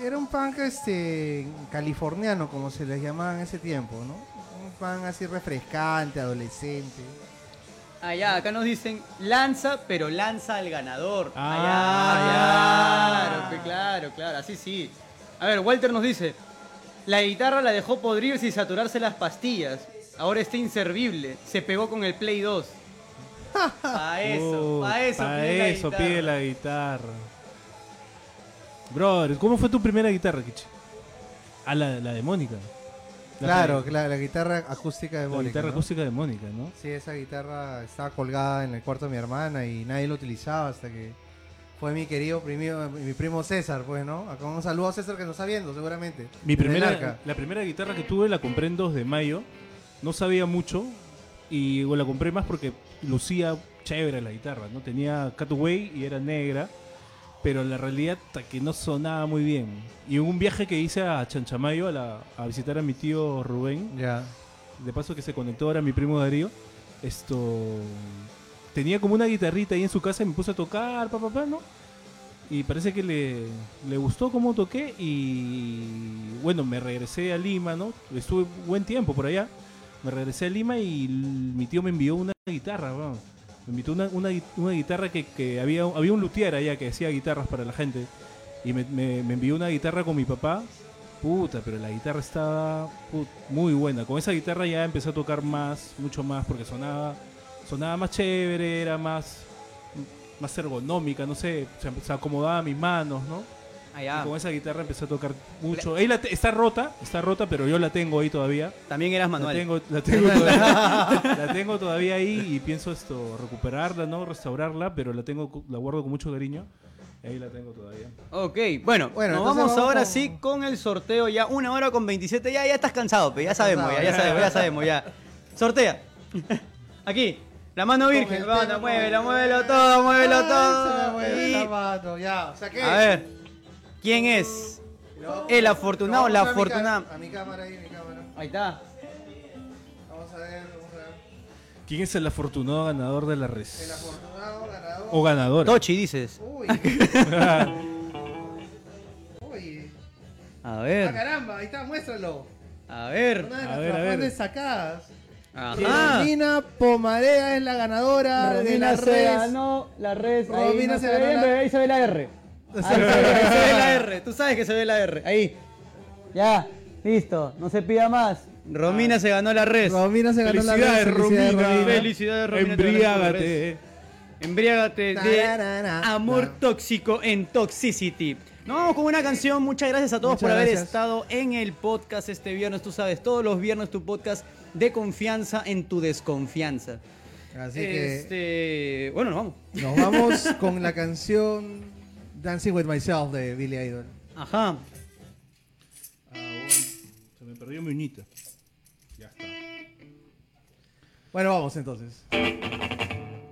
Era 0.01 0.17
un 0.17 0.27
punk 0.27 0.57
este 0.59 1.47
californiano, 1.71 2.49
como 2.49 2.69
se 2.69 2.85
les 2.85 3.01
llamaba 3.01 3.35
en 3.35 3.41
ese 3.41 3.59
tiempo, 3.59 3.95
¿no? 4.05 4.13
Un 4.63 4.71
punk 4.79 5.05
así 5.05 5.25
refrescante, 5.25 6.19
adolescente. 6.19 7.01
Ah, 8.01 8.13
ya, 8.13 8.35
acá 8.35 8.51
nos 8.51 8.65
dicen 8.65 9.01
lanza, 9.19 9.79
pero 9.87 10.09
lanza 10.09 10.57
al 10.57 10.69
ganador. 10.69 11.31
Ah, 11.35 13.29
ya, 13.49 13.49
claro, 13.49 13.63
claro, 13.63 14.11
claro, 14.15 14.37
así 14.37 14.55
sí. 14.55 14.91
A 15.39 15.47
ver, 15.47 15.59
Walter 15.61 15.91
nos 15.91 16.03
dice, 16.03 16.35
la 17.05 17.21
guitarra 17.21 17.61
la 17.61 17.71
dejó 17.71 17.99
podrirse 17.99 18.47
y 18.47 18.51
saturarse 18.51 18.99
las 18.99 19.15
pastillas. 19.15 19.79
Ahora 20.17 20.41
está 20.41 20.57
inservible. 20.57 21.37
Se 21.47 21.61
pegó 21.61 21.89
con 21.89 22.03
el 22.03 22.13
Play 22.15 22.41
2. 22.41 22.65
Pa' 23.81 24.21
eso, 24.21 24.79
pa' 24.81 25.01
eso, 25.01 25.23
pa' 25.23 25.35
pide 25.37 25.57
la 25.57 25.67
eso 25.69 25.89
guitarra. 25.89 25.97
pide 26.05 26.21
la 26.21 26.39
guitarra. 26.39 27.13
Brother, 28.93 29.37
¿cómo 29.37 29.57
fue 29.57 29.69
tu 29.69 29.81
primera 29.81 30.09
guitarra, 30.09 30.41
Kichi? 30.41 30.63
Ah, 31.65 31.75
la, 31.75 31.99
la 31.99 32.13
de 32.13 32.21
Mónica. 32.21 32.55
La- 33.39 33.47
Claro, 33.47 33.83
la 33.89 34.15
guitarra 34.17 34.59
acústica 34.69 35.17
de 35.17 35.23
La 35.23 35.29
Mónica. 35.29 35.49
guitarra 35.49 35.67
¿no? 35.67 35.71
acústica 35.73 36.03
de 36.03 36.09
Mónica, 36.11 36.47
¿no? 36.55 36.71
Sí, 36.81 36.89
esa 36.89 37.13
guitarra 37.13 37.83
estaba 37.83 38.09
colgada 38.11 38.63
en 38.63 38.75
el 38.75 38.81
cuarto 38.81 39.05
de 39.05 39.11
mi 39.11 39.17
hermana 39.17 39.65
y 39.65 39.83
nadie 39.83 40.07
lo 40.07 40.13
utilizaba 40.13 40.69
hasta 40.69 40.89
que 40.89 41.11
fue 41.79 41.91
mi 41.91 42.05
querido 42.05 42.39
primo, 42.41 42.89
mi 42.89 43.11
primo 43.13 43.43
César, 43.43 43.83
pues, 43.85 44.05
¿no? 44.05 44.29
Acá 44.29 44.45
un 44.45 44.63
saludo 44.63 44.87
a 44.87 44.93
César 44.93 45.17
que 45.17 45.23
nos 45.23 45.31
está 45.31 45.45
viendo, 45.45 45.73
seguramente. 45.73 46.27
Mi 46.45 46.55
primera, 46.55 47.17
la 47.25 47.35
primera 47.35 47.61
guitarra 47.63 47.93
que 47.93 48.03
tuve 48.03 48.29
la 48.29 48.39
compré 48.39 48.67
en 48.67 48.77
2 48.77 48.93
de 48.93 49.03
mayo. 49.03 49.41
No 50.01 50.13
sabía 50.13 50.45
mucho 50.45 50.85
y 51.49 51.83
la 51.83 52.05
compré 52.05 52.31
más 52.31 52.45
porque 52.45 52.71
lucía 53.01 53.57
chévere 53.83 54.21
la 54.21 54.31
guitarra, 54.31 54.67
¿no? 54.71 54.79
Tenía 54.79 55.33
cutaway 55.37 55.91
y 55.93 56.05
era 56.05 56.19
negra, 56.19 56.69
pero 57.45 57.63
la 57.63 57.77
realidad 57.77 58.17
que 58.49 58.59
no 58.59 58.73
sonaba 58.73 59.27
muy 59.27 59.43
bien. 59.43 59.67
Y 60.09 60.17
un 60.17 60.39
viaje 60.39 60.65
que 60.65 60.79
hice 60.79 61.03
a 61.03 61.27
Chanchamayo 61.27 61.87
a, 61.87 61.91
la- 61.91 62.19
a 62.37 62.47
visitar 62.47 62.75
a 62.79 62.81
mi 62.81 62.95
tío 62.95 63.43
Rubén, 63.43 63.91
Ya. 63.99 64.23
de 64.83 64.91
paso 64.91 65.13
que 65.13 65.21
se 65.21 65.31
conectó 65.31 65.67
ahora 65.67 65.79
mi 65.79 65.93
primo 65.93 66.17
Darío. 66.17 66.49
Esto 67.03 67.77
tenía 68.73 68.99
como 68.99 69.13
una 69.13 69.25
guitarrita 69.27 69.75
ahí 69.75 69.83
en 69.83 69.89
su 69.89 70.01
casa 70.01 70.23
y 70.23 70.25
me 70.25 70.33
puse 70.33 70.49
a 70.51 70.53
tocar, 70.55 71.07
papá, 71.11 71.29
pa, 71.29 71.45
¿no? 71.45 71.59
Y 72.49 72.63
parece 72.63 72.91
que 72.91 73.03
le, 73.03 73.45
le 73.87 73.97
gustó 73.97 74.31
cómo 74.31 74.55
toqué 74.55 74.95
y 74.97 75.83
bueno, 76.41 76.65
me 76.65 76.79
regresé 76.79 77.31
a 77.31 77.37
Lima, 77.37 77.75
¿no? 77.75 77.93
Estuve 78.15 78.47
buen 78.65 78.83
tiempo 78.85 79.13
por 79.13 79.27
allá. 79.27 79.47
Me 80.03 80.09
regresé 80.09 80.47
a 80.47 80.49
Lima 80.49 80.79
y 80.79 81.07
mi 81.07 81.67
tío 81.67 81.83
me 81.83 81.91
envió 81.91 82.15
una 82.15 82.33
guitarra, 82.47 82.91
weón. 82.95 83.34
Me 83.67 83.71
invitó 83.71 83.93
una, 83.93 84.09
una, 84.11 84.29
una 84.57 84.71
guitarra 84.71 85.09
que, 85.11 85.25
que 85.25 85.59
había, 85.59 85.83
había 85.83 86.13
un 86.13 86.21
luthier 86.21 86.53
allá 86.55 86.77
que 86.77 86.87
hacía 86.89 87.09
guitarras 87.09 87.47
para 87.47 87.65
la 87.65 87.73
gente. 87.73 88.05
Y 88.63 88.73
me, 88.73 88.83
me- 88.85 89.23
me 89.23 89.33
envió 89.33 89.55
una 89.55 89.67
guitarra 89.69 90.03
con 90.03 90.15
mi 90.15 90.25
papá. 90.25 90.63
Puta, 91.21 91.61
pero 91.65 91.77
la 91.77 91.89
guitarra 91.89 92.19
estaba 92.19 92.87
put- 93.11 93.27
muy 93.49 93.73
buena. 93.73 94.05
Con 94.05 94.19
esa 94.19 94.31
guitarra 94.31 94.67
ya 94.67 94.83
empecé 94.83 95.09
a 95.09 95.13
tocar 95.13 95.41
más, 95.41 95.93
mucho 95.97 96.21
más, 96.23 96.45
porque 96.45 96.65
sonaba, 96.65 97.15
sonaba 97.67 97.97
más 97.97 98.11
chévere, 98.11 98.81
era 98.83 98.97
más, 98.97 99.39
más 100.39 100.55
ergonómica, 100.57 101.25
no 101.25 101.33
sé, 101.33 101.67
se, 101.81 101.89
se 102.05 102.13
acomodaba 102.13 102.59
a 102.59 102.61
mis 102.61 102.77
manos, 102.77 103.23
¿no? 103.23 103.41
Ah, 103.97 104.21
Y 104.23 104.27
con 104.27 104.35
esa 104.35 104.49
guitarra 104.49 104.81
empecé 104.81 105.05
a 105.05 105.07
tocar 105.07 105.31
mucho. 105.61 105.95
Ahí 105.95 106.05
la 106.07 106.19
te- 106.19 106.33
está 106.33 106.51
rota, 106.51 106.91
está 107.01 107.21
rota, 107.21 107.47
pero 107.47 107.65
yo 107.67 107.79
la 107.79 107.89
tengo 107.91 108.19
ahí 108.19 108.29
todavía. 108.29 108.73
También 108.89 109.13
eras 109.13 109.27
La 109.27 109.31
manual. 109.31 109.55
tengo, 109.55 109.79
la, 109.89 110.01
tengo 110.01 110.27
todavía, 110.29 111.21
la 111.37 111.53
tengo 111.53 111.79
todavía 111.79 112.15
ahí 112.15 112.55
y 112.55 112.59
pienso 112.59 112.91
esto 112.91 113.37
recuperarla, 113.41 114.05
no 114.05 114.25
restaurarla, 114.25 114.93
pero 114.95 115.13
la 115.13 115.23
tengo, 115.23 115.63
la 115.69 115.77
guardo 115.77 116.01
con 116.01 116.11
mucho 116.11 116.31
cariño. 116.31 116.65
Y 117.23 117.27
ahí 117.27 117.39
la 117.39 117.47
tengo 117.47 117.71
todavía. 117.71 118.07
Ok, 118.31 118.57
bueno, 118.83 119.09
Bueno, 119.09 119.35
nos 119.35 119.45
vamos 119.45 119.57
vamos 119.71 119.77
ahora 119.77 120.01
con- 120.03 120.11
sí 120.11 120.37
con 120.41 120.63
el 120.63 120.77
sorteo 120.77 121.27
ya, 121.29 121.45
una 121.47 121.71
hora 121.71 121.89
con 121.89 122.05
27, 122.05 122.51
ya, 122.51 122.67
ya 122.67 122.75
estás 122.75 122.91
cansado, 122.91 123.33
pe, 123.33 123.45
ya 123.45 123.55
sabemos, 123.55 123.89
ya, 123.93 124.03
ya 124.03 124.15
sabemos, 124.15 124.41
ya 124.41 124.51
sabemos, 124.51 124.85
ya. 124.85 125.05
Sortea. 125.55 126.01
Aquí, 127.05 127.39
la 127.75 127.85
mano 127.85 128.09
virgen, 128.09 128.45
vamos, 128.45 128.79
muévelo, 128.81 129.23
muévelo 129.23 129.63
todo, 129.65 130.03
muévelo 130.03 130.35
Ay, 130.35 130.41
se 130.41 130.47
me 130.47 130.53
todo. 130.53 131.11
mueve 131.13 131.49
Y- 131.49 131.53
la 131.53 131.65
mano, 131.69 132.17
ya. 132.17 132.53
Saqué. 132.55 132.83
A 132.83 132.97
ver, 132.97 133.27
¿quién 134.05 134.25
es? 134.25 134.81
El 135.49 135.65
afortunado 135.67 136.29
la 136.29 136.41
afortunada. 136.41 137.03
A 137.11 137.17
mi 137.17 137.29
cámara 137.29 137.63
ahí, 137.63 137.77
mi 137.79 137.89
cámara. 137.89 138.21
Ahí 138.37 138.47
está. 138.47 138.81
Vamos 140.09 140.31
a 140.31 140.37
ver, 140.37 140.63
vamos 140.77 140.93
a 140.93 140.97
ver. 140.97 141.05
¿Quién 141.87 142.01
es 142.03 142.13
el 142.15 142.27
afortunado 142.27 142.85
ganador 142.85 143.25
de 143.25 143.35
la 143.35 143.47
El 143.47 143.51
res? 143.51 143.91
afortunado 143.91 144.67
ganador. 144.71 145.07
O 145.11 145.23
ganadora. 145.23 145.65
Tochi, 145.65 145.97
dices. 145.97 146.39
Uy. 146.43 146.67
Uy. 149.41 149.91
A 150.63 150.79
Ah, 150.79 150.81
ver, 150.81 151.13
caramba, 151.13 151.57
ahí 151.57 151.65
está, 151.65 151.83
muéstralo. 151.83 152.45
a 152.87 153.09
ver. 153.09 153.45
Una 153.45 153.57
de 153.57 153.63
A 153.63 153.69
las 153.69 153.79
ver, 153.79 153.91
a 153.91 153.95
ver. 153.97 154.05
grandes 154.05 154.37
sacadas. 154.37 155.03
Ajá. 155.53 156.19
Romina 156.19 156.63
Pomarea 156.77 157.55
es 157.57 157.63
la 157.63 157.73
ganadora 157.75 158.53
de 158.61 158.77
la 158.77 158.95
red. 158.95 159.51
la 159.99 160.13
red. 160.13 160.47
Romina 160.49 160.99
se 160.99 161.07
ganó 161.07 161.47
la- 161.47 161.59
ahí 161.59 161.69
se 161.69 161.77
ve 161.79 161.87
la 161.87 161.99
R. 161.99 162.29
Se 162.83 162.97
ve, 162.99 163.05
ahí 163.09 163.43
se 163.43 163.59
ve 163.59 163.73
la 163.73 163.93
R. 163.95 164.21
Tú 164.21 164.33
sabes 164.33 164.55
que 164.55 164.65
se 164.65 164.73
ve 164.73 164.85
la 164.85 164.99
R. 164.99 165.21
Ahí. 165.25 165.55
Ya. 166.33 166.67
Listo. 167.03 167.53
No 167.59 167.69
se 167.69 167.81
pida 167.81 168.09
más. 168.09 168.45
Romina 168.69 169.19
se 169.19 169.29
ganó 169.29 169.53
la 169.53 169.65
red. 169.65 169.91
Romina 169.91 170.33
se 170.33 170.43
ganó 170.43 170.63
la 170.63 170.75
red. 170.75 170.83
Felicidades, 170.83 171.13
Romina. 171.13 171.85
Felicidades, 171.85 172.49
Romina, 172.49 172.75
te 172.77 172.83
Embriágate. 172.83 173.77
Embriágate 174.41 175.15
de 175.15 175.43
amor 176.03 176.45
No. 176.45 176.51
tóxico 176.59 177.19
en 177.23 177.45
Toxicity. 177.45 178.35
Nos 178.65 178.77
vamos 178.77 178.95
con 178.95 179.05
una 179.05 179.21
canción. 179.21 179.61
Muchas 179.61 179.89
gracias 179.89 180.13
a 180.13 180.19
todos 180.19 180.33
Muchas 180.33 180.41
por 180.41 180.51
haber 180.51 180.65
gracias. 180.67 180.87
estado 180.87 181.25
en 181.29 181.53
el 181.53 181.73
podcast 181.73 182.29
este 182.29 182.53
viernes. 182.53 182.81
Tú 182.81 182.91
sabes, 182.91 183.21
todos 183.21 183.43
los 183.43 183.59
viernes 183.61 183.89
tu 183.91 184.03
podcast 184.03 184.43
de 184.73 184.91
confianza 184.91 185.61
en 185.65 185.83
tu 185.83 186.01
desconfianza. 186.01 186.99
Así 187.57 187.79
que 187.79 188.15
este, 188.17 189.11
bueno, 189.13 189.29
nos 189.31 189.37
vamos. 189.37 189.53
nos 189.73 189.95
vamos 189.95 190.55
con 190.59 190.81
la 190.81 190.93
canción 190.93 191.94
Dancing 192.45 192.73
with 192.73 192.85
Myself 192.85 193.31
de 193.33 193.55
Billy 193.55 193.75
Idol. 193.75 194.05
Ajá. 194.35 194.69
Ah, 194.69 194.77
bueno. 196.31 196.69
Se 197.39 197.43
me 197.43 197.55
perdió 197.55 197.81
mi 197.81 197.89
uñita. 197.89 198.21
Ya 199.17 199.27
está. 199.27 199.43
Bueno, 201.33 201.49
vamos 201.49 201.75
entonces. 201.75 202.23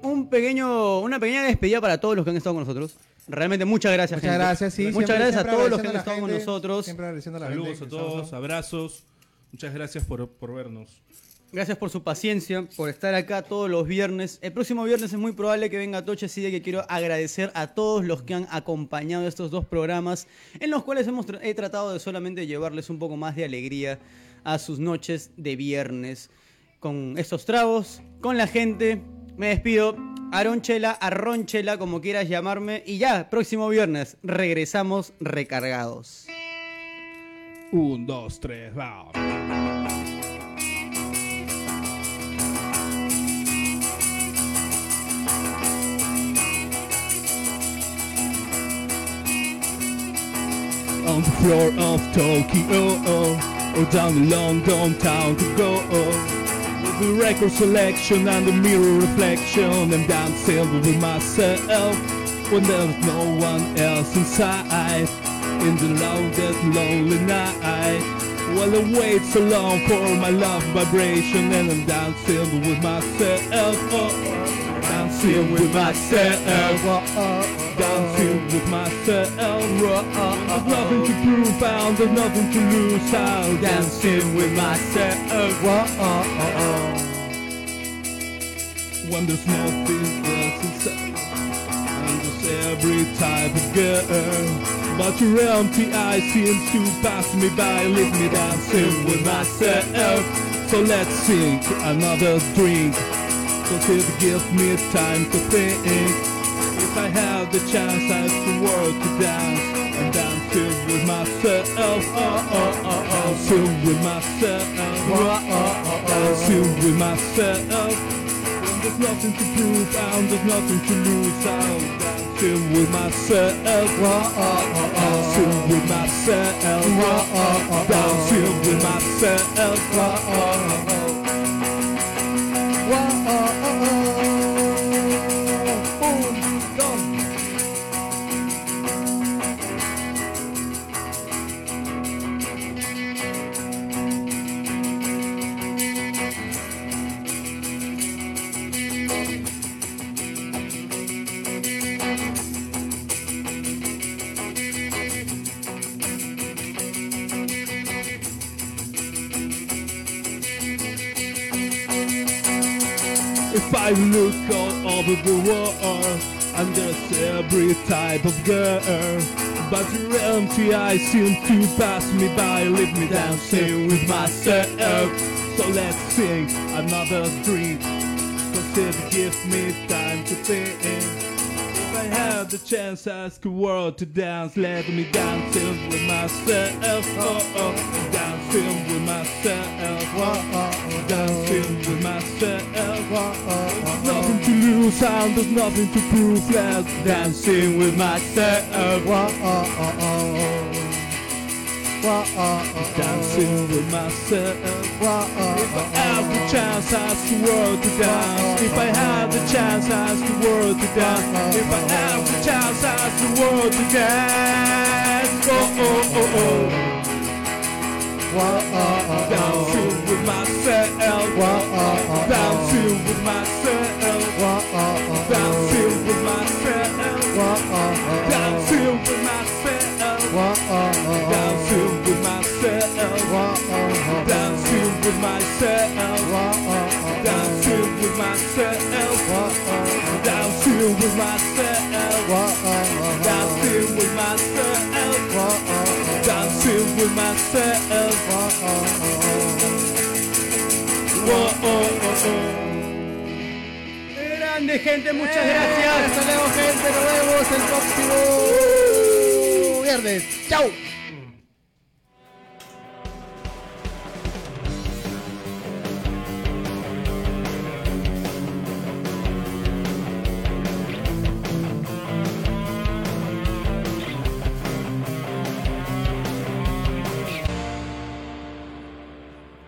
Un 0.03 0.29
pequeño, 0.29 0.99
una 0.99 1.19
pequeña 1.19 1.43
despedida 1.43 1.81
para 1.81 1.97
todos 1.99 2.15
los 2.15 2.23
que 2.23 2.29
han 2.29 2.37
estado 2.37 2.55
con 2.55 2.65
nosotros. 2.65 2.95
Realmente 3.27 3.65
muchas 3.65 3.91
gracias. 3.93 4.17
Muchas 4.19 4.31
gente. 4.31 4.45
gracias, 4.45 4.73
sí. 4.75 4.83
Muchas 4.91 4.95
siempre- 5.07 5.17
gracias 5.17 5.43
a 5.43 5.49
todos 5.49 5.69
los 5.71 5.81
que 5.81 5.87
han 5.87 5.95
estado 5.95 6.19
con 6.21 6.31
nosotros. 6.31 6.85
Siempre 6.85 7.05
agradeciendo 7.07 7.37
a 7.37 7.39
la 7.41 7.47
Saludos 7.47 7.79
gente 7.79 7.85
a 7.85 7.89
todos, 7.89 8.33
abrazos. 8.33 9.03
Muchas 9.51 9.73
gracias 9.73 10.05
por, 10.05 10.29
por 10.29 10.53
vernos. 10.53 11.01
Gracias 11.53 11.77
por 11.77 11.91
su 11.91 12.01
paciencia, 12.01 12.67
por 12.75 12.89
estar 12.89 13.13
acá 13.13 13.43
todos 13.43 13.69
los 13.69 13.87
viernes. 13.87 14.39
El 14.41 14.53
próximo 14.53 14.83
viernes 14.85 15.13
es 15.13 15.19
muy 15.19 15.33
probable 15.33 15.69
que 15.69 15.77
venga 15.77 16.03
Toche, 16.03 16.25
así 16.25 16.41
de 16.41 16.49
que 16.49 16.63
quiero 16.63 16.83
agradecer 16.89 17.51
a 17.53 17.67
todos 17.75 18.03
los 18.03 18.23
que 18.23 18.33
han 18.33 18.47
acompañado 18.49 19.27
estos 19.27 19.51
dos 19.51 19.63
programas, 19.63 20.27
en 20.59 20.71
los 20.71 20.83
cuales 20.83 21.07
hemos 21.07 21.27
he 21.43 21.53
tratado 21.53 21.93
de 21.93 21.99
solamente 21.99 22.47
llevarles 22.47 22.89
un 22.89 22.97
poco 22.97 23.17
más 23.17 23.35
de 23.35 23.45
alegría 23.45 23.99
a 24.43 24.57
sus 24.57 24.79
noches 24.79 25.29
de 25.37 25.55
viernes. 25.55 26.31
Con 26.79 27.19
estos 27.19 27.45
tragos, 27.45 28.01
con 28.19 28.35
la 28.35 28.47
gente, 28.47 29.03
me 29.37 29.49
despido. 29.49 29.95
Aronchela, 30.31 30.89
Arronchela, 30.89 31.77
como 31.77 32.01
quieras 32.01 32.27
llamarme. 32.27 32.81
Y 32.83 32.97
ya, 32.97 33.29
próximo 33.29 33.69
viernes, 33.69 34.17
regresamos 34.23 35.13
recargados. 35.19 36.25
Un, 37.71 38.07
dos, 38.07 38.39
tres, 38.39 38.75
va. 38.75 39.11
On 51.05 51.21
the 51.21 51.31
floor 51.31 51.67
of 51.77 52.01
Tokyo 52.13 52.97
or 53.11 53.85
down 53.91 54.15
the 54.15 54.35
long 54.35 54.61
downtown 54.61 55.35
to 55.35 55.55
go. 55.55 55.81
With 56.83 56.99
the 56.99 57.13
record 57.21 57.51
selection 57.51 58.27
and 58.27 58.47
the 58.47 58.53
mirror 58.53 58.99
reflection, 58.99 59.93
I'm 59.93 60.07
dancing 60.07 60.81
with 60.81 61.01
myself 61.01 61.95
when 62.51 62.63
there's 62.63 62.97
no 63.05 63.35
one 63.35 63.77
else 63.77 64.15
inside. 64.15 65.09
In 65.63 65.77
the 65.77 65.99
loudest 65.99 66.63
lonely 66.65 67.19
night. 67.19 68.01
While 68.55 68.75
I 68.75 68.99
wait 68.99 69.21
so 69.23 69.39
long 69.39 69.79
for 69.87 70.15
my 70.17 70.29
love 70.29 70.63
vibration 70.73 71.51
and 71.53 71.71
I'm 71.71 71.85
dancing 71.85 72.61
with 72.61 72.83
myself. 72.83 73.77
Oh, 73.91 74.62
dancing 75.13 75.51
with 75.51 75.73
myself. 75.73 76.83
Dancing 77.77 78.45
with 78.45 78.67
myself. 78.69 79.29
There's 79.37 80.65
nothing 80.65 81.05
to 81.05 81.13
prove, 81.23 81.63
and 81.63 81.97
there's 81.97 82.11
nothing 82.11 82.51
to 82.51 82.59
lose. 82.71 83.13
I'm 83.13 83.61
dancing 83.61 84.35
with 84.35 84.53
myself. 84.53 85.63
When 89.09 89.25
there's 89.27 89.47
nothing 89.47 90.25
else 90.25 90.63
inside. 90.63 91.15
And 92.07 92.21
there's 92.21 92.43
every 92.65 93.03
type 93.17 93.55
of 93.55 93.73
girl. 93.73 94.97
But 94.97 95.19
your 95.21 95.39
empty 95.39 95.91
eyes 95.93 96.23
seem 96.33 96.55
to 96.71 97.01
pass 97.01 97.33
me 97.35 97.49
by, 97.55 97.85
leave 97.85 98.13
me 98.19 98.29
dancing 98.29 99.05
with 99.05 99.25
myself. 99.25 100.23
So 100.69 100.81
let's 100.81 101.11
sing 101.11 101.59
another 101.83 102.39
drink. 102.55 102.95
So 103.65 103.75
if 103.75 103.87
you 103.89 104.03
give 104.19 104.53
me 104.53 104.71
time 104.91 105.25
to 105.31 105.37
think? 105.49 105.79
If 105.85 106.97
I 106.97 107.07
have 107.07 107.51
the 107.51 107.59
chance, 107.71 108.11
I'd 108.11 108.29
the 108.29 108.59
world 108.61 108.93
to 108.93 109.19
dance 109.19 109.59
and 109.97 110.13
dance 110.13 110.53
with 110.53 111.03
myself. 111.07 111.67
Oh 111.77 112.01
oh 112.13 112.49
oh 112.53 112.81
oh, 113.09 113.33
with 113.85 114.01
myself. 114.03 114.67
Oh 114.77 115.13
oh 115.13 115.87
oh 115.87 116.03
oh, 116.07 116.35
with 116.83 116.97
myself. 116.97 117.95
When 118.63 118.79
there's 118.81 118.99
nothing 118.99 119.33
to 119.33 119.43
prove, 119.55 119.95
and 119.95 120.29
there's 120.29 120.45
nothing 120.45 120.79
to 120.87 120.93
lose, 121.07 121.45
I'll 121.45 121.79
dance 122.03 122.41
with 122.75 122.89
myself. 122.91 123.53
Oh 123.65 123.87
oh 124.37 124.71
oh 124.75 124.91
oh, 124.95 125.67
with 125.71 125.85
myself. 125.89 126.65
Oh 126.65 127.85
dance 127.87 128.31
with 128.67 128.83
myself 128.83 129.63
whoa, 132.93 133.25
oh, 133.27 133.61
oh, 133.63 134.07
oh. 134.07 134.12
Look 163.95 164.35
all 164.55 164.99
over 164.99 165.15
the 165.21 165.37
world, 165.47 166.21
and 166.55 166.75
there's 166.75 167.11
every 167.19 167.73
type 167.87 168.25
of 168.25 168.43
girl. 168.43 169.21
But 169.69 169.91
your 169.93 170.17
empty 170.19 170.73
eyes 170.73 171.01
seem 171.01 171.35
to 171.47 171.67
pass 171.77 172.11
me 172.13 172.27
by, 172.35 172.65
leave 172.65 172.97
me 172.97 173.07
dancing 173.07 173.87
with 173.87 174.07
myself. 174.07 175.11
So 175.57 175.67
let's 175.69 175.97
sing 176.13 176.49
another 176.73 177.29
dream, 177.43 177.79
cause 177.79 178.77
it 178.77 178.95
gives 179.11 179.45
me 179.45 179.73
time 179.87 180.23
to 180.25 180.35
think. 180.35 180.79
If 180.83 181.95
I 181.95 182.03
have 182.05 182.49
the 182.49 182.57
chance, 182.57 183.07
ask 183.07 183.41
the 183.41 183.49
world 183.49 183.97
to 183.99 184.05
dance, 184.05 184.57
let 184.57 184.87
me 184.89 185.05
dancing 185.11 185.89
with 185.89 186.03
myself. 186.07 187.05
Oh, 187.17 187.41
oh, 187.55 187.73
dancing 188.11 188.87
with 188.91 189.03
myself. 189.03 189.67
Oh, 190.15 190.41
oh, 190.53 191.07
dancing 191.07 191.77
with 191.77 192.01
myself. 192.03 192.63
There's 192.73 193.09
nothing 193.09 193.62
lose 194.63 195.03
and 195.03 195.35
there's 195.35 195.51
nothing 195.51 195.91
to 195.91 195.99
prove. 196.09 196.49
Let's 196.49 196.87
dancing 197.03 197.77
with 197.77 197.97
myself. 197.97 198.63
Dancing 202.97 203.67
with 203.69 203.91
myself. 203.91 204.57
If 204.63 205.01
I 205.01 205.85
have 205.99 206.25
the 206.29 206.39
chance, 206.51 206.93
ask 206.93 207.29
the 207.29 207.37
world 207.45 207.83
to 207.83 207.89
dance. 207.97 208.61
If 208.61 208.77
I 208.77 208.85
have 208.85 209.31
the 209.31 209.39
chance, 209.51 209.89
ask 209.89 210.21
the 210.25 210.47
world 210.47 210.79
to 210.79 210.87
dance. 210.95 211.55
If 211.55 211.71
I 211.71 211.79
have 211.93 212.25
the 212.25 212.43
chance, 212.45 212.83
ask 212.83 213.17
the 213.23 213.41
world 213.41 213.71
to 213.71 213.83
dance. 213.93 215.47
Oh 215.49 215.75
oh 215.77 216.11
oh 216.15 216.33
oh. 216.35 216.92
Dancing 218.33 219.93
with 220.09 220.25
myself. 220.25 220.89
Dancing 222.29 223.05
with 223.05 223.21
myself. 223.23 224.09
Dancing 225.29 225.97
with 226.07 226.21
myself. 226.23 226.93
Dancing 228.29 228.97
with 229.05 229.21
myself. 229.23 229.93
Dancing 231.29 231.93
with 232.03 232.21
myself. 232.23 232.87
Dancing 234.27 234.91
with 235.03 235.17
myself. 235.21 235.93
Dancing 237.23 237.89
with 237.99 238.17
myself. 238.17 238.47
Dancing 240.23 240.93
with 240.99 241.15
myself. 241.17 242.27
Dancing 243.23 243.95
with 243.95 244.13
myself. 244.15 244.92
With 247.03 247.15
myself. 247.15 247.83
Oh, 251.25 251.51
oh, 251.63 251.99
oh. 252.13 252.43
Grande 254.37 254.79
gente, 254.79 255.11
muchas 255.11 255.35
gracias. 255.35 255.95
Hasta 255.97 256.23
luego, 256.23 256.45
gente. 256.55 256.87
Nos 256.93 257.03
vemos 257.11 257.51
el 257.51 257.63
próximo 257.67 258.15
viernes. 259.83 260.23
Chau. 260.47 260.71